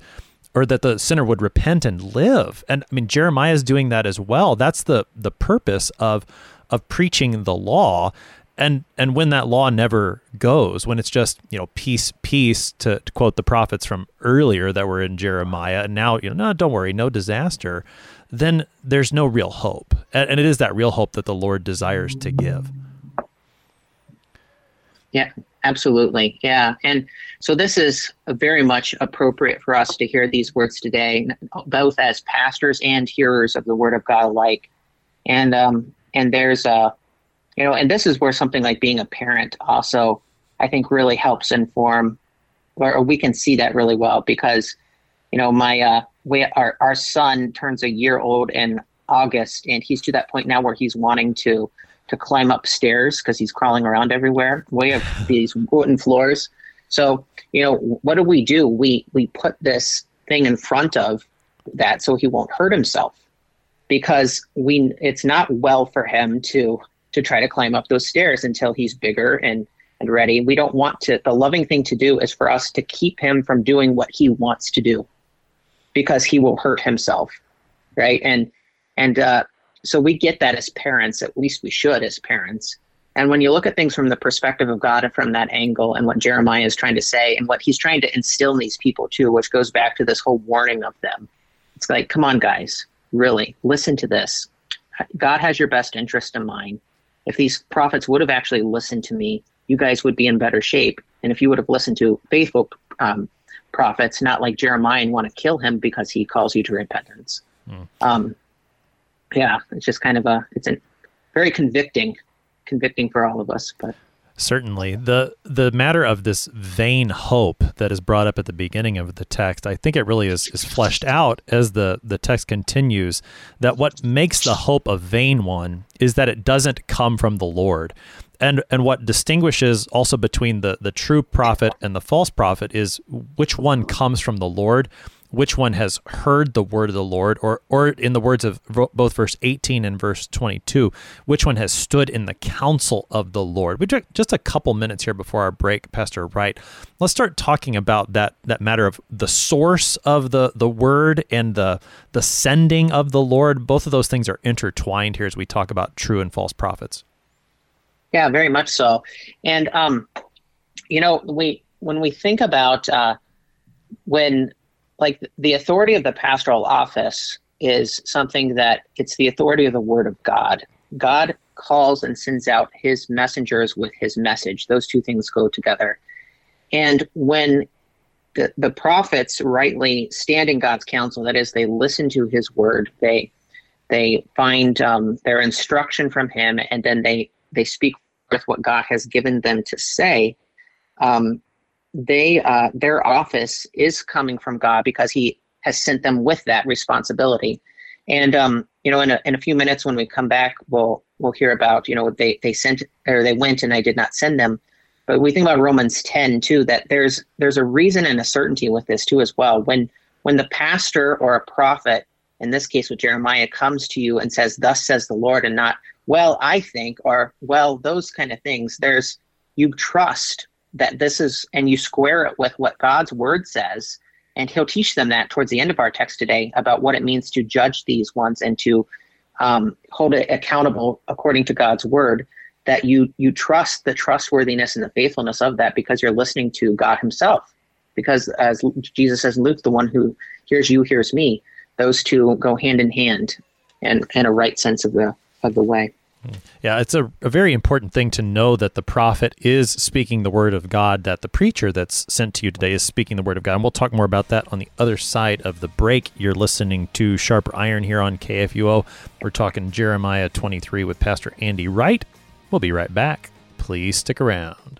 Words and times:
or 0.53 0.65
that 0.65 0.81
the 0.81 0.97
sinner 0.97 1.23
would 1.23 1.41
repent 1.41 1.85
and 1.85 2.15
live. 2.15 2.63
And 2.67 2.83
I 2.91 2.95
mean 2.95 3.07
Jeremiah 3.07 3.53
is 3.53 3.63
doing 3.63 3.89
that 3.89 4.05
as 4.05 4.19
well. 4.19 4.55
That's 4.55 4.83
the 4.83 5.05
the 5.15 5.31
purpose 5.31 5.91
of 5.99 6.25
of 6.69 6.87
preaching 6.89 7.43
the 7.43 7.55
law. 7.55 8.11
And 8.57 8.85
and 8.97 9.15
when 9.15 9.29
that 9.29 9.47
law 9.47 9.69
never 9.69 10.23
goes, 10.39 10.87
when 10.87 10.97
it's 10.97 11.11
just, 11.11 11.39
you 11.51 11.59
know, 11.59 11.67
peace, 11.75 12.11
peace 12.23 12.71
to, 12.79 12.99
to 13.01 13.11
quote 13.11 13.35
the 13.35 13.43
prophets 13.43 13.85
from 13.85 14.07
earlier 14.21 14.73
that 14.73 14.87
were 14.87 15.01
in 15.01 15.15
Jeremiah, 15.17 15.83
and 15.83 15.93
now, 15.93 16.17
you 16.23 16.29
know, 16.29 16.47
no, 16.47 16.53
don't 16.53 16.71
worry, 16.71 16.91
no 16.91 17.09
disaster, 17.09 17.85
then 18.31 18.65
there's 18.83 19.13
no 19.13 19.25
real 19.25 19.49
hope. 19.49 19.95
And, 20.13 20.39
it 20.39 20.45
is 20.45 20.57
that 20.57 20.75
real 20.75 20.91
hope 20.91 21.13
that 21.13 21.25
the 21.25 21.35
Lord 21.35 21.63
desires 21.63 22.15
to 22.15 22.31
give. 22.31 22.69
Yeah, 25.11 25.31
absolutely. 25.63 26.39
Yeah. 26.43 26.75
And 26.83 27.07
so 27.39 27.55
this 27.55 27.77
is 27.77 28.11
very 28.27 28.63
much 28.63 28.93
appropriate 28.99 29.61
for 29.61 29.75
us 29.75 29.95
to 29.97 30.05
hear 30.05 30.27
these 30.27 30.53
words 30.53 30.79
today, 30.79 31.27
both 31.65 31.97
as 31.99 32.21
pastors 32.21 32.79
and 32.83 33.07
hearers 33.07 33.55
of 33.55 33.65
the 33.65 33.75
word 33.75 33.93
of 33.93 34.03
God 34.05 34.25
alike. 34.25 34.69
And 35.25 35.53
um, 35.55 35.93
and 36.13 36.33
there's 36.33 36.65
a, 36.65 36.93
you 37.55 37.63
know, 37.63 37.73
and 37.73 37.89
this 37.89 38.05
is 38.05 38.19
where 38.19 38.31
something 38.31 38.63
like 38.63 38.79
being 38.79 38.99
a 38.99 39.05
parent 39.05 39.55
also, 39.61 40.21
I 40.59 40.67
think, 40.67 40.91
really 40.91 41.15
helps 41.15 41.51
inform, 41.51 42.17
or, 42.75 43.01
we 43.01 43.17
can 43.17 43.33
see 43.33 43.55
that 43.55 43.75
really 43.75 43.95
well 43.95 44.21
because, 44.21 44.75
you 45.31 45.37
know, 45.37 45.51
my 45.51 45.79
uh, 45.79 46.01
we 46.23 46.45
our 46.55 46.77
our 46.79 46.95
son 46.95 47.51
turns 47.51 47.83
a 47.83 47.89
year 47.89 48.19
old 48.19 48.49
in 48.51 48.81
August, 49.09 49.65
and 49.67 49.83
he's 49.83 50.01
to 50.03 50.11
that 50.11 50.29
point 50.29 50.47
now 50.47 50.61
where 50.61 50.73
he's 50.73 50.95
wanting 50.95 51.33
to 51.35 51.69
to 52.07 52.17
climb 52.17 52.51
upstairs 52.51 53.21
because 53.21 53.37
he's 53.37 53.51
crawling 53.51 53.85
around 53.85 54.11
everywhere. 54.11 54.65
We 54.71 54.91
have 54.91 55.03
these 55.27 55.55
wooden 55.55 55.97
floors. 55.97 56.49
So, 56.89 57.25
you 57.51 57.61
know, 57.61 57.75
what 58.01 58.15
do 58.15 58.23
we 58.23 58.43
do? 58.43 58.67
We 58.67 59.05
we 59.13 59.27
put 59.27 59.55
this 59.61 60.05
thing 60.27 60.45
in 60.45 60.57
front 60.57 60.95
of 60.95 61.23
that 61.73 62.01
so 62.01 62.15
he 62.15 62.27
won't 62.27 62.51
hurt 62.57 62.71
himself 62.71 63.13
because 63.89 64.45
we 64.55 64.93
it's 65.01 65.25
not 65.25 65.51
well 65.51 65.85
for 65.85 66.05
him 66.05 66.41
to 66.41 66.79
to 67.11 67.21
try 67.21 67.41
to 67.41 67.47
climb 67.47 67.75
up 67.75 67.87
those 67.87 68.07
stairs 68.07 68.43
until 68.43 68.73
he's 68.73 68.93
bigger 68.93 69.35
and 69.35 69.67
and 69.99 70.09
ready. 70.09 70.39
We 70.39 70.55
don't 70.55 70.75
want 70.75 71.01
to 71.01 71.19
the 71.25 71.33
loving 71.33 71.65
thing 71.65 71.83
to 71.83 71.95
do 71.95 72.19
is 72.19 72.33
for 72.33 72.49
us 72.49 72.71
to 72.71 72.81
keep 72.81 73.19
him 73.19 73.43
from 73.43 73.63
doing 73.63 73.95
what 73.95 74.09
he 74.13 74.29
wants 74.29 74.71
to 74.71 74.81
do 74.81 75.05
because 76.01 76.23
he 76.23 76.37
will 76.37 76.57
hurt 76.57 76.79
himself. 76.79 77.31
Right? 77.95 78.21
And 78.23 78.51
and 78.97 79.17
uh 79.17 79.43
so 79.83 79.99
we 79.99 80.13
get 80.15 80.39
that 80.41 80.55
as 80.55 80.69
parents, 80.69 81.23
at 81.23 81.35
least 81.35 81.63
we 81.63 81.71
should 81.71 82.03
as 82.03 82.19
parents. 82.19 82.77
And 83.15 83.31
when 83.31 83.41
you 83.41 83.51
look 83.51 83.65
at 83.65 83.75
things 83.75 83.95
from 83.95 84.09
the 84.09 84.15
perspective 84.27 84.69
of 84.69 84.79
God 84.79 85.03
and 85.03 85.13
from 85.13 85.31
that 85.31 85.49
angle, 85.51 85.95
and 85.95 86.05
what 86.05 86.19
Jeremiah 86.19 86.65
is 86.65 86.75
trying 86.75 86.93
to 86.93 87.01
say, 87.01 87.35
and 87.35 87.47
what 87.47 87.63
he's 87.63 87.79
trying 87.79 88.01
to 88.01 88.15
instill 88.15 88.53
in 88.53 88.59
these 88.59 88.77
people 88.77 89.07
too, 89.07 89.31
which 89.31 89.49
goes 89.49 89.71
back 89.71 89.95
to 89.95 90.05
this 90.05 90.19
whole 90.19 90.37
warning 90.39 90.83
of 90.83 90.93
them, 91.01 91.27
it's 91.75 91.89
like, 91.89 92.09
come 92.09 92.23
on, 92.23 92.37
guys, 92.37 92.85
really, 93.11 93.55
listen 93.63 93.95
to 93.97 94.07
this. 94.07 94.47
God 95.15 95.39
has 95.39 95.57
your 95.57 95.67
best 95.67 95.95
interest 95.95 96.35
in 96.35 96.45
mind. 96.45 96.79
If 97.25 97.37
these 97.37 97.63
prophets 97.71 98.07
would 98.07 98.21
have 98.21 98.29
actually 98.29 98.61
listened 98.61 99.03
to 99.05 99.15
me, 99.15 99.43
you 99.67 99.77
guys 99.77 100.03
would 100.03 100.15
be 100.15 100.27
in 100.27 100.37
better 100.37 100.61
shape. 100.61 101.01
And 101.23 101.31
if 101.31 101.41
you 101.41 101.49
would 101.49 101.57
have 101.57 101.69
listened 101.69 101.97
to 101.97 102.19
faithful 102.29 102.69
um, 102.99 103.29
prophets, 103.77 104.23
not 104.23 104.41
like 104.41 104.55
Jeremiah 104.57 105.03
and 105.03 105.11
want 105.11 105.27
to 105.27 105.33
kill 105.39 105.59
him 105.59 105.77
because 105.77 106.09
he 106.09 106.25
calls 106.25 106.55
you 106.55 106.63
to 106.63 106.73
repentance. 106.73 107.41
Mm. 107.69 107.87
Um, 108.01 108.35
yeah, 109.35 109.59
it's 109.71 109.85
just 109.85 110.01
kind 110.01 110.17
of 110.17 110.25
a, 110.25 110.45
it's 110.53 110.67
a 110.67 110.77
very 111.35 111.51
convicting 111.51 112.17
convicting 112.65 113.07
for 113.07 113.25
all 113.27 113.39
of 113.39 113.51
us. 113.51 113.73
But 113.77 113.93
certainly 114.37 114.95
the 114.95 115.35
the 115.43 115.71
matter 115.71 116.03
of 116.03 116.23
this 116.23 116.47
vain 116.53 117.09
hope 117.09 117.63
that 117.77 117.91
is 117.91 117.99
brought 117.99 118.27
up 118.27 118.39
at 118.39 118.45
the 118.45 118.53
beginning 118.53 118.97
of 118.97 119.15
the 119.15 119.25
text, 119.25 119.67
I 119.67 119.75
think 119.75 119.95
it 119.95 120.03
really 120.03 120.27
is 120.27 120.47
is 120.49 120.63
fleshed 120.63 121.03
out 121.03 121.41
as 121.47 121.73
the 121.73 121.99
the 122.03 122.17
text 122.17 122.47
continues. 122.47 123.21
That 123.59 123.77
what 123.77 124.03
makes 124.03 124.43
the 124.43 124.53
hope 124.53 124.87
a 124.87 124.97
vain 124.97 125.43
one 125.43 125.85
is 125.99 126.13
that 126.13 126.29
it 126.29 126.43
doesn't 126.43 126.87
come 126.87 127.17
from 127.17 127.37
the 127.37 127.45
Lord. 127.45 127.93
And, 128.39 128.63
and 128.69 128.83
what 128.83 129.03
distinguishes 129.03 129.87
also 129.87 130.15
between 130.15 130.61
the, 130.61 130.77
the 130.79 130.91
true 130.91 131.23
prophet 131.23 131.73
and 131.81 131.95
the 131.95 132.01
false 132.01 132.29
prophet 132.29 132.73
is 132.75 133.01
which 133.35 133.57
one 133.57 133.83
comes 133.83 134.19
from 134.19 134.37
the 134.37 134.47
Lord 134.47 134.89
which 135.29 135.57
one 135.57 135.73
has 135.73 135.99
heard 136.07 136.53
the 136.53 136.63
word 136.63 136.89
of 136.89 136.93
the 136.93 137.03
Lord, 137.03 137.37
or, 137.41 137.61
or 137.69 137.89
in 137.89 138.13
the 138.13 138.21
words 138.21 138.45
of 138.45 138.61
both 138.93 139.13
verse 139.13 139.35
18 139.41 139.83
and 139.83 139.99
verse 139.99 140.27
22, 140.27 140.91
which 141.25 141.45
one 141.45 141.57
has 141.57 141.71
stood 141.71 142.09
in 142.09 142.25
the 142.25 142.33
counsel 142.33 143.07
of 143.11 143.33
the 143.33 143.43
Lord. 143.43 143.79
We 143.79 143.87
took 143.87 144.11
just 144.13 144.31
a 144.31 144.37
couple 144.37 144.73
minutes 144.73 145.03
here 145.03 145.13
before 145.13 145.41
our 145.41 145.51
break, 145.51 145.91
Pastor 145.91 146.27
Wright. 146.27 146.57
Let's 146.99 147.11
start 147.11 147.37
talking 147.37 147.75
about 147.75 148.13
that 148.13 148.35
that 148.45 148.61
matter 148.61 148.85
of 148.85 148.99
the 149.09 149.27
source 149.27 149.97
of 149.97 150.31
the 150.31 150.51
the 150.55 150.69
word 150.69 151.25
and 151.29 151.55
the 151.55 151.79
the 152.13 152.21
sending 152.21 152.91
of 152.91 153.11
the 153.11 153.21
Lord. 153.21 153.67
Both 153.67 153.85
of 153.85 153.91
those 153.91 154.07
things 154.07 154.29
are 154.29 154.39
intertwined 154.43 155.17
here 155.17 155.25
as 155.25 155.35
we 155.35 155.45
talk 155.45 155.71
about 155.71 155.95
true 155.95 156.21
and 156.21 156.31
false 156.31 156.53
prophets. 156.53 157.03
Yeah, 158.13 158.29
very 158.29 158.49
much 158.49 158.69
so. 158.69 159.03
And 159.43 159.69
um, 159.69 160.07
you 160.89 161.01
know, 161.01 161.21
we 161.25 161.63
when 161.79 161.99
we 161.99 162.11
think 162.11 162.41
about 162.41 162.87
uh, 162.89 163.17
when 164.05 164.53
like 164.99 165.21
the 165.37 165.53
authority 165.53 165.95
of 165.95 166.03
the 166.03 166.11
pastoral 166.11 166.65
office 166.65 167.37
is 167.59 168.01
something 168.05 168.55
that 168.55 168.81
it's 168.95 169.15
the 169.15 169.27
authority 169.27 169.65
of 169.65 169.73
the 169.73 169.81
word 169.81 170.07
of 170.07 170.21
God. 170.23 170.65
God 170.97 171.35
calls 171.55 172.03
and 172.03 172.17
sends 172.17 172.47
out 172.47 172.69
his 172.73 173.09
messengers 173.09 173.75
with 173.75 173.91
his 173.99 174.17
message. 174.17 174.67
Those 174.67 174.87
two 174.87 175.01
things 175.01 175.29
go 175.29 175.47
together. 175.47 175.99
And 176.71 177.07
when 177.13 177.67
the, 178.35 178.53
the 178.57 178.69
prophets 178.69 179.41
rightly 179.41 180.09
stand 180.11 180.49
in 180.49 180.59
God's 180.59 180.85
counsel, 180.85 181.23
that 181.23 181.35
is, 181.35 181.51
they 181.51 181.65
listen 181.65 182.09
to 182.09 182.27
his 182.27 182.51
word, 182.55 182.91
they 182.99 183.31
they 183.89 184.25
find 184.35 184.81
um, 184.81 185.17
their 185.23 185.39
instruction 185.39 186.09
from 186.09 186.27
him, 186.29 186.59
and 186.69 186.83
then 186.83 187.03
they 187.03 187.29
they 187.53 187.63
speak 187.63 187.95
with 188.31 188.43
what 188.45 188.61
God 188.61 188.83
has 188.89 189.05
given 189.05 189.41
them 189.41 189.63
to 189.63 189.77
say. 189.77 190.35
Um, 190.99 191.41
they 191.97 192.41
uh, 192.41 192.69
their 192.75 193.05
office 193.05 193.65
is 193.73 194.03
coming 194.03 194.37
from 194.37 194.59
God 194.59 194.83
because 194.83 195.11
He 195.11 195.39
has 195.61 195.81
sent 195.81 196.03
them 196.03 196.23
with 196.23 196.43
that 196.45 196.65
responsibility. 196.67 197.59
And 198.07 198.35
um, 198.35 198.67
you 198.83 198.91
know, 198.91 199.01
in 199.01 199.11
a, 199.11 199.19
in 199.25 199.35
a 199.35 199.41
few 199.41 199.55
minutes 199.55 199.83
when 199.83 199.95
we 199.95 200.05
come 200.05 200.27
back, 200.27 200.55
we'll 200.69 201.03
we'll 201.17 201.31
hear 201.31 201.51
about 201.51 201.87
you 201.87 201.95
know 201.95 202.11
they 202.11 202.39
they 202.43 202.53
sent 202.53 202.83
or 203.07 203.23
they 203.23 203.33
went 203.33 203.63
and 203.63 203.73
I 203.73 203.81
did 203.81 203.95
not 203.95 204.13
send 204.13 204.39
them. 204.39 204.61
But 205.07 205.21
we 205.21 205.31
think 205.31 205.45
about 205.45 205.59
Romans 205.59 206.03
ten 206.03 206.39
too 206.39 206.63
that 206.65 206.87
there's 206.89 207.25
there's 207.39 207.57
a 207.57 207.65
reason 207.65 208.05
and 208.05 208.19
a 208.19 208.23
certainty 208.23 208.69
with 208.69 208.85
this 208.85 209.03
too 209.03 209.19
as 209.19 209.35
well. 209.35 209.63
When 209.63 209.89
when 210.21 210.37
the 210.37 210.47
pastor 210.51 211.17
or 211.17 211.35
a 211.35 211.51
prophet, 211.51 212.05
in 212.39 212.51
this 212.51 212.67
case 212.67 212.91
with 212.91 212.99
Jeremiah, 212.99 213.47
comes 213.47 213.87
to 213.89 214.01
you 214.01 214.19
and 214.19 214.31
says, 214.31 214.55
"Thus 214.57 214.85
says 214.85 215.07
the 215.07 215.15
Lord," 215.15 215.45
and 215.45 215.55
not 215.55 215.77
"Well, 216.05 216.37
I 216.41 216.59
think," 216.59 216.99
or 217.03 217.33
"Well, 217.41 217.77
those 217.77 218.11
kind 218.11 218.31
of 218.31 218.39
things. 218.41 218.77
There's 218.77 219.17
you 219.55 219.73
trust 219.73 220.47
that 220.73 220.99
this 220.99 221.19
is, 221.19 221.45
and 221.53 221.69
you 221.69 221.77
square 221.77 222.25
it 222.25 222.37
with 222.37 222.53
what 222.57 222.77
God's 222.77 223.13
word 223.13 223.47
says, 223.47 223.99
and 224.35 224.49
he'll 224.49 224.65
teach 224.65 224.95
them 224.95 225.09
that 225.09 225.29
towards 225.29 225.49
the 225.49 225.59
end 225.59 225.71
of 225.71 225.79
our 225.79 225.89
text 225.89 226.19
today 226.19 226.51
about 226.55 226.81
what 226.81 226.95
it 226.95 227.03
means 227.03 227.31
to 227.31 227.43
judge 227.43 227.85
these 227.85 228.15
ones 228.15 228.41
and 228.41 228.57
to 228.59 228.85
um, 229.39 229.75
hold 229.91 230.13
it 230.13 230.29
accountable 230.29 231.01
according 231.07 231.45
to 231.45 231.53
God's 231.53 231.85
word. 231.85 232.27
That 232.65 232.83
you 232.83 233.13
you 233.17 233.31
trust 233.31 233.85
the 233.85 233.93
trustworthiness 233.93 234.75
and 234.75 234.83
the 234.83 234.89
faithfulness 234.89 235.41
of 235.41 235.55
that 235.55 235.73
because 235.73 236.01
you're 236.01 236.11
listening 236.11 236.51
to 236.51 236.73
God 236.73 236.99
Himself. 236.99 237.53
Because 237.95 238.27
as 238.39 238.61
Jesus 238.93 239.21
says 239.21 239.37
in 239.37 239.43
Luke, 239.43 239.63
the 239.63 239.71
one 239.71 239.87
who 239.87 240.15
hears 240.45 240.69
you 240.69 240.81
hears 240.81 241.13
me. 241.13 241.41
Those 241.77 242.03
two 242.03 242.35
go 242.35 242.55
hand 242.55 242.81
in 242.81 242.91
hand, 242.91 243.37
and 243.81 244.05
and 244.13 244.27
a 244.27 244.31
right 244.31 244.59
sense 244.59 244.83
of 244.83 244.93
the 244.93 245.15
of 245.43 245.55
the 245.55 245.63
way. 245.63 245.93
Yeah, 246.61 246.79
it's 246.79 246.93
a, 246.93 247.11
a, 247.21 247.29
very 247.29 247.53
important 247.53 247.93
thing 247.93 248.11
to 248.11 248.21
know 248.21 248.55
that 248.55 248.75
the 248.75 248.81
prophet 248.81 249.35
is 249.39 249.71
speaking 249.71 250.23
the 250.23 250.29
word 250.29 250.53
of 250.53 250.69
God, 250.69 251.03
that 251.03 251.21
the 251.21 251.27
preacher 251.27 251.71
that's 251.71 252.05
sent 252.11 252.33
to 252.35 252.45
you 252.45 252.51
today 252.51 252.73
is 252.73 252.83
speaking 252.83 253.17
the 253.17 253.23
word 253.23 253.37
of 253.37 253.43
God. 253.43 253.55
And 253.55 253.63
we'll 253.63 253.71
talk 253.71 253.93
more 253.93 254.05
about 254.05 254.29
that 254.29 254.51
on 254.51 254.59
the 254.59 254.69
other 254.77 254.97
side 254.97 255.41
of 255.43 255.59
the 255.59 255.67
break. 255.67 256.11
You're 256.17 256.33
listening 256.33 256.87
to 256.93 257.17
Sharper 257.17 257.55
Iron 257.55 257.83
here 257.83 258.01
on 258.01 258.17
KFUO. 258.17 258.85
We're 259.21 259.29
talking 259.29 259.71
Jeremiah 259.71 260.29
23 260.29 260.83
with 260.83 260.99
Pastor 260.99 261.33
Andy 261.39 261.67
Wright. 261.67 262.03
We'll 262.51 262.59
be 262.59 262.71
right 262.71 262.93
back. 262.93 263.29
Please 263.57 263.97
stick 263.97 264.21
around. 264.21 264.79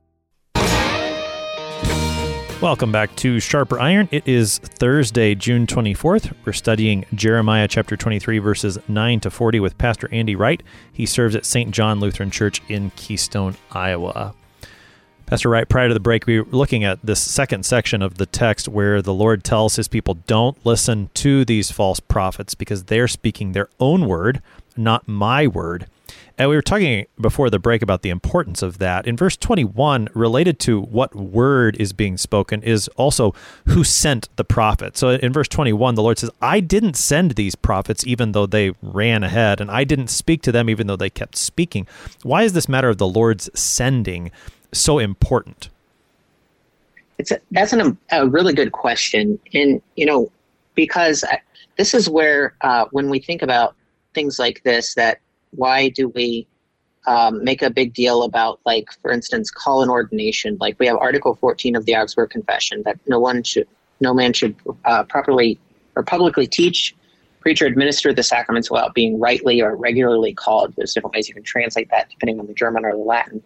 Welcome 2.61 2.91
back 2.91 3.15
to 3.15 3.39
Sharper 3.39 3.79
Iron. 3.79 4.07
It 4.11 4.27
is 4.27 4.59
Thursday, 4.59 5.33
June 5.33 5.65
24th. 5.65 6.31
We're 6.45 6.53
studying 6.53 7.05
Jeremiah 7.11 7.67
chapter 7.67 7.97
23, 7.97 8.37
verses 8.37 8.77
9 8.87 9.19
to 9.21 9.31
40 9.31 9.59
with 9.59 9.79
Pastor 9.79 10.07
Andy 10.11 10.35
Wright. 10.35 10.61
He 10.93 11.07
serves 11.07 11.35
at 11.35 11.43
St. 11.43 11.71
John 11.71 11.99
Lutheran 11.99 12.29
Church 12.29 12.61
in 12.69 12.91
Keystone, 12.91 13.55
Iowa. 13.71 14.35
Pastor 15.25 15.49
Wright, 15.49 15.67
prior 15.67 15.87
to 15.87 15.95
the 15.95 15.99
break, 15.99 16.27
we 16.27 16.39
were 16.39 16.45
looking 16.51 16.83
at 16.83 17.03
this 17.03 17.19
second 17.19 17.65
section 17.65 18.03
of 18.03 18.19
the 18.19 18.27
text 18.27 18.67
where 18.67 19.01
the 19.01 19.13
Lord 19.13 19.43
tells 19.43 19.75
his 19.75 19.87
people, 19.87 20.13
Don't 20.27 20.63
listen 20.63 21.09
to 21.15 21.43
these 21.43 21.71
false 21.71 21.99
prophets 21.99 22.53
because 22.53 22.83
they're 22.83 23.07
speaking 23.07 23.53
their 23.53 23.69
own 23.79 24.05
word, 24.05 24.39
not 24.77 25.07
my 25.07 25.47
word. 25.47 25.87
And 26.37 26.49
we 26.49 26.55
were 26.55 26.61
talking 26.61 27.05
before 27.19 27.49
the 27.49 27.59
break 27.59 27.81
about 27.81 28.01
the 28.01 28.09
importance 28.09 28.61
of 28.61 28.79
that. 28.79 29.05
In 29.05 29.15
verse 29.15 29.37
21, 29.37 30.09
related 30.13 30.59
to 30.61 30.81
what 30.81 31.15
word 31.15 31.75
is 31.79 31.93
being 31.93 32.17
spoken, 32.17 32.63
is 32.63 32.87
also 32.89 33.33
who 33.67 33.83
sent 33.83 34.29
the 34.37 34.43
prophet. 34.43 34.97
So 34.97 35.09
in 35.09 35.33
verse 35.33 35.47
21, 35.47 35.95
the 35.95 36.03
Lord 36.03 36.19
says, 36.19 36.31
I 36.41 36.59
didn't 36.59 36.95
send 36.95 37.31
these 37.31 37.55
prophets 37.55 38.05
even 38.07 38.31
though 38.31 38.45
they 38.45 38.71
ran 38.81 39.23
ahead, 39.23 39.61
and 39.61 39.69
I 39.69 39.83
didn't 39.83 40.07
speak 40.07 40.41
to 40.43 40.51
them 40.51 40.69
even 40.69 40.87
though 40.87 40.95
they 40.95 41.09
kept 41.09 41.35
speaking. 41.35 41.87
Why 42.23 42.43
is 42.43 42.53
this 42.53 42.69
matter 42.69 42.89
of 42.89 42.97
the 42.97 43.07
Lord's 43.07 43.49
sending 43.59 44.31
so 44.71 44.99
important? 44.99 45.69
It's 47.17 47.31
a, 47.31 47.39
that's 47.51 47.73
an, 47.73 47.97
a 48.11 48.27
really 48.27 48.53
good 48.53 48.71
question. 48.71 49.37
And, 49.53 49.81
you 49.95 50.05
know, 50.05 50.31
because 50.73 51.23
this 51.77 51.93
is 51.93 52.09
where, 52.09 52.55
uh, 52.61 52.85
when 52.91 53.09
we 53.09 53.19
think 53.19 53.41
about 53.41 53.75
things 54.13 54.39
like 54.39 54.63
this, 54.63 54.95
that 54.95 55.19
why 55.51 55.89
do 55.89 56.09
we 56.09 56.47
um, 57.07 57.43
make 57.43 57.61
a 57.61 57.69
big 57.69 57.93
deal 57.93 58.23
about, 58.23 58.59
like, 58.65 58.89
for 59.01 59.11
instance, 59.11 59.49
call 59.51 59.81
an 59.81 59.89
ordination? 59.89 60.57
Like 60.59 60.79
we 60.79 60.87
have 60.87 60.97
Article 60.97 61.35
14 61.35 61.75
of 61.75 61.85
the 61.85 61.95
Augsburg 61.95 62.29
Confession 62.29 62.83
that 62.85 62.99
no 63.07 63.19
one 63.19 63.43
should, 63.43 63.67
no 63.99 64.13
man 64.13 64.33
should 64.33 64.55
uh, 64.85 65.03
properly 65.03 65.59
or 65.95 66.03
publicly 66.03 66.47
teach, 66.47 66.95
preach, 67.39 67.61
or 67.61 67.65
administer 67.65 68.13
the 68.13 68.23
sacraments 68.23 68.71
without 68.71 68.93
being 68.93 69.19
rightly 69.19 69.61
or 69.61 69.75
regularly 69.75 70.33
called. 70.33 70.73
There's 70.77 70.93
different 70.93 71.15
ways 71.15 71.27
you 71.27 71.33
can 71.33 71.43
translate 71.43 71.89
that 71.91 72.09
depending 72.09 72.39
on 72.39 72.47
the 72.47 72.53
German 72.53 72.85
or 72.85 72.93
the 72.93 72.97
Latin. 72.97 73.43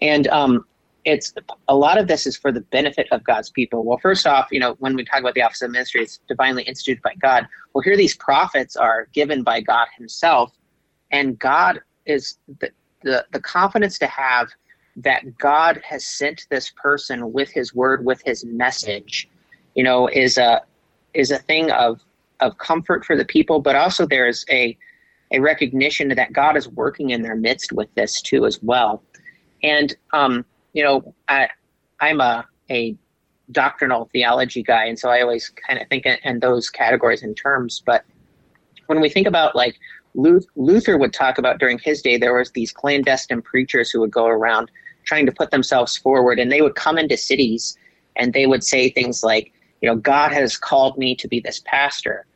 And 0.00 0.26
um, 0.28 0.64
it's 1.04 1.34
a 1.68 1.76
lot 1.76 1.98
of 1.98 2.08
this 2.08 2.26
is 2.26 2.36
for 2.36 2.50
the 2.50 2.60
benefit 2.60 3.06
of 3.10 3.22
God's 3.24 3.50
people. 3.50 3.84
Well, 3.84 3.98
first 3.98 4.26
off, 4.26 4.48
you 4.50 4.60
know, 4.60 4.74
when 4.78 4.96
we 4.96 5.04
talk 5.04 5.20
about 5.20 5.34
the 5.34 5.42
office 5.42 5.62
of 5.62 5.70
ministry, 5.70 6.02
it's 6.02 6.20
divinely 6.28 6.62
instituted 6.62 7.02
by 7.02 7.14
God. 7.20 7.46
Well, 7.72 7.82
here 7.82 7.96
these 7.96 8.16
prophets 8.16 8.76
are 8.76 9.08
given 9.12 9.42
by 9.42 9.60
God 9.60 9.88
Himself 9.96 10.52
and 11.14 11.38
God 11.38 11.80
is 12.06 12.38
the, 12.58 12.70
the, 13.02 13.24
the 13.30 13.40
confidence 13.40 14.00
to 14.00 14.08
have 14.08 14.48
that 14.96 15.38
God 15.38 15.80
has 15.84 16.04
sent 16.04 16.46
this 16.50 16.70
person 16.70 17.32
with 17.32 17.50
his 17.50 17.72
word, 17.72 18.04
with 18.04 18.20
his 18.24 18.44
message, 18.44 19.28
you 19.76 19.84
know, 19.84 20.08
is 20.08 20.38
a 20.38 20.62
is 21.14 21.30
a 21.30 21.38
thing 21.38 21.70
of 21.70 22.00
of 22.40 22.58
comfort 22.58 23.04
for 23.04 23.16
the 23.16 23.24
people, 23.24 23.60
but 23.60 23.76
also 23.76 24.06
there's 24.06 24.44
a 24.50 24.76
a 25.30 25.38
recognition 25.38 26.08
that 26.08 26.32
God 26.32 26.56
is 26.56 26.66
working 26.68 27.10
in 27.10 27.22
their 27.22 27.36
midst 27.36 27.72
with 27.72 27.94
this 27.94 28.20
too 28.20 28.44
as 28.44 28.60
well. 28.60 29.00
And 29.62 29.94
um, 30.12 30.44
you 30.72 30.82
know, 30.82 31.14
I 31.28 31.48
I'm 32.00 32.20
a 32.20 32.44
a 32.70 32.96
doctrinal 33.52 34.08
theology 34.12 34.64
guy, 34.64 34.86
and 34.86 34.98
so 34.98 35.10
I 35.10 35.20
always 35.20 35.48
kind 35.64 35.80
of 35.80 35.88
think 35.88 36.06
in, 36.06 36.18
in 36.24 36.40
those 36.40 36.70
categories 36.70 37.22
and 37.22 37.36
terms. 37.36 37.84
But 37.86 38.04
when 38.86 39.00
we 39.00 39.08
think 39.08 39.28
about 39.28 39.54
like 39.54 39.76
Luther 40.14 40.96
would 40.96 41.12
talk 41.12 41.38
about 41.38 41.58
during 41.58 41.78
his 41.78 42.00
day, 42.00 42.16
there 42.16 42.34
was 42.34 42.50
these 42.52 42.72
clandestine 42.72 43.42
preachers 43.42 43.90
who 43.90 44.00
would 44.00 44.12
go 44.12 44.26
around 44.26 44.70
trying 45.04 45.26
to 45.26 45.32
put 45.32 45.50
themselves 45.50 45.96
forward, 45.96 46.38
and 46.38 46.50
they 46.50 46.62
would 46.62 46.76
come 46.76 46.98
into 46.98 47.16
cities 47.16 47.76
and 48.16 48.32
they 48.32 48.46
would 48.46 48.64
say 48.64 48.88
things 48.88 49.22
like, 49.22 49.52
you 49.82 49.88
know, 49.88 49.96
God 49.96 50.32
has 50.32 50.56
called 50.56 50.96
me 50.96 51.14
to 51.16 51.28
be 51.28 51.40
this 51.40 51.60
pastor 51.66 52.26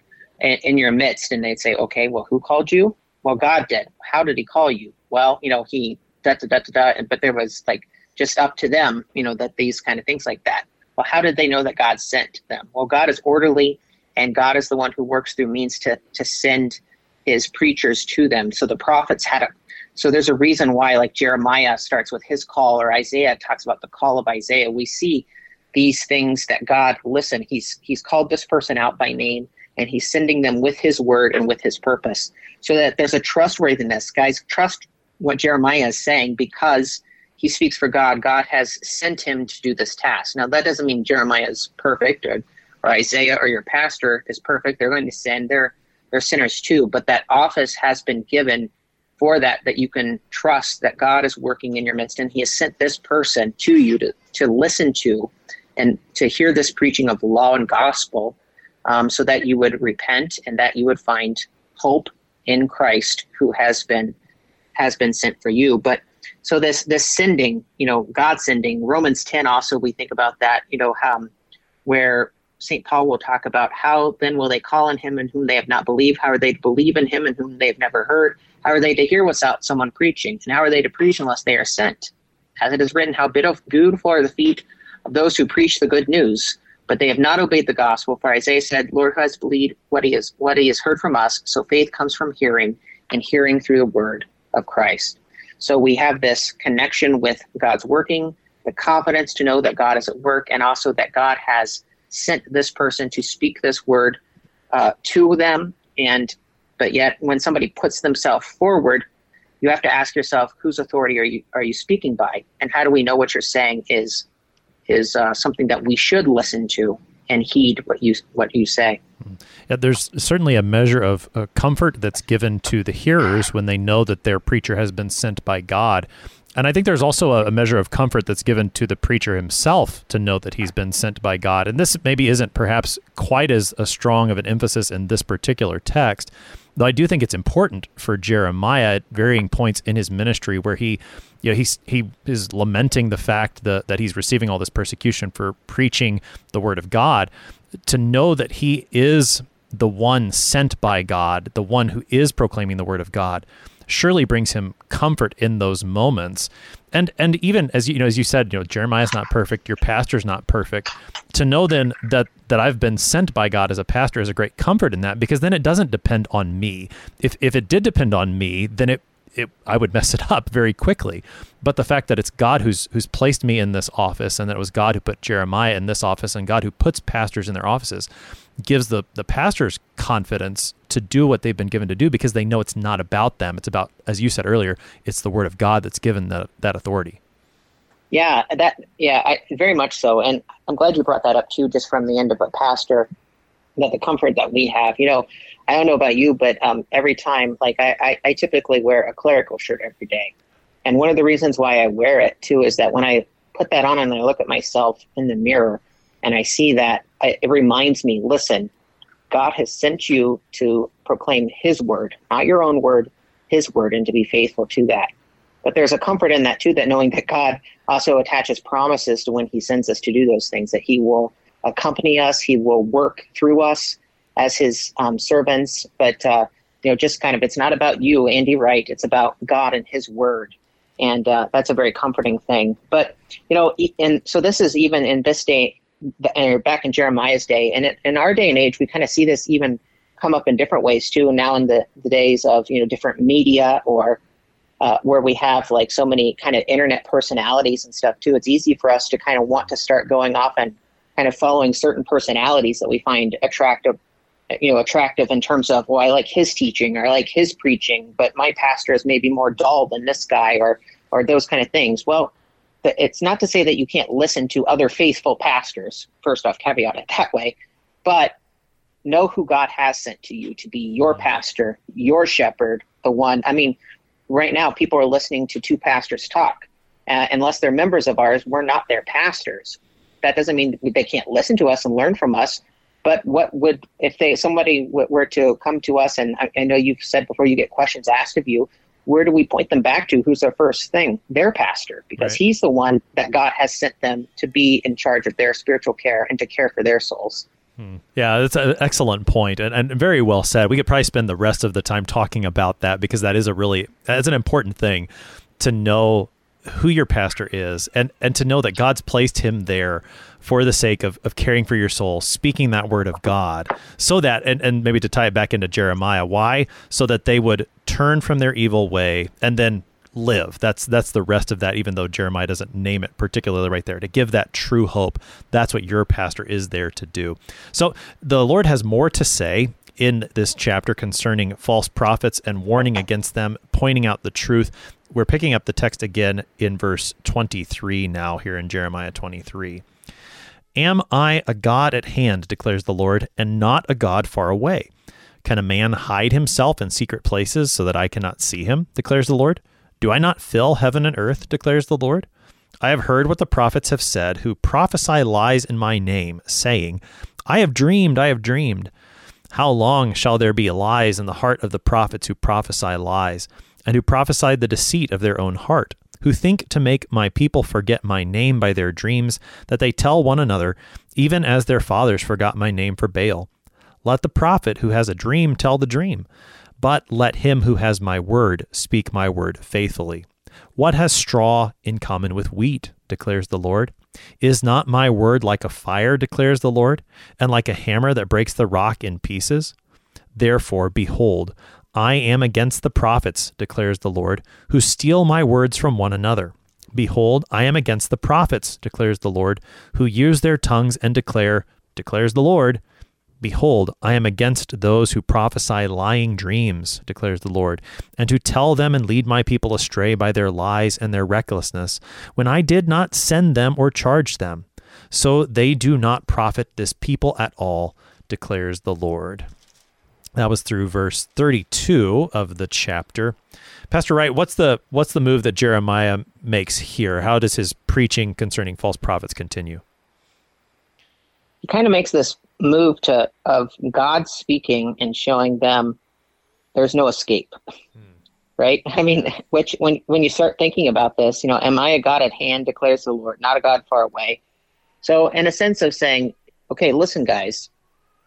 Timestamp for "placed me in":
173.06-173.72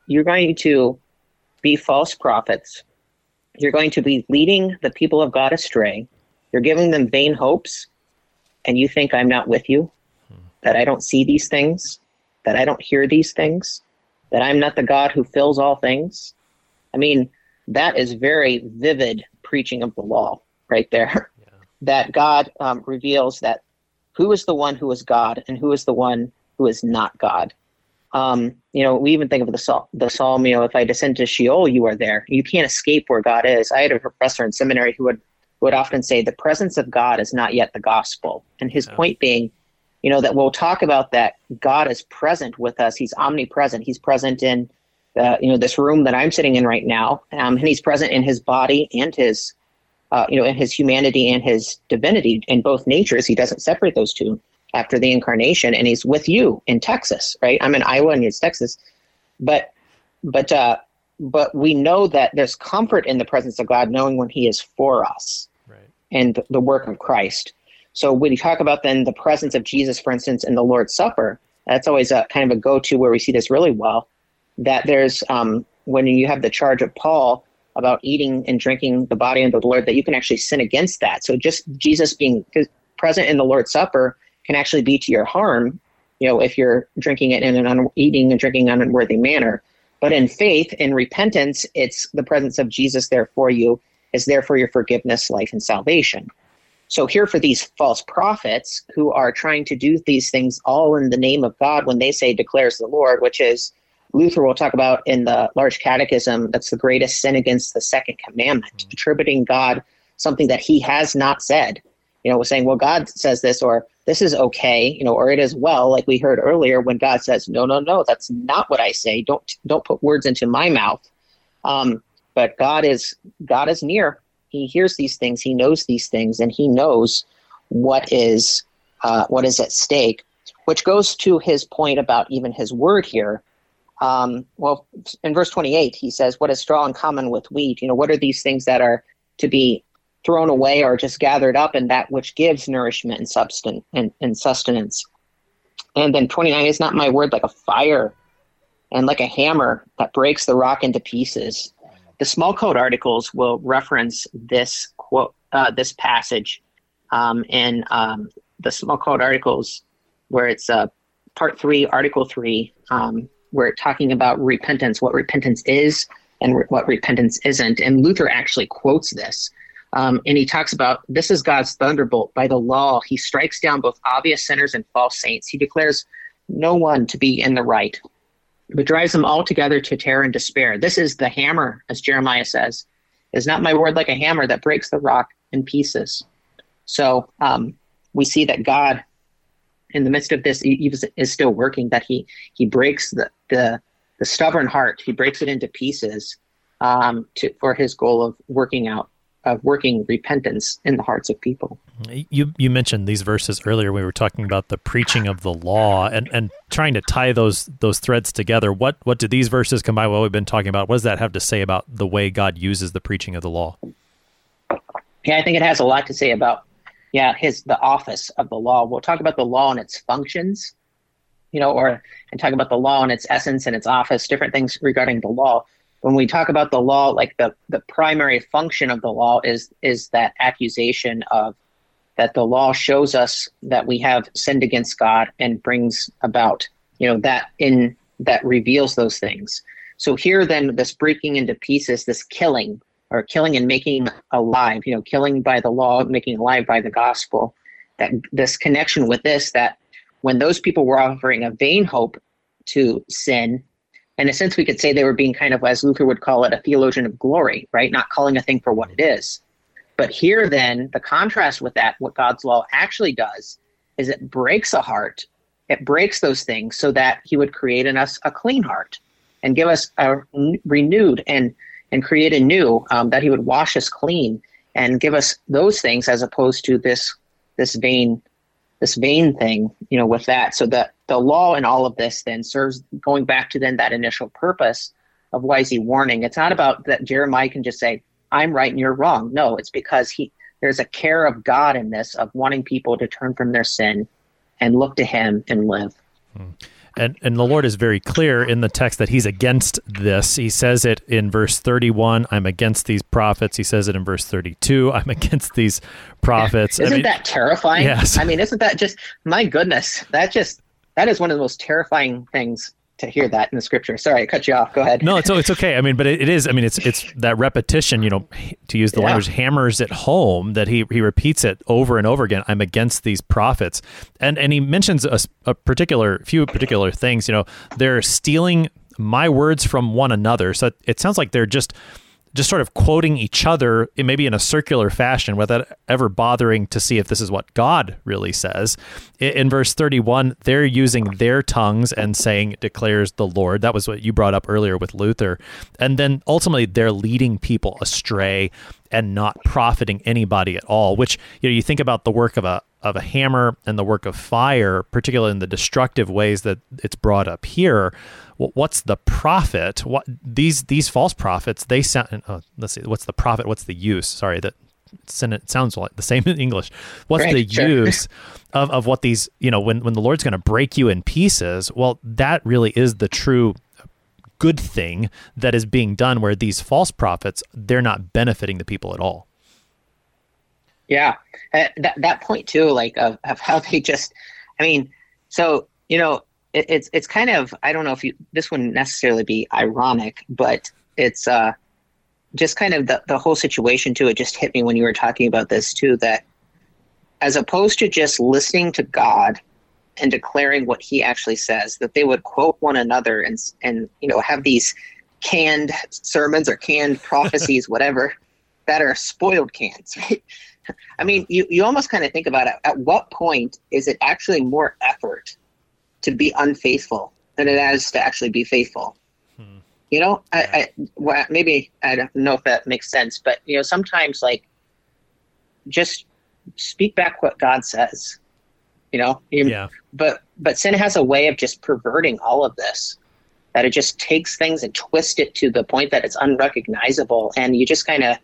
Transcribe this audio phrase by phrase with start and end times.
[0.07, 0.99] you're going to
[1.61, 2.83] be false prophets.
[3.57, 6.07] You're going to be leading the people of God astray.
[6.51, 7.87] You're giving them vain hopes,
[8.65, 9.91] and you think I'm not with you,
[10.63, 11.99] that I don't see these things,
[12.45, 13.81] that I don't hear these things
[14.31, 16.33] that I'm not the God who fills all things.
[16.93, 17.29] I mean,
[17.67, 21.31] that is very vivid preaching of the law right there.
[21.37, 21.45] Yeah.
[21.83, 23.61] that God um, reveals that
[24.13, 27.17] who is the one who is God and who is the one who is not
[27.17, 27.53] God.
[28.13, 31.17] Um, you know, we even think of the, the psalm, you know, if I descend
[31.17, 32.25] to Sheol, you are there.
[32.27, 33.71] You can't escape where God is.
[33.71, 35.21] I had a professor in seminary who would,
[35.61, 38.43] would often say the presence of God is not yet the gospel.
[38.59, 38.95] And his yeah.
[38.95, 39.51] point being,
[40.01, 42.95] you know, that we'll talk about that God is present with us.
[42.95, 43.85] He's omnipresent.
[43.85, 44.69] He's present in,
[45.15, 48.11] uh, you know, this room that I'm sitting in right now, um, and he's present
[48.11, 49.53] in his body and his,
[50.11, 53.25] uh, you know, in his humanity and his divinity in both natures.
[53.25, 54.41] He doesn't separate those two
[54.73, 57.57] after the incarnation, and he's with you in Texas, right?
[57.61, 58.77] I'm in Iowa and he's Texas,
[59.39, 59.73] but,
[60.23, 60.77] but, uh,
[61.21, 64.59] but we know that there's comfort in the presence of God, knowing when He is
[64.59, 65.89] for us, right.
[66.11, 67.53] and the work of Christ.
[67.93, 70.95] So when you talk about then the presence of Jesus, for instance, in the Lord's
[70.95, 74.07] Supper, that's always a kind of a go-to where we see this really well.
[74.57, 77.45] That there's um, when you have the charge of Paul
[77.75, 80.99] about eating and drinking the body of the Lord, that you can actually sin against
[81.01, 81.23] that.
[81.23, 82.45] So just Jesus being
[82.97, 85.79] present in the Lord's Supper can actually be to your harm,
[86.19, 89.17] you know, if you're drinking it in an un- eating and drinking in an unworthy
[89.17, 89.61] manner.
[89.99, 93.79] But in faith, in repentance, it's the presence of Jesus there for you,
[94.13, 96.27] is there for your forgiveness, life, and salvation.
[96.87, 101.09] So here for these false prophets who are trying to do these things all in
[101.09, 103.71] the name of God when they say declares the Lord, which is
[104.13, 108.17] Luther will talk about in the large catechism, that's the greatest sin against the second
[108.17, 108.89] commandment, mm-hmm.
[108.91, 109.83] attributing God
[110.17, 111.81] something that he has not said.
[112.23, 115.39] You know, saying, well, God says this, or this is okay, you know, or it
[115.39, 118.79] is well, like we heard earlier when God says, no, no, no, that's not what
[118.79, 119.21] I say.
[119.21, 121.01] Don't don't put words into my mouth.
[121.63, 122.01] Um,
[122.33, 124.19] but God is God is near
[124.51, 127.25] he hears these things, he knows these things, and he knows
[127.69, 128.63] what is
[129.03, 130.23] uh, what is at stake.
[130.65, 133.41] Which goes to his point about even his word here.
[134.01, 134.87] Um, well,
[135.23, 137.81] in verse 28, he says, "What is straw in common with wheat?
[137.81, 139.03] You know, what are these things that are
[139.37, 139.83] to be
[140.23, 144.37] thrown away or just gathered up, in that which gives nourishment and substance and, and
[144.37, 145.05] sustenance?"
[145.95, 148.13] And then 29 is not my word like a fire
[148.91, 151.73] and like a hammer that breaks the rock into pieces.
[152.19, 156.61] The Smalcald Articles will reference this quote, uh, this passage,
[157.11, 159.83] um, in um, the code articles,
[160.29, 160.87] where it's uh,
[161.35, 166.07] part three, article three, um, where it's talking about repentance, what repentance is,
[166.41, 167.79] and re- what repentance isn't.
[167.79, 169.49] And Luther actually quotes this
[169.93, 172.33] Um, and he talks about this is God's thunderbolt.
[172.33, 175.47] By the law, he strikes down both obvious sinners and false saints.
[175.47, 176.05] He declares
[176.47, 177.99] no one to be in the right,
[178.69, 180.77] but drives them all together to terror and despair.
[180.77, 182.85] This is the hammer, as Jeremiah says.
[183.33, 186.23] Is not my word like a hammer that breaks the rock in pieces?
[186.85, 187.73] So um,
[188.13, 189.03] we see that God,
[189.91, 191.89] in the midst of this, is still working.
[191.89, 193.81] That he he breaks the the,
[194.19, 195.01] the stubborn heart.
[195.05, 196.37] He breaks it into pieces
[196.81, 199.09] um, to, for his goal of working out
[199.43, 201.77] of working repentance in the hearts of people.
[202.09, 203.91] You you mentioned these verses earlier.
[203.91, 207.65] We were talking about the preaching of the law and, and trying to tie those
[207.79, 208.71] those threads together.
[208.71, 210.11] What what do these verses combine?
[210.11, 210.89] What we've been talking about.
[210.89, 213.49] What does that have to say about the way God uses the preaching of the
[213.49, 213.77] law?
[215.25, 216.63] Yeah, I think it has a lot to say about
[217.11, 218.85] yeah his the office of the law.
[218.85, 220.73] We'll talk about the law and its functions,
[221.51, 224.53] you know, or and talk about the law and its essence and its office, different
[224.53, 225.65] things regarding the law
[226.01, 229.71] when we talk about the law, like the, the primary function of the law is
[229.81, 231.55] is that accusation of
[232.17, 236.67] that the law shows us that we have sinned against God and brings about,
[236.99, 239.61] you know, that in that reveals those things.
[239.97, 242.81] So here then this breaking into pieces, this killing
[243.11, 246.89] or killing and making alive, you know, killing by the law, making alive by the
[246.89, 247.55] gospel,
[247.97, 249.77] that this connection with this, that
[250.21, 252.21] when those people were offering a vain hope
[252.65, 253.63] to sin,
[254.21, 256.43] in a sense, we could say they were being kind of, as Luther would call
[256.43, 257.91] it, a theologian of glory, right?
[257.91, 259.41] Not calling a thing for what it is.
[259.97, 263.57] But here, then, the contrast with that, what God's law actually does,
[263.97, 265.25] is it breaks a heart.
[265.69, 268.99] It breaks those things so that He would create in us a clean heart
[269.43, 270.17] and give us a
[270.65, 271.53] renewed and
[271.91, 274.41] and create a new um, that He would wash us clean
[274.75, 277.15] and give us those things as opposed to this
[277.57, 278.21] this vain
[278.81, 280.53] this vain thing, you know, with that.
[280.53, 283.93] So that the law in all of this then serves going back to then that
[283.93, 284.91] initial purpose
[285.31, 286.23] of why is he warning.
[286.23, 289.31] It's not about that Jeremiah can just say, I'm right and you're wrong.
[289.31, 293.07] No, it's because he there's a care of God in this of wanting people to
[293.07, 294.07] turn from their sin
[294.59, 295.95] and look to him and live.
[296.35, 296.49] Hmm.
[296.97, 300.35] And, and the Lord is very clear in the text that he's against this.
[300.35, 303.57] He says it in verse 31, I'm against these prophets.
[303.57, 305.79] He says it in verse 32, I'm against these
[306.21, 306.79] prophets.
[306.79, 307.85] Isn't I mean, that terrifying?
[307.85, 308.17] Yes.
[308.17, 310.61] I mean, isn't that just, my goodness, that just,
[310.95, 313.97] that is one of the most terrifying things to hear that in the scripture.
[313.97, 314.73] Sorry, I cut you off.
[314.73, 315.03] Go ahead.
[315.03, 315.75] No, it's it's okay.
[315.75, 316.47] I mean, but it, it is.
[316.47, 318.01] I mean, it's it's that repetition.
[318.03, 318.27] You know,
[318.69, 319.07] to use the yeah.
[319.07, 322.43] language, hammers it home that he he repeats it over and over again.
[322.47, 323.81] I'm against these prophets,
[324.19, 327.27] and and he mentions a, a particular few particular things.
[327.27, 327.45] You know,
[327.77, 330.53] they're stealing my words from one another.
[330.53, 331.73] So it sounds like they're just
[332.33, 336.79] just sort of quoting each other, maybe in a circular fashion, without ever bothering to
[336.79, 338.77] see if this is what God really says.
[339.19, 343.61] In verse 31, they're using their tongues and saying, declares the Lord.
[343.61, 345.39] That was what you brought up earlier with Luther.
[345.79, 348.51] And then ultimately, they're leading people astray
[348.91, 352.43] and not profiting anybody at all, which, you know, you think about the work of
[352.43, 356.59] a, of a hammer and the work of fire, particularly in the destructive ways that
[356.83, 357.93] it's brought up here
[358.49, 359.85] what's the profit?
[359.85, 361.65] What these these false prophets?
[361.65, 362.23] They sound.
[362.27, 362.81] Oh, let's see.
[362.81, 363.45] What's the profit?
[363.45, 364.07] What's the use?
[364.07, 364.53] Sorry, that
[364.93, 366.71] it sounds like the same in English.
[367.07, 367.67] What's the sure.
[367.85, 368.07] use
[368.53, 371.01] of, of what these, you know, when, when the Lord's going to break you in
[371.01, 371.71] pieces?
[371.73, 373.55] Well, that really is the true
[374.39, 378.93] good thing that is being done where these false prophets, they're not benefiting the people
[378.93, 379.27] at all.
[380.87, 381.15] Yeah.
[381.53, 384.13] Uh, that, that point too, like of, of how they just,
[384.59, 384.89] I mean,
[385.29, 386.23] so, you know,
[386.53, 390.25] it, it's it's kind of I don't know if you this wouldn't necessarily be ironic,
[390.29, 391.53] but it's uh
[392.35, 394.07] just kind of the the whole situation too.
[394.07, 396.23] It just hit me when you were talking about this too that
[397.21, 399.39] as opposed to just listening to God
[399.97, 404.07] and declaring what He actually says, that they would quote one another and and you
[404.07, 404.73] know have these
[405.21, 408.13] canned sermons or canned prophecies, whatever,
[408.65, 409.97] that are spoiled cans.
[409.97, 410.23] Right?
[410.99, 412.53] I mean, you, you almost kind of think about it.
[412.63, 415.35] At what point is it actually more effort
[416.01, 418.95] to be unfaithful than it is to actually be faithful.
[419.37, 419.57] Hmm.
[419.89, 423.57] You know, I, I well, maybe I don't know if that makes sense, but you
[423.57, 424.47] know, sometimes like
[425.67, 426.05] just
[426.55, 428.19] speak back what God says.
[428.91, 429.67] You know, yeah.
[429.93, 432.97] But but sin has a way of just perverting all of this.
[433.53, 437.55] That it just takes things and twists it to the point that it's unrecognizable, and
[437.55, 438.17] you just kind of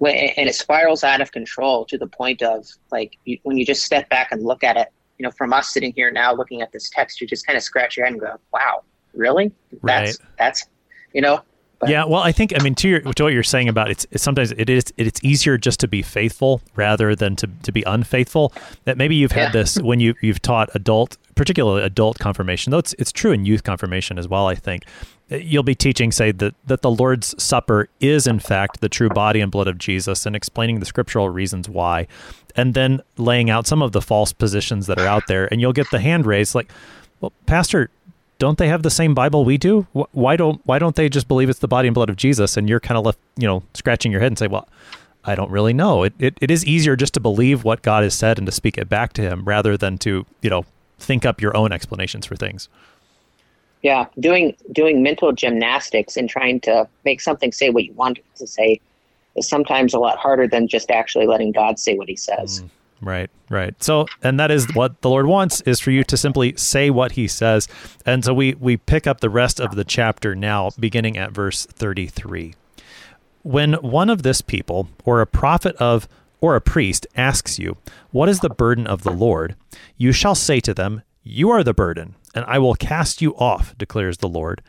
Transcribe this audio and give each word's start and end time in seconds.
and 0.00 0.48
it 0.48 0.54
spirals 0.54 1.04
out 1.04 1.20
of 1.20 1.32
control 1.32 1.84
to 1.86 1.96
the 1.96 2.06
point 2.06 2.42
of 2.42 2.66
like 2.90 3.16
you, 3.24 3.38
when 3.42 3.56
you 3.56 3.64
just 3.64 3.84
step 3.84 4.08
back 4.10 4.32
and 4.32 4.42
look 4.42 4.62
at 4.62 4.76
it 4.76 4.88
you 5.18 5.22
know, 5.22 5.30
from 5.30 5.52
us 5.52 5.68
sitting 5.68 5.92
here 5.94 6.10
now 6.10 6.34
looking 6.34 6.62
at 6.62 6.72
this 6.72 6.90
text, 6.90 7.20
you 7.20 7.26
just 7.26 7.46
kind 7.46 7.56
of 7.56 7.62
scratch 7.62 7.96
your 7.96 8.06
head 8.06 8.12
and 8.12 8.20
go, 8.20 8.36
"Wow, 8.52 8.82
really? 9.12 9.52
That's 9.82 10.20
right. 10.20 10.28
that's 10.38 10.66
you 11.12 11.20
know." 11.20 11.42
But, 11.80 11.90
yeah, 11.90 12.04
well, 12.04 12.22
I 12.22 12.32
think 12.32 12.52
I 12.58 12.62
mean 12.62 12.74
to 12.76 12.88
your 12.88 13.00
to 13.00 13.22
what 13.24 13.32
you're 13.32 13.42
saying 13.42 13.68
about 13.68 13.90
it's, 13.90 14.06
it's 14.10 14.22
sometimes 14.22 14.52
it 14.52 14.70
is 14.70 14.84
it's 14.96 15.20
easier 15.22 15.58
just 15.58 15.80
to 15.80 15.88
be 15.88 16.02
faithful 16.02 16.62
rather 16.76 17.14
than 17.14 17.36
to, 17.36 17.48
to 17.62 17.72
be 17.72 17.82
unfaithful. 17.82 18.52
That 18.84 18.96
maybe 18.96 19.16
you've 19.16 19.32
had 19.32 19.54
yeah. 19.54 19.62
this 19.62 19.78
when 19.80 20.00
you 20.00 20.14
you've 20.22 20.40
taught 20.40 20.70
adult, 20.74 21.18
particularly 21.34 21.82
adult 21.82 22.18
confirmation. 22.18 22.70
Though 22.70 22.78
it's 22.78 22.94
it's 22.98 23.12
true 23.12 23.32
in 23.32 23.44
youth 23.44 23.64
confirmation 23.64 24.18
as 24.18 24.28
well. 24.28 24.46
I 24.46 24.54
think 24.54 24.84
Uh, 25.30 25.36
you'll 25.36 25.62
be 25.62 25.74
teaching, 25.74 26.12
say, 26.12 26.32
that, 26.32 26.54
that 26.66 26.82
the 26.82 26.90
Lord's 26.90 27.40
Supper 27.42 27.88
is, 28.00 28.26
in 28.26 28.38
fact, 28.38 28.80
the 28.80 28.88
true 28.88 29.08
body 29.08 29.40
and 29.40 29.50
blood 29.50 29.68
of 29.68 29.78
Jesus 29.78 30.26
and 30.26 30.36
explaining 30.36 30.80
the 30.80 30.86
scriptural 30.86 31.28
reasons 31.28 31.68
why, 31.68 32.06
and 32.56 32.74
then 32.74 33.00
laying 33.16 33.50
out 33.50 33.66
some 33.66 33.82
of 33.82 33.92
the 33.92 34.02
false 34.02 34.32
positions 34.32 34.86
that 34.86 34.98
are 34.98 35.06
out 35.06 35.26
there. 35.26 35.46
And 35.50 35.60
you'll 35.60 35.72
get 35.72 35.90
the 35.90 36.00
hand 36.00 36.26
raised 36.26 36.54
like, 36.54 36.70
well, 37.20 37.32
Pastor, 37.46 37.90
don't 38.38 38.58
they 38.58 38.68
have 38.68 38.82
the 38.82 38.90
same 38.90 39.14
Bible 39.14 39.44
we 39.44 39.56
do? 39.56 39.86
Why 39.92 40.36
don't 40.36 40.60
why 40.64 40.78
don't 40.78 40.96
they 40.96 41.08
just 41.08 41.28
believe 41.28 41.48
it's 41.48 41.60
the 41.60 41.68
body 41.68 41.88
and 41.88 41.94
blood 41.94 42.10
of 42.10 42.16
Jesus? 42.16 42.56
And 42.56 42.68
you're 42.68 42.80
kind 42.80 42.98
of 42.98 43.04
left, 43.04 43.18
you 43.36 43.46
know, 43.46 43.62
scratching 43.74 44.12
your 44.12 44.20
head 44.20 44.26
and 44.26 44.38
say, 44.38 44.48
well, 44.48 44.68
I 45.24 45.34
don't 45.34 45.50
really 45.50 45.72
know. 45.72 46.02
It, 46.02 46.14
it 46.18 46.38
it 46.40 46.50
is 46.50 46.66
easier 46.66 46.96
just 46.96 47.14
to 47.14 47.20
believe 47.20 47.64
what 47.64 47.82
God 47.82 48.02
has 48.02 48.14
said 48.14 48.38
and 48.38 48.46
to 48.46 48.52
speak 48.52 48.76
it 48.76 48.88
back 48.88 49.12
to 49.14 49.22
Him 49.22 49.44
rather 49.44 49.76
than 49.76 49.98
to 49.98 50.26
you 50.42 50.50
know 50.50 50.64
think 50.98 51.24
up 51.24 51.40
your 51.40 51.56
own 51.56 51.72
explanations 51.72 52.26
for 52.26 52.36
things. 52.36 52.68
Yeah, 53.84 54.06
doing 54.18 54.56
doing 54.72 55.02
mental 55.02 55.32
gymnastics 55.32 56.16
and 56.16 56.26
trying 56.26 56.58
to 56.60 56.88
make 57.04 57.20
something 57.20 57.52
say 57.52 57.68
what 57.68 57.84
you 57.84 57.92
want 57.92 58.16
it 58.16 58.24
to 58.36 58.46
say 58.46 58.80
is 59.36 59.46
sometimes 59.46 59.92
a 59.92 59.98
lot 59.98 60.16
harder 60.16 60.48
than 60.48 60.68
just 60.68 60.90
actually 60.90 61.26
letting 61.26 61.52
God 61.52 61.78
say 61.78 61.94
what 61.94 62.08
He 62.08 62.16
says. 62.16 62.62
Mm, 62.62 62.70
right, 63.02 63.30
right. 63.50 63.84
So, 63.84 64.06
and 64.22 64.40
that 64.40 64.50
is 64.50 64.74
what 64.74 65.02
the 65.02 65.10
Lord 65.10 65.26
wants 65.26 65.60
is 65.62 65.80
for 65.80 65.90
you 65.90 66.02
to 66.04 66.16
simply 66.16 66.56
say 66.56 66.88
what 66.88 67.12
He 67.12 67.28
says. 67.28 67.68
And 68.06 68.24
so 68.24 68.32
we 68.32 68.54
we 68.54 68.78
pick 68.78 69.06
up 69.06 69.20
the 69.20 69.28
rest 69.28 69.60
of 69.60 69.76
the 69.76 69.84
chapter 69.84 70.34
now, 70.34 70.70
beginning 70.80 71.18
at 71.18 71.32
verse 71.32 71.66
thirty 71.66 72.06
three. 72.06 72.54
When 73.42 73.74
one 73.74 74.08
of 74.08 74.22
this 74.22 74.40
people, 74.40 74.88
or 75.04 75.20
a 75.20 75.26
prophet 75.26 75.76
of 75.76 76.08
or 76.40 76.56
a 76.56 76.60
priest 76.62 77.06
asks 77.16 77.58
you, 77.58 77.76
What 78.12 78.30
is 78.30 78.40
the 78.40 78.48
burden 78.48 78.86
of 78.86 79.02
the 79.02 79.12
Lord? 79.12 79.56
You 79.98 80.12
shall 80.12 80.34
say 80.34 80.58
to 80.60 80.72
them, 80.72 81.02
You 81.24 81.50
are 81.50 81.64
the 81.64 81.74
burden 81.74 82.14
and 82.34 82.44
I 82.46 82.58
will 82.58 82.74
cast 82.74 83.22
you 83.22 83.34
off, 83.36 83.76
declares 83.78 84.18
the 84.18 84.28
Lord. 84.28 84.60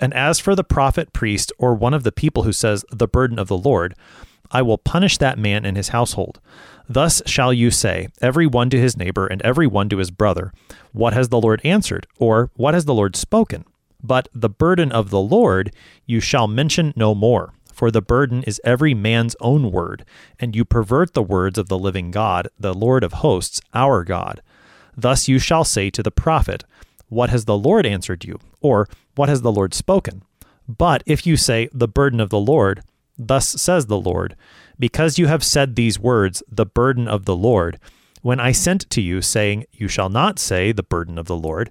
And 0.00 0.12
as 0.12 0.40
for 0.40 0.54
the 0.54 0.64
prophet, 0.64 1.12
priest, 1.12 1.52
or 1.58 1.74
one 1.74 1.94
of 1.94 2.02
the 2.02 2.12
people 2.12 2.42
who 2.42 2.52
says, 2.52 2.84
The 2.90 3.06
burden 3.06 3.38
of 3.38 3.48
the 3.48 3.56
Lord, 3.56 3.94
I 4.50 4.60
will 4.60 4.76
punish 4.78 5.18
that 5.18 5.38
man 5.38 5.64
and 5.64 5.76
his 5.76 5.88
household. 5.88 6.40
Thus 6.88 7.22
shall 7.24 7.52
you 7.52 7.70
say, 7.70 8.08
every 8.20 8.46
one 8.46 8.68
to 8.70 8.78
his 8.78 8.96
neighbor 8.96 9.26
and 9.26 9.40
every 9.42 9.66
one 9.66 9.88
to 9.88 9.98
his 9.98 10.10
brother, 10.10 10.52
What 10.92 11.12
has 11.14 11.28
the 11.28 11.40
Lord 11.40 11.60
answered? 11.64 12.06
or 12.18 12.50
What 12.54 12.74
has 12.74 12.84
the 12.84 12.94
Lord 12.94 13.14
spoken? 13.16 13.64
But 14.02 14.28
the 14.34 14.50
burden 14.50 14.92
of 14.92 15.10
the 15.10 15.20
Lord 15.20 15.72
you 16.04 16.20
shall 16.20 16.46
mention 16.46 16.92
no 16.94 17.14
more, 17.14 17.54
for 17.72 17.90
the 17.90 18.02
burden 18.02 18.42
is 18.42 18.60
every 18.64 18.92
man's 18.92 19.36
own 19.40 19.70
word, 19.70 20.04
and 20.38 20.54
you 20.54 20.64
pervert 20.64 21.14
the 21.14 21.22
words 21.22 21.56
of 21.56 21.68
the 21.68 21.78
living 21.78 22.10
God, 22.10 22.48
the 22.58 22.74
Lord 22.74 23.02
of 23.02 23.14
hosts, 23.14 23.62
our 23.72 24.04
God. 24.04 24.42
Thus 24.96 25.28
you 25.28 25.38
shall 25.38 25.64
say 25.64 25.90
to 25.90 26.02
the 26.02 26.10
prophet, 26.10 26.64
what 27.08 27.30
has 27.30 27.44
the 27.44 27.56
Lord 27.56 27.86
answered 27.86 28.24
you? 28.24 28.40
Or, 28.60 28.88
What 29.14 29.28
has 29.28 29.42
the 29.42 29.52
Lord 29.52 29.72
spoken? 29.72 30.22
But 30.66 31.02
if 31.06 31.26
you 31.26 31.36
say, 31.36 31.68
The 31.72 31.86
burden 31.86 32.18
of 32.18 32.30
the 32.30 32.40
Lord, 32.40 32.82
thus 33.16 33.48
says 33.48 33.86
the 33.86 34.00
Lord, 34.00 34.34
because 34.78 35.18
you 35.18 35.28
have 35.28 35.44
said 35.44 35.76
these 35.76 35.98
words, 35.98 36.42
the 36.50 36.66
burden 36.66 37.06
of 37.06 37.24
the 37.24 37.36
Lord, 37.36 37.78
when 38.22 38.40
I 38.40 38.50
sent 38.50 38.88
to 38.90 39.00
you, 39.00 39.22
saying, 39.22 39.66
You 39.70 39.86
shall 39.86 40.08
not 40.08 40.40
say, 40.40 40.72
the 40.72 40.82
burden 40.82 41.18
of 41.18 41.26
the 41.26 41.36
Lord. 41.36 41.70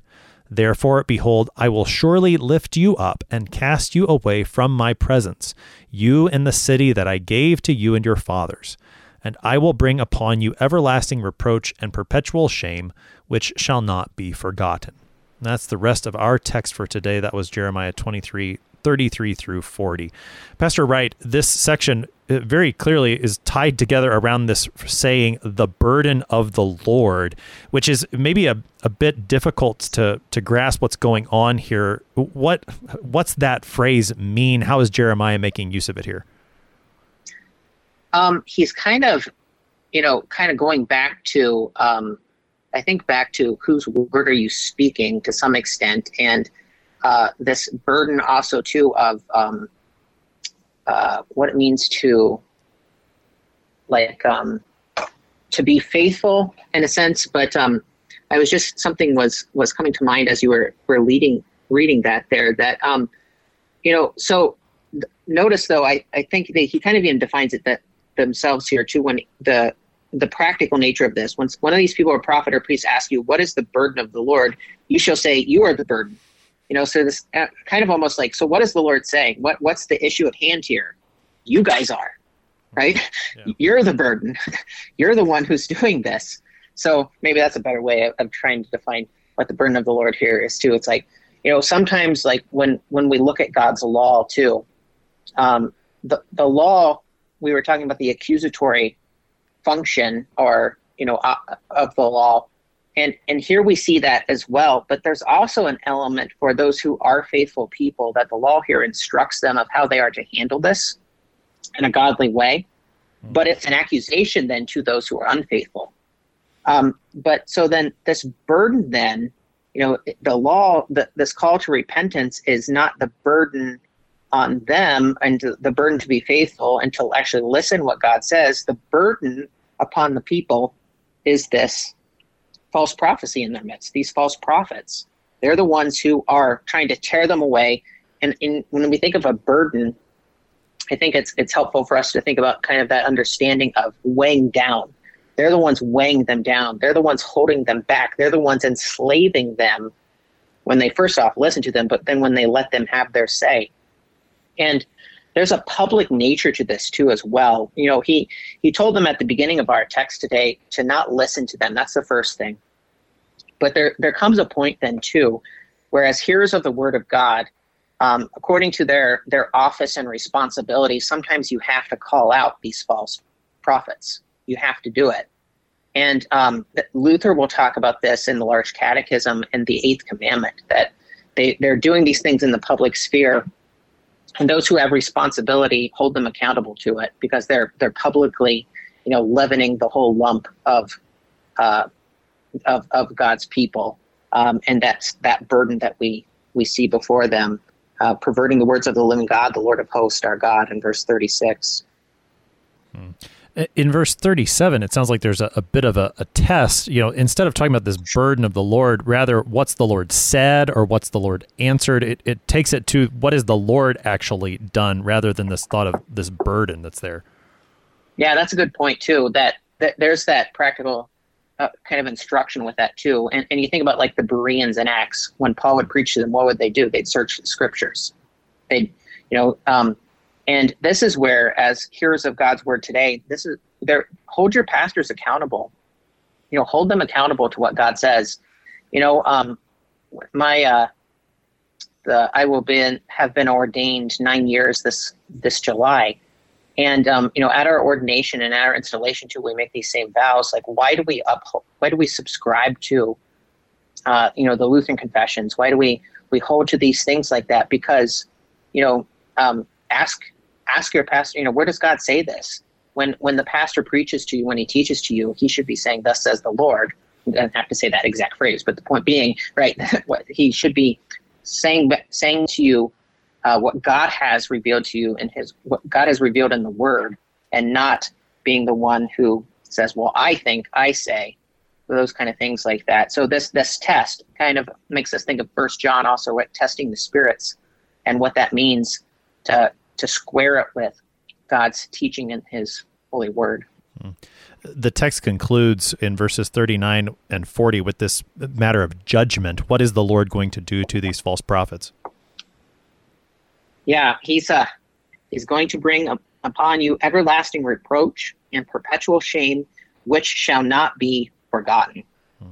Therefore, 0.50 1.04
behold, 1.04 1.50
I 1.58 1.68
will 1.68 1.84
surely 1.84 2.38
lift 2.38 2.78
you 2.78 2.96
up 2.96 3.24
and 3.30 3.52
cast 3.52 3.96
you 3.96 4.06
away 4.08 4.44
from 4.44 4.72
my 4.72 4.94
presence, 4.94 5.56
you 5.90 6.28
and 6.28 6.48
the 6.48 6.52
city 6.52 6.94
that 6.94 7.08
I 7.08 7.18
gave 7.18 7.62
to 7.64 7.74
you 7.74 7.96
and 7.96 8.06
your 8.06 8.16
fathers. 8.16 8.78
And 9.24 9.38
I 9.42 9.58
will 9.58 9.74
bring 9.74 10.00
upon 10.00 10.42
you 10.42 10.54
everlasting 10.60 11.22
reproach 11.22 11.74
and 11.80 11.94
perpetual 11.94 12.50
shame, 12.50 12.92
which 13.28 13.54
shall 13.56 13.82
not 13.82 14.16
be 14.16 14.32
forgotten. 14.32 14.96
That's 15.42 15.66
the 15.66 15.78
rest 15.78 16.06
of 16.06 16.16
our 16.16 16.38
text 16.38 16.74
for 16.74 16.88
today. 16.88 17.20
That 17.20 17.34
was 17.34 17.50
Jeremiah 17.50 17.92
23, 17.94 18.60
33 18.84 19.34
through 19.34 19.62
40. 19.62 20.12
Pastor 20.58 20.86
Wright, 20.86 21.16
this 21.20 21.48
section 21.48 22.06
uh, 22.30 22.40
very 22.40 22.72
clearly 22.72 23.22
is 23.22 23.40
tied 23.40 23.78
together 23.78 24.12
around 24.12 24.46
this 24.46 24.70
saying, 24.86 25.40
the 25.44 25.68
burden 25.68 26.24
of 26.30 26.54
the 26.54 26.64
Lord, 26.64 27.36
which 27.72 27.90
is 27.90 28.08
maybe 28.12 28.48
a, 28.48 28.62
a 28.84 28.90
bit 28.90 29.28
difficult 29.28 29.80
to, 29.80 30.22
to 30.32 30.42
grasp 30.42 30.82
what's 30.82 30.96
going 30.96 31.28
on 31.28 31.58
here. 31.58 32.02
What 32.16 32.64
What's 33.02 33.36
that 33.36 33.66
phrase 33.66 34.16
mean? 34.16 34.62
How 34.62 34.80
is 34.80 34.90
Jeremiah 34.90 35.40
making 35.40 35.72
use 35.72 35.90
of 35.90 35.98
it 35.98 36.06
here? 36.06 36.26
Um, 38.14 38.44
he's 38.46 38.72
kind 38.72 39.04
of, 39.04 39.28
you 39.92 40.02
know, 40.02 40.22
kind 40.24 40.52
of 40.52 40.58
going 40.58 40.86
back 40.86 41.24
to 41.26 41.72
um, 41.76 42.18
I 42.74 42.82
think 42.82 43.06
back 43.06 43.32
to 43.34 43.58
whose 43.62 43.88
word 43.88 44.28
are 44.28 44.34
you 44.34 44.50
speaking 44.50 45.22
to 45.22 45.32
some 45.32 45.56
extent, 45.56 46.10
and 46.18 46.50
uh, 47.04 47.30
this 47.40 47.70
burden 47.86 48.20
also 48.20 48.62
too 48.62 48.96
of 48.96 49.22
um, 49.34 49.70
uh, 50.88 51.22
what 51.30 51.50
it 51.50 51.56
means 51.56 51.88
to 51.90 52.40
like 53.90 54.26
um, 54.26 54.62
to 55.52 55.64
be 55.64 55.78
faithful 55.80 56.56
in 56.74 56.84
a 56.84 56.88
sense. 56.88 57.28
But 57.28 57.56
um, 57.56 57.84
I 58.32 58.38
was 58.40 58.50
just 58.50 58.80
something 58.80 59.16
was 59.16 59.46
was 59.54 59.72
coming 59.72 59.94
to 59.94 60.04
mind 60.04 60.28
as 60.28 60.42
you 60.42 60.50
were 60.50 60.74
were 60.88 61.02
leading 61.02 61.44
reading 61.70 62.02
that 62.02 62.26
there 62.32 62.54
that 62.56 62.84
um, 62.84 63.10
you 63.84 63.94
know 63.94 64.14
so 64.18 64.58
notice 65.28 65.68
though 65.68 65.86
I 65.86 66.04
I 66.14 66.24
think 66.24 66.48
that 66.54 66.62
he 66.62 66.80
kind 66.80 66.98
of 66.98 67.04
even 67.04 67.20
defines 67.20 67.54
it 67.54 67.64
that 67.66 67.82
themselves 68.16 68.68
here 68.68 68.84
too 68.84 69.02
when 69.02 69.20
the 69.42 69.74
the 70.14 70.28
practical 70.28 70.78
nature 70.78 71.06
of 71.06 71.16
this. 71.16 71.38
Once 71.38 71.58
one 71.62 71.74
of 71.74 71.78
these 71.78 71.94
people 71.94 72.12
or 72.12 72.22
prophet 72.22 72.54
or 72.54 72.60
priest 72.60 72.86
asks 72.86 73.12
you, 73.12 73.22
"What 73.24 73.40
is 73.40 73.56
the 73.56 73.64
burden 73.64 74.00
of 74.00 74.12
the 74.12 74.22
Lord?" 74.22 74.56
you 74.88 75.00
shall 75.00 75.16
say, 75.16 75.38
"You 75.38 75.64
are 75.64 75.74
the 75.74 75.86
burden." 75.86 76.20
You 76.70 76.76
know, 76.76 76.86
so 76.86 77.04
this 77.04 77.26
uh, 77.34 77.48
kind 77.66 77.84
of 77.84 77.90
almost 77.90 78.18
like, 78.18 78.34
so 78.36 78.46
what 78.46 78.62
is 78.62 78.74
the 78.74 78.82
Lord 78.82 79.06
saying? 79.06 79.38
What 79.40 79.62
what's 79.62 79.88
the 79.88 80.04
issue 80.06 80.28
at 80.28 80.36
hand 80.36 80.66
here? 80.66 80.96
You 81.44 81.62
guys 81.64 81.90
are, 81.90 82.12
right? 82.72 83.00
Yeah. 83.36 83.54
You're 83.58 83.84
the 83.84 83.94
burden. 83.94 84.38
You're 84.98 85.16
the 85.16 85.24
one 85.24 85.44
who's 85.44 85.68
doing 85.68 86.02
this. 86.02 86.42
So 86.76 87.12
maybe 87.22 87.40
that's 87.40 87.56
a 87.56 87.60
better 87.60 87.82
way 87.82 88.04
of, 88.04 88.14
of 88.20 88.32
trying 88.32 88.64
to 88.64 88.70
define 88.72 89.08
what 89.36 89.48
the 89.48 89.54
burden 89.54 89.76
of 89.76 89.86
the 89.86 89.94
Lord 89.94 90.16
here 90.16 90.40
is 90.40 90.58
too. 90.58 90.74
It's 90.74 90.88
like, 90.88 91.08
you 91.44 91.52
know, 91.52 91.62
sometimes 91.62 92.26
like 92.26 92.44
when 92.52 92.80
when 92.90 93.10
we 93.10 93.20
look 93.20 93.40
at 93.40 93.52
God's 93.52 93.84
law 93.84 94.26
too, 94.30 94.66
um, 95.38 95.74
the 96.04 96.24
the 96.32 96.46
law 96.46 97.03
we 97.44 97.54
were 97.54 97.62
talking 97.62 97.84
about 97.84 98.00
the 98.00 98.10
accusatory 98.10 98.98
function 99.64 100.26
or 100.38 100.78
you 100.98 101.06
know 101.06 101.18
uh, 101.18 101.36
of 101.72 101.94
the 101.96 102.02
law. 102.02 102.48
And 102.96 103.16
and 103.28 103.42
here 103.42 103.64
we 103.64 103.76
see 103.76 104.00
that 104.00 104.24
as 104.30 104.48
well 104.48 104.86
but 104.88 105.04
there's 105.04 105.24
also 105.24 105.66
an 105.66 105.80
element 105.88 106.32
for 106.40 106.54
those 106.54 106.80
who 106.80 106.98
are 107.02 107.24
faithful 107.24 107.68
people 107.70 108.14
that 108.14 108.30
the 108.30 108.36
law 108.36 108.62
here 108.62 108.84
instructs 108.84 109.42
them 109.42 109.58
of 109.58 109.68
how 109.72 109.88
they 109.88 110.00
are 110.00 110.12
to 110.12 110.24
handle 110.36 110.60
this 110.60 110.98
in 111.78 111.86
a 111.86 111.90
godly 111.90 112.30
way. 112.30 112.66
But 113.32 113.48
it's 113.48 113.66
an 113.66 113.74
accusation 113.74 114.48
then 114.48 114.66
to 114.68 114.82
those 114.82 115.08
who 115.08 115.20
are 115.20 115.28
unfaithful. 115.30 115.94
Um, 116.66 117.00
but 117.14 117.50
so 117.50 117.68
then 117.68 117.94
this 118.06 118.24
burden 118.48 118.90
then 118.90 119.32
you 119.74 119.82
know 119.82 119.98
the 120.22 120.36
law 120.36 120.86
the, 120.90 121.10
this 121.16 121.34
call 121.34 121.60
to 121.60 121.72
repentance 121.72 122.42
is 122.46 122.70
not 122.70 122.98
the 123.00 123.08
burden 123.24 123.80
on 124.34 124.60
them 124.66 125.16
and 125.22 125.40
the 125.62 125.72
burden 125.72 126.00
to 126.00 126.08
be 126.08 126.20
faithful 126.20 126.80
and 126.80 126.92
to 126.94 127.14
actually 127.14 127.44
listen 127.44 127.86
what 127.86 128.02
God 128.02 128.24
says. 128.26 128.66
The 128.66 128.74
burden 128.92 129.48
upon 129.80 130.16
the 130.16 130.22
people 130.22 130.74
is 131.24 131.48
this 131.48 131.94
false 132.72 132.94
prophecy 132.94 133.44
in 133.44 133.54
their 133.54 133.64
midst, 133.64 133.94
these 133.94 134.12
false 134.12 134.36
prophets. 134.36 135.06
They're 135.42 135.56
the 135.56 135.64
ones 135.64 136.00
who 136.00 136.26
are 136.28 136.64
trying 136.66 136.88
to 136.88 136.96
tear 136.96 137.28
them 137.28 137.42
away. 137.42 137.84
And 138.22 138.36
in, 138.42 138.66
when 138.72 138.90
we 138.90 138.98
think 138.98 139.14
of 139.14 139.26
a 139.26 139.34
burden, 139.34 139.96
I 140.92 140.96
think 140.96 141.16
it's 141.16 141.34
it's 141.38 141.54
helpful 141.54 141.86
for 141.86 141.96
us 141.96 142.12
to 142.14 142.22
think 142.22 142.40
about 142.40 142.64
kind 142.64 142.82
of 142.82 142.90
that 142.90 143.06
understanding 143.06 143.72
of 143.76 143.94
weighing 144.04 144.50
down. 144.50 144.94
They're 145.36 145.52
the 145.52 145.60
ones 145.60 145.82
weighing 145.82 146.26
them 146.26 146.42
down. 146.42 146.80
They're 146.80 146.94
the 146.94 147.02
ones 147.02 147.22
holding 147.22 147.66
them 147.66 147.82
back. 147.82 148.18
They're 148.18 148.32
the 148.32 148.40
ones 148.40 148.66
enslaving 148.66 149.56
them 149.56 149.92
when 150.64 150.80
they 150.80 150.90
first 150.90 151.20
off 151.20 151.34
listen 151.38 151.62
to 151.64 151.72
them, 151.72 151.88
but 151.88 152.06
then 152.06 152.20
when 152.20 152.34
they 152.34 152.46
let 152.46 152.72
them 152.72 152.88
have 152.88 153.14
their 153.14 153.28
say. 153.28 153.70
And 154.60 154.86
there's 155.34 155.52
a 155.52 155.64
public 155.66 156.12
nature 156.12 156.52
to 156.52 156.64
this 156.64 156.90
too 156.90 157.10
as 157.10 157.24
well. 157.24 157.72
You 157.76 157.90
know, 157.90 158.02
he 158.02 158.30
he 158.62 158.72
told 158.72 158.96
them 158.96 159.08
at 159.08 159.20
the 159.20 159.26
beginning 159.26 159.60
of 159.60 159.70
our 159.70 159.86
text 159.86 160.22
today 160.22 160.60
to 160.72 160.84
not 160.84 161.14
listen 161.14 161.46
to 161.48 161.58
them. 161.58 161.74
That's 161.74 161.94
the 161.94 162.04
first 162.04 162.38
thing. 162.38 162.58
But 163.60 163.74
there 163.74 163.96
there 164.00 164.14
comes 164.14 164.40
a 164.40 164.46
point 164.46 164.78
then 164.82 165.00
too, 165.00 165.42
whereas 165.90 166.20
hearers 166.20 166.54
of 166.54 166.64
the 166.64 166.72
word 166.72 166.96
of 166.96 167.08
God, 167.08 167.48
um, 168.00 168.30
according 168.36 168.72
to 168.72 168.86
their 168.86 169.24
their 169.28 169.56
office 169.56 169.98
and 169.98 170.08
responsibility, 170.08 171.00
sometimes 171.00 171.52
you 171.52 171.60
have 171.60 171.88
to 171.90 171.98
call 171.98 172.32
out 172.32 172.62
these 172.62 172.84
false 172.84 173.22
prophets. 173.62 174.22
You 174.46 174.58
have 174.58 174.82
to 174.82 174.90
do 174.90 175.10
it. 175.10 175.30
And 175.96 176.26
um, 176.32 176.66
Luther 176.94 177.34
will 177.34 177.48
talk 177.48 177.78
about 177.78 178.02
this 178.02 178.28
in 178.28 178.40
the 178.40 178.46
Large 178.46 178.74
Catechism 178.74 179.44
and 179.54 179.66
the 179.68 179.80
Eighth 179.88 180.06
Commandment 180.06 180.56
that 180.70 180.92
they, 181.36 181.56
they're 181.60 181.78
doing 181.78 182.04
these 182.04 182.22
things 182.22 182.42
in 182.42 182.52
the 182.52 182.60
public 182.60 182.96
sphere 182.96 183.46
and 184.40 184.50
those 184.50 184.68
who 184.68 184.76
have 184.78 184.92
responsibility 184.92 185.92
hold 185.96 186.14
them 186.14 186.26
accountable 186.26 186.76
to 186.76 187.00
it 187.00 187.12
because 187.20 187.48
they're 187.48 187.74
they're 187.80 187.92
publicly 187.92 188.68
you 189.06 189.12
know 189.12 189.22
leavening 189.22 189.78
the 189.78 189.90
whole 189.90 190.16
lump 190.16 190.48
of 190.66 190.92
uh, 191.58 191.88
of, 192.66 192.86
of 192.92 193.16
God's 193.16 193.46
people 193.46 194.00
um, 194.32 194.60
and 194.68 194.82
that's 194.82 195.14
that 195.22 195.48
burden 195.48 195.80
that 195.80 195.96
we 196.00 196.26
we 196.54 196.66
see 196.66 196.88
before 196.88 197.28
them 197.28 197.60
uh, 198.02 198.14
perverting 198.16 198.60
the 198.60 198.66
words 198.66 198.88
of 198.88 198.96
the 198.96 199.04
living 199.04 199.26
God, 199.26 199.54
the 199.54 199.60
Lord 199.60 199.80
of 199.80 199.90
hosts, 199.90 200.24
our 200.26 200.38
God, 200.38 200.72
in 200.72 200.82
verse 200.82 201.04
36. 201.06 201.84
Hmm. 202.94 203.12
In 203.76 203.92
verse 203.92 204.16
37, 204.16 204.82
it 204.82 204.92
sounds 204.92 205.12
like 205.12 205.22
there's 205.22 205.42
a, 205.42 205.52
a 205.56 205.62
bit 205.62 205.86
of 205.86 205.96
a, 205.96 206.12
a, 206.18 206.26
test. 206.26 206.88
You 206.88 207.02
know, 207.02 207.10
instead 207.10 207.46
of 207.46 207.54
talking 207.54 207.72
about 207.72 207.86
this 207.86 207.98
burden 207.98 208.46
of 208.46 208.54
the 208.54 208.64
Lord, 208.64 209.06
rather, 209.06 209.42
what's 209.42 209.76
the 209.76 209.86
Lord 209.86 210.12
said 210.12 210.72
or 210.76 210.86
what's 210.86 211.10
the 211.10 211.20
Lord 211.20 211.46
answered? 211.60 212.04
It, 212.04 212.22
it 212.26 212.48
takes 212.48 212.74
it 212.74 212.88
to 212.88 213.08
what 213.20 213.32
is 213.32 213.46
the 213.46 213.56
Lord 213.56 214.00
actually 214.04 214.58
done 214.58 215.04
rather 215.04 215.34
than 215.34 215.50
this 215.50 215.68
thought 215.68 215.86
of 215.86 216.02
this 216.10 216.32
burden 216.32 216.82
that's 216.82 217.00
there. 217.00 217.24
Yeah, 218.18 218.34
that's 218.34 218.54
a 218.54 218.56
good 218.56 218.74
point, 218.74 219.00
too. 219.00 219.30
That, 219.36 219.56
that 219.78 219.94
there's 220.00 220.26
that 220.26 220.52
practical 220.56 221.12
uh, 221.60 221.70
kind 221.88 222.02
of 222.02 222.08
instruction 222.08 222.64
with 222.64 222.76
that, 222.78 222.98
too. 222.98 223.30
And, 223.32 223.46
and 223.52 223.62
you 223.62 223.68
think 223.68 223.84
about 223.84 224.00
like 224.00 224.16
the 224.16 224.24
Bereans 224.24 224.80
in 224.80 224.88
Acts, 224.88 225.32
when 225.38 225.54
Paul 225.54 225.76
would 225.76 225.90
preach 225.90 226.16
to 226.16 226.22
them, 226.22 226.32
what 226.32 226.46
would 226.48 226.58
they 226.58 226.72
do? 226.72 226.90
They'd 226.90 227.08
search 227.08 227.38
the 227.38 227.46
scriptures. 227.46 228.14
They'd, 228.72 228.92
you 229.30 229.38
know, 229.38 229.58
um, 229.68 229.96
and 230.48 230.74
this 230.82 231.02
is 231.02 231.18
where, 231.18 231.58
as 231.60 231.88
hearers 231.92 232.26
of 232.26 232.36
God's 232.36 232.66
word 232.66 232.84
today, 232.84 233.22
this 233.30 233.46
is 233.46 233.58
there. 233.82 234.08
Hold 234.28 234.54
your 234.54 234.66
pastors 234.66 235.10
accountable. 235.10 235.72
You 236.52 236.60
know, 236.60 236.66
hold 236.66 236.90
them 236.90 237.02
accountable 237.02 237.50
to 237.50 237.60
what 237.60 237.76
God 237.76 237.98
says. 237.98 238.40
You 238.92 239.00
know, 239.00 239.24
um, 239.26 239.58
my 240.34 240.64
uh, 240.64 240.88
the 242.06 242.30
I 242.34 242.46
will 242.46 242.62
be 242.62 243.00
have 243.08 243.34
been 243.34 243.48
ordained 243.48 244.20
nine 244.20 244.48
years 244.48 244.82
this 244.82 245.14
this 245.30 245.62
July, 245.62 246.20
and 246.78 247.08
um, 247.08 247.32
you 247.36 247.42
know, 247.42 247.52
at 247.52 247.66
our 247.66 247.82
ordination 247.82 248.42
and 248.42 248.54
at 248.54 248.66
our 248.66 248.76
installation 248.76 249.30
too, 249.30 249.42
we 249.42 249.56
make 249.56 249.72
these 249.72 249.90
same 249.90 250.12
vows. 250.12 250.52
Like, 250.52 250.68
why 250.68 250.96
do 250.96 251.04
we 251.08 251.24
uphold? 251.26 251.64
Why 251.80 251.90
do 251.90 251.96
we 251.96 252.08
subscribe 252.08 252.80
to? 252.82 253.18
Uh, 254.06 254.32
you 254.36 254.44
know, 254.44 254.58
the 254.58 254.66
Lutheran 254.66 254.98
confessions. 254.98 255.58
Why 255.58 255.70
do 255.70 255.78
we 255.78 256.02
we 256.30 256.40
hold 256.40 256.68
to 256.68 256.78
these 256.78 257.06
things 257.06 257.32
like 257.32 257.48
that? 257.48 257.70
Because 257.70 258.26
you 258.74 258.84
know, 258.84 259.08
um, 259.38 259.66
ask 259.90 260.22
ask 260.76 260.94
your 260.94 261.04
pastor, 261.04 261.40
you 261.40 261.46
know, 261.46 261.52
where 261.52 261.66
does 261.66 261.80
God 261.80 262.02
say 262.02 262.22
this? 262.22 262.62
When 262.94 263.16
when 263.20 263.38
the 263.38 263.44
pastor 263.44 263.84
preaches 263.84 264.26
to 264.28 264.38
you, 264.38 264.46
when 264.46 264.58
he 264.58 264.66
teaches 264.66 265.02
to 265.04 265.16
you, 265.16 265.34
he 265.38 265.48
should 265.48 265.66
be 265.66 265.76
saying, 265.76 266.04
"Thus 266.04 266.24
says 266.24 266.42
the 266.42 266.52
Lord." 266.52 266.94
He 267.26 267.32
doesn't 267.32 267.56
have 267.56 267.70
to 267.70 267.76
say 267.76 267.90
that 267.90 268.06
exact 268.06 268.38
phrase, 268.38 268.64
but 268.64 268.76
the 268.76 268.82
point 268.82 269.06
being, 269.06 269.36
right, 269.56 269.80
what 270.08 270.26
he 270.28 270.52
should 270.52 270.74
be 270.74 271.00
saying 271.44 271.92
saying 272.10 272.48
to 272.48 272.64
you 272.64 272.92
uh, 273.44 273.60
what 273.60 273.82
God 273.82 274.10
has 274.10 274.50
revealed 274.50 274.86
to 274.86 274.98
you 274.98 275.16
in 275.16 275.30
His 275.30 275.54
what 275.64 275.88
God 275.90 276.08
has 276.08 276.22
revealed 276.22 276.54
in 276.54 276.64
the 276.64 276.70
Word, 276.70 277.18
and 277.52 277.74
not 277.74 278.10
being 278.44 278.66
the 278.66 278.74
one 278.74 279.10
who 279.18 279.46
says, 279.64 279.96
"Well, 279.96 280.12
I 280.16 280.36
think, 280.36 280.68
I 280.74 280.92
say," 280.92 281.38
those 281.88 282.14
kind 282.14 282.30
of 282.30 282.38
things 282.38 282.66
like 282.66 282.86
that. 282.86 283.12
So 283.12 283.28
this 283.28 283.50
this 283.50 283.78
test 283.78 284.24
kind 284.38 284.58
of 284.58 284.70
makes 284.90 285.14
us 285.14 285.24
think 285.24 285.42
of 285.42 285.50
First 285.56 285.80
John 285.80 286.06
also 286.06 286.40
at 286.40 286.54
testing 286.54 286.90
the 286.90 286.98
spirits 286.98 287.58
and 288.06 288.20
what 288.20 288.36
that 288.36 288.54
means 288.54 289.02
to 289.46 289.72
to 289.98 290.08
square 290.08 290.58
it 290.60 290.68
with 290.76 291.00
God's 291.48 291.88
teaching 291.92 292.32
in 292.32 292.42
His 292.50 292.84
holy 293.12 293.30
word. 293.30 293.66
The 294.64 294.92
text 294.92 295.22
concludes 295.22 295.94
in 296.00 296.16
verses 296.16 296.50
39 296.50 297.10
and 297.30 297.48
40 297.48 297.82
with 297.82 298.00
this 298.00 298.24
matter 298.38 298.82
of 298.82 299.06
judgment. 299.06 299.70
What 299.70 299.82
is 299.82 299.94
the 299.94 300.04
Lord 300.04 300.30
going 300.30 300.52
to 300.52 300.62
do 300.62 300.84
to 300.86 301.02
these 301.02 301.20
false 301.20 301.42
prophets? 301.42 301.92
Yeah, 303.86 304.16
he's 304.22 304.50
uh, 304.50 304.66
he's 305.32 305.46
going 305.46 305.68
to 305.70 305.78
bring 305.78 306.08
upon 306.44 306.82
you 306.82 306.98
everlasting 307.02 307.64
reproach 307.64 308.36
and 308.54 308.68
perpetual 308.68 309.20
shame, 309.20 309.66
which 310.06 310.26
shall 310.26 310.64
not 310.64 310.98
be 310.98 311.30
forgotten. 311.52 312.04
Hmm. 312.42 312.52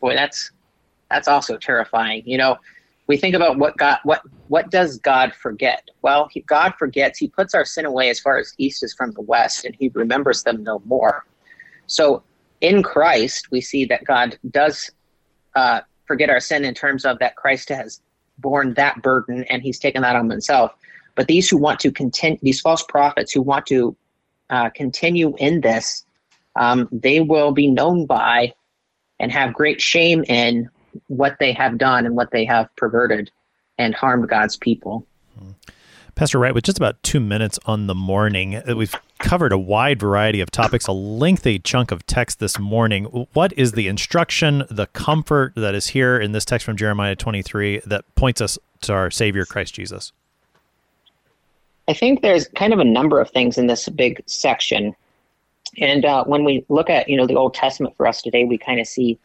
Boy, 0.00 0.14
that's 0.14 0.50
that's 1.10 1.28
also 1.28 1.56
terrifying. 1.56 2.22
You 2.26 2.38
know, 2.38 2.56
we 3.10 3.16
think 3.16 3.34
about 3.34 3.58
what 3.58 3.76
God 3.76 3.98
what 4.04 4.22
what 4.46 4.70
does 4.70 4.96
God 4.98 5.34
forget? 5.34 5.90
Well, 6.02 6.28
he, 6.30 6.42
God 6.42 6.74
forgets. 6.78 7.18
He 7.18 7.26
puts 7.26 7.56
our 7.56 7.64
sin 7.64 7.84
away 7.84 8.08
as 8.08 8.20
far 8.20 8.38
as 8.38 8.54
east 8.56 8.84
is 8.84 8.94
from 8.94 9.10
the 9.10 9.20
west, 9.20 9.64
and 9.64 9.74
He 9.74 9.88
remembers 9.88 10.44
them 10.44 10.62
no 10.62 10.80
more. 10.84 11.26
So, 11.88 12.22
in 12.60 12.84
Christ, 12.84 13.48
we 13.50 13.60
see 13.62 13.84
that 13.86 14.04
God 14.04 14.38
does 14.52 14.92
uh, 15.56 15.80
forget 16.06 16.30
our 16.30 16.38
sin 16.38 16.64
in 16.64 16.72
terms 16.72 17.04
of 17.04 17.18
that 17.18 17.34
Christ 17.34 17.68
has 17.70 18.00
borne 18.38 18.74
that 18.74 19.02
burden 19.02 19.42
and 19.50 19.60
He's 19.60 19.80
taken 19.80 20.02
that 20.02 20.14
on 20.14 20.30
Himself. 20.30 20.70
But 21.16 21.26
these 21.26 21.50
who 21.50 21.56
want 21.56 21.80
to 21.80 21.90
continue, 21.90 22.38
these 22.42 22.60
false 22.60 22.84
prophets 22.84 23.32
who 23.32 23.42
want 23.42 23.66
to 23.66 23.96
uh, 24.50 24.70
continue 24.70 25.34
in 25.38 25.62
this, 25.62 26.04
um, 26.54 26.88
they 26.92 27.18
will 27.18 27.50
be 27.50 27.66
known 27.66 28.06
by 28.06 28.54
and 29.18 29.32
have 29.32 29.52
great 29.52 29.80
shame 29.80 30.22
in 30.28 30.70
what 31.06 31.36
they 31.38 31.52
have 31.52 31.78
done 31.78 32.06
and 32.06 32.16
what 32.16 32.30
they 32.30 32.44
have 32.44 32.74
perverted 32.76 33.30
and 33.78 33.94
harmed 33.94 34.28
God's 34.28 34.56
people. 34.56 35.06
Pastor 36.14 36.38
Wright, 36.38 36.54
with 36.54 36.64
just 36.64 36.76
about 36.76 37.02
two 37.02 37.20
minutes 37.20 37.58
on 37.64 37.86
the 37.86 37.94
morning, 37.94 38.56
uh, 38.56 38.74
we've 38.76 38.94
covered 39.20 39.52
a 39.52 39.58
wide 39.58 39.98
variety 39.98 40.40
of 40.40 40.50
topics, 40.50 40.86
a 40.86 40.92
lengthy 40.92 41.58
chunk 41.58 41.90
of 41.90 42.04
text 42.06 42.40
this 42.40 42.58
morning. 42.58 43.26
What 43.32 43.54
is 43.54 43.72
the 43.72 43.88
instruction, 43.88 44.64
the 44.70 44.86
comfort 44.88 45.54
that 45.56 45.74
is 45.74 45.88
here 45.88 46.20
in 46.20 46.32
this 46.32 46.44
text 46.44 46.66
from 46.66 46.76
Jeremiah 46.76 47.16
23 47.16 47.80
that 47.86 48.04
points 48.16 48.40
us 48.40 48.58
to 48.82 48.92
our 48.92 49.10
Savior, 49.10 49.46
Christ 49.46 49.74
Jesus? 49.74 50.12
I 51.88 51.94
think 51.94 52.22
there's 52.22 52.48
kind 52.48 52.72
of 52.72 52.78
a 52.78 52.84
number 52.84 53.20
of 53.20 53.30
things 53.30 53.56
in 53.56 53.66
this 53.66 53.88
big 53.88 54.22
section. 54.26 54.94
And 55.78 56.04
uh, 56.04 56.24
when 56.24 56.44
we 56.44 56.64
look 56.68 56.90
at, 56.90 57.08
you 57.08 57.16
know, 57.16 57.26
the 57.26 57.36
Old 57.36 57.54
Testament 57.54 57.96
for 57.96 58.06
us 58.06 58.20
today, 58.20 58.44
we 58.44 58.58
kind 58.58 58.78
of 58.78 58.86
see 58.86 59.18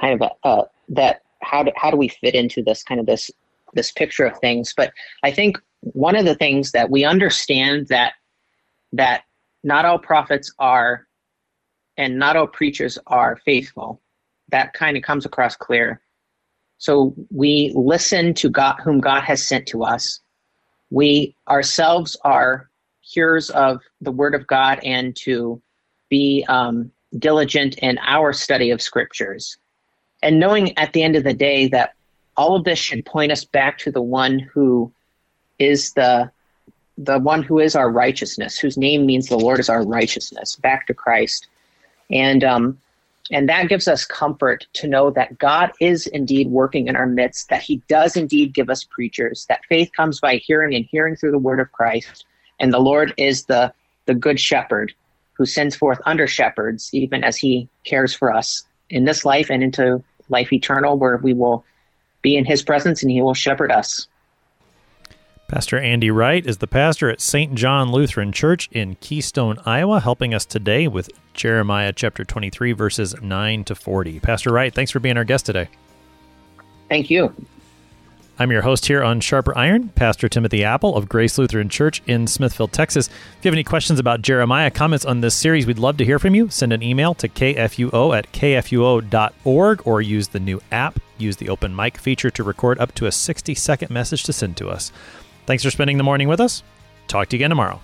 kind 0.00 0.20
of 0.20 0.30
a, 0.44 0.48
a 0.48 0.64
that 0.92 1.22
how 1.42 1.64
do, 1.64 1.72
how 1.76 1.90
do 1.90 1.96
we 1.96 2.08
fit 2.08 2.34
into 2.34 2.62
this 2.62 2.82
kind 2.82 3.00
of 3.00 3.06
this 3.06 3.30
this 3.74 3.90
picture 3.92 4.24
of 4.24 4.38
things? 4.38 4.72
But 4.76 4.92
i 5.22 5.30
think 5.30 5.58
one 5.80 6.14
of 6.14 6.24
the 6.24 6.36
things 6.36 6.72
that 6.72 6.90
we 6.90 7.04
understand 7.04 7.88
that 7.88 8.14
that 8.92 9.24
not 9.64 9.84
all 9.84 9.98
prophets 9.98 10.52
are 10.58 11.06
and 11.96 12.18
not 12.18 12.36
all 12.36 12.46
preachers 12.46 12.98
are 13.06 13.40
faithful 13.44 14.00
that 14.50 14.72
kind 14.74 14.96
of 14.96 15.02
comes 15.02 15.26
across 15.26 15.56
clear. 15.56 16.00
So 16.78 17.14
we 17.30 17.72
listen 17.74 18.34
to 18.34 18.50
god 18.50 18.76
whom 18.84 19.00
god 19.00 19.22
has 19.22 19.46
sent 19.46 19.66
to 19.68 19.82
us. 19.82 20.20
We 20.90 21.34
ourselves 21.48 22.16
are 22.24 22.68
hearers 23.00 23.50
of 23.50 23.80
the 24.00 24.12
word 24.12 24.34
of 24.34 24.46
god 24.46 24.78
and 24.84 25.16
to 25.16 25.60
be 26.08 26.44
um, 26.48 26.90
diligent 27.18 27.78
in 27.78 27.98
our 28.02 28.32
study 28.32 28.70
of 28.70 28.80
scriptures 28.80 29.56
and 30.22 30.38
knowing 30.38 30.76
at 30.78 30.92
the 30.92 31.02
end 31.02 31.16
of 31.16 31.24
the 31.24 31.34
day 31.34 31.68
that 31.68 31.94
all 32.36 32.56
of 32.56 32.64
this 32.64 32.78
should 32.78 33.04
point 33.04 33.32
us 33.32 33.44
back 33.44 33.78
to 33.78 33.90
the 33.90 34.02
one 34.02 34.38
who 34.38 34.92
is 35.58 35.92
the 35.92 36.30
the 36.98 37.18
one 37.18 37.42
who 37.42 37.58
is 37.58 37.74
our 37.74 37.90
righteousness, 37.90 38.58
whose 38.58 38.76
name 38.76 39.06
means 39.06 39.28
the 39.28 39.38
Lord 39.38 39.58
is 39.58 39.70
our 39.70 39.84
righteousness, 39.84 40.56
back 40.56 40.86
to 40.86 40.94
Christ, 40.94 41.48
and 42.10 42.44
um, 42.44 42.78
and 43.30 43.48
that 43.48 43.68
gives 43.68 43.88
us 43.88 44.04
comfort 44.04 44.66
to 44.74 44.88
know 44.88 45.10
that 45.10 45.38
God 45.38 45.72
is 45.80 46.06
indeed 46.08 46.50
working 46.50 46.88
in 46.88 46.96
our 46.96 47.06
midst, 47.06 47.48
that 47.48 47.62
He 47.62 47.82
does 47.88 48.16
indeed 48.16 48.54
give 48.54 48.70
us 48.70 48.84
preachers, 48.84 49.46
that 49.48 49.64
faith 49.68 49.90
comes 49.96 50.20
by 50.20 50.36
hearing 50.36 50.74
and 50.74 50.84
hearing 50.84 51.16
through 51.16 51.30
the 51.30 51.38
word 51.38 51.60
of 51.60 51.72
Christ, 51.72 52.24
and 52.60 52.72
the 52.72 52.78
Lord 52.78 53.14
is 53.16 53.44
the 53.44 53.72
the 54.06 54.14
good 54.14 54.38
shepherd 54.38 54.92
who 55.34 55.46
sends 55.46 55.74
forth 55.74 56.00
under 56.04 56.26
shepherds, 56.26 56.90
even 56.92 57.24
as 57.24 57.36
He 57.36 57.68
cares 57.84 58.14
for 58.14 58.32
us 58.32 58.64
in 58.90 59.04
this 59.04 59.24
life 59.24 59.50
and 59.50 59.62
into 59.62 60.02
life 60.28 60.52
eternal, 60.52 60.96
where 60.96 61.16
we 61.18 61.32
will 61.32 61.64
be 62.22 62.36
in 62.36 62.44
his 62.44 62.62
presence 62.62 63.02
and 63.02 63.10
he 63.10 63.20
will 63.20 63.34
shepherd 63.34 63.70
us. 63.70 64.06
Pastor 65.48 65.78
Andy 65.78 66.10
Wright 66.10 66.46
is 66.46 66.58
the 66.58 66.66
pastor 66.66 67.10
at 67.10 67.20
St. 67.20 67.54
John 67.54 67.92
Lutheran 67.92 68.32
Church 68.32 68.70
in 68.72 68.94
Keystone, 68.96 69.58
Iowa, 69.66 70.00
helping 70.00 70.32
us 70.32 70.46
today 70.46 70.88
with 70.88 71.10
Jeremiah 71.34 71.92
chapter 71.92 72.24
23, 72.24 72.72
verses 72.72 73.14
9 73.20 73.64
to 73.64 73.74
40. 73.74 74.20
Pastor 74.20 74.50
Wright, 74.50 74.72
thanks 74.72 74.90
for 74.90 74.98
being 74.98 75.18
our 75.18 75.24
guest 75.24 75.44
today. 75.44 75.68
Thank 76.88 77.10
you. 77.10 77.34
I'm 78.42 78.50
your 78.50 78.62
host 78.62 78.86
here 78.86 79.04
on 79.04 79.20
Sharper 79.20 79.56
Iron, 79.56 79.90
Pastor 79.90 80.28
Timothy 80.28 80.64
Appel 80.64 80.96
of 80.96 81.08
Grace 81.08 81.38
Lutheran 81.38 81.68
Church 81.68 82.02
in 82.08 82.26
Smithville, 82.26 82.66
Texas. 82.66 83.06
If 83.06 83.44
you 83.44 83.48
have 83.48 83.54
any 83.54 83.62
questions 83.62 84.00
about 84.00 84.20
Jeremiah, 84.20 84.68
comments 84.68 85.04
on 85.04 85.20
this 85.20 85.36
series, 85.36 85.64
we'd 85.64 85.78
love 85.78 85.96
to 85.98 86.04
hear 86.04 86.18
from 86.18 86.34
you. 86.34 86.48
Send 86.48 86.72
an 86.72 86.82
email 86.82 87.14
to 87.14 87.28
kfuo 87.28 88.18
at 88.18 88.32
kfuo.org 88.32 89.86
or 89.86 90.02
use 90.02 90.26
the 90.26 90.40
new 90.40 90.60
app. 90.72 90.98
Use 91.18 91.36
the 91.36 91.50
open 91.50 91.76
mic 91.76 91.96
feature 91.96 92.30
to 92.30 92.42
record 92.42 92.80
up 92.80 92.92
to 92.96 93.06
a 93.06 93.12
60 93.12 93.54
second 93.54 93.92
message 93.92 94.24
to 94.24 94.32
send 94.32 94.56
to 94.56 94.68
us. 94.68 94.90
Thanks 95.46 95.62
for 95.62 95.70
spending 95.70 95.96
the 95.96 96.02
morning 96.02 96.26
with 96.26 96.40
us. 96.40 96.64
Talk 97.06 97.28
to 97.28 97.36
you 97.36 97.38
again 97.38 97.50
tomorrow. 97.50 97.80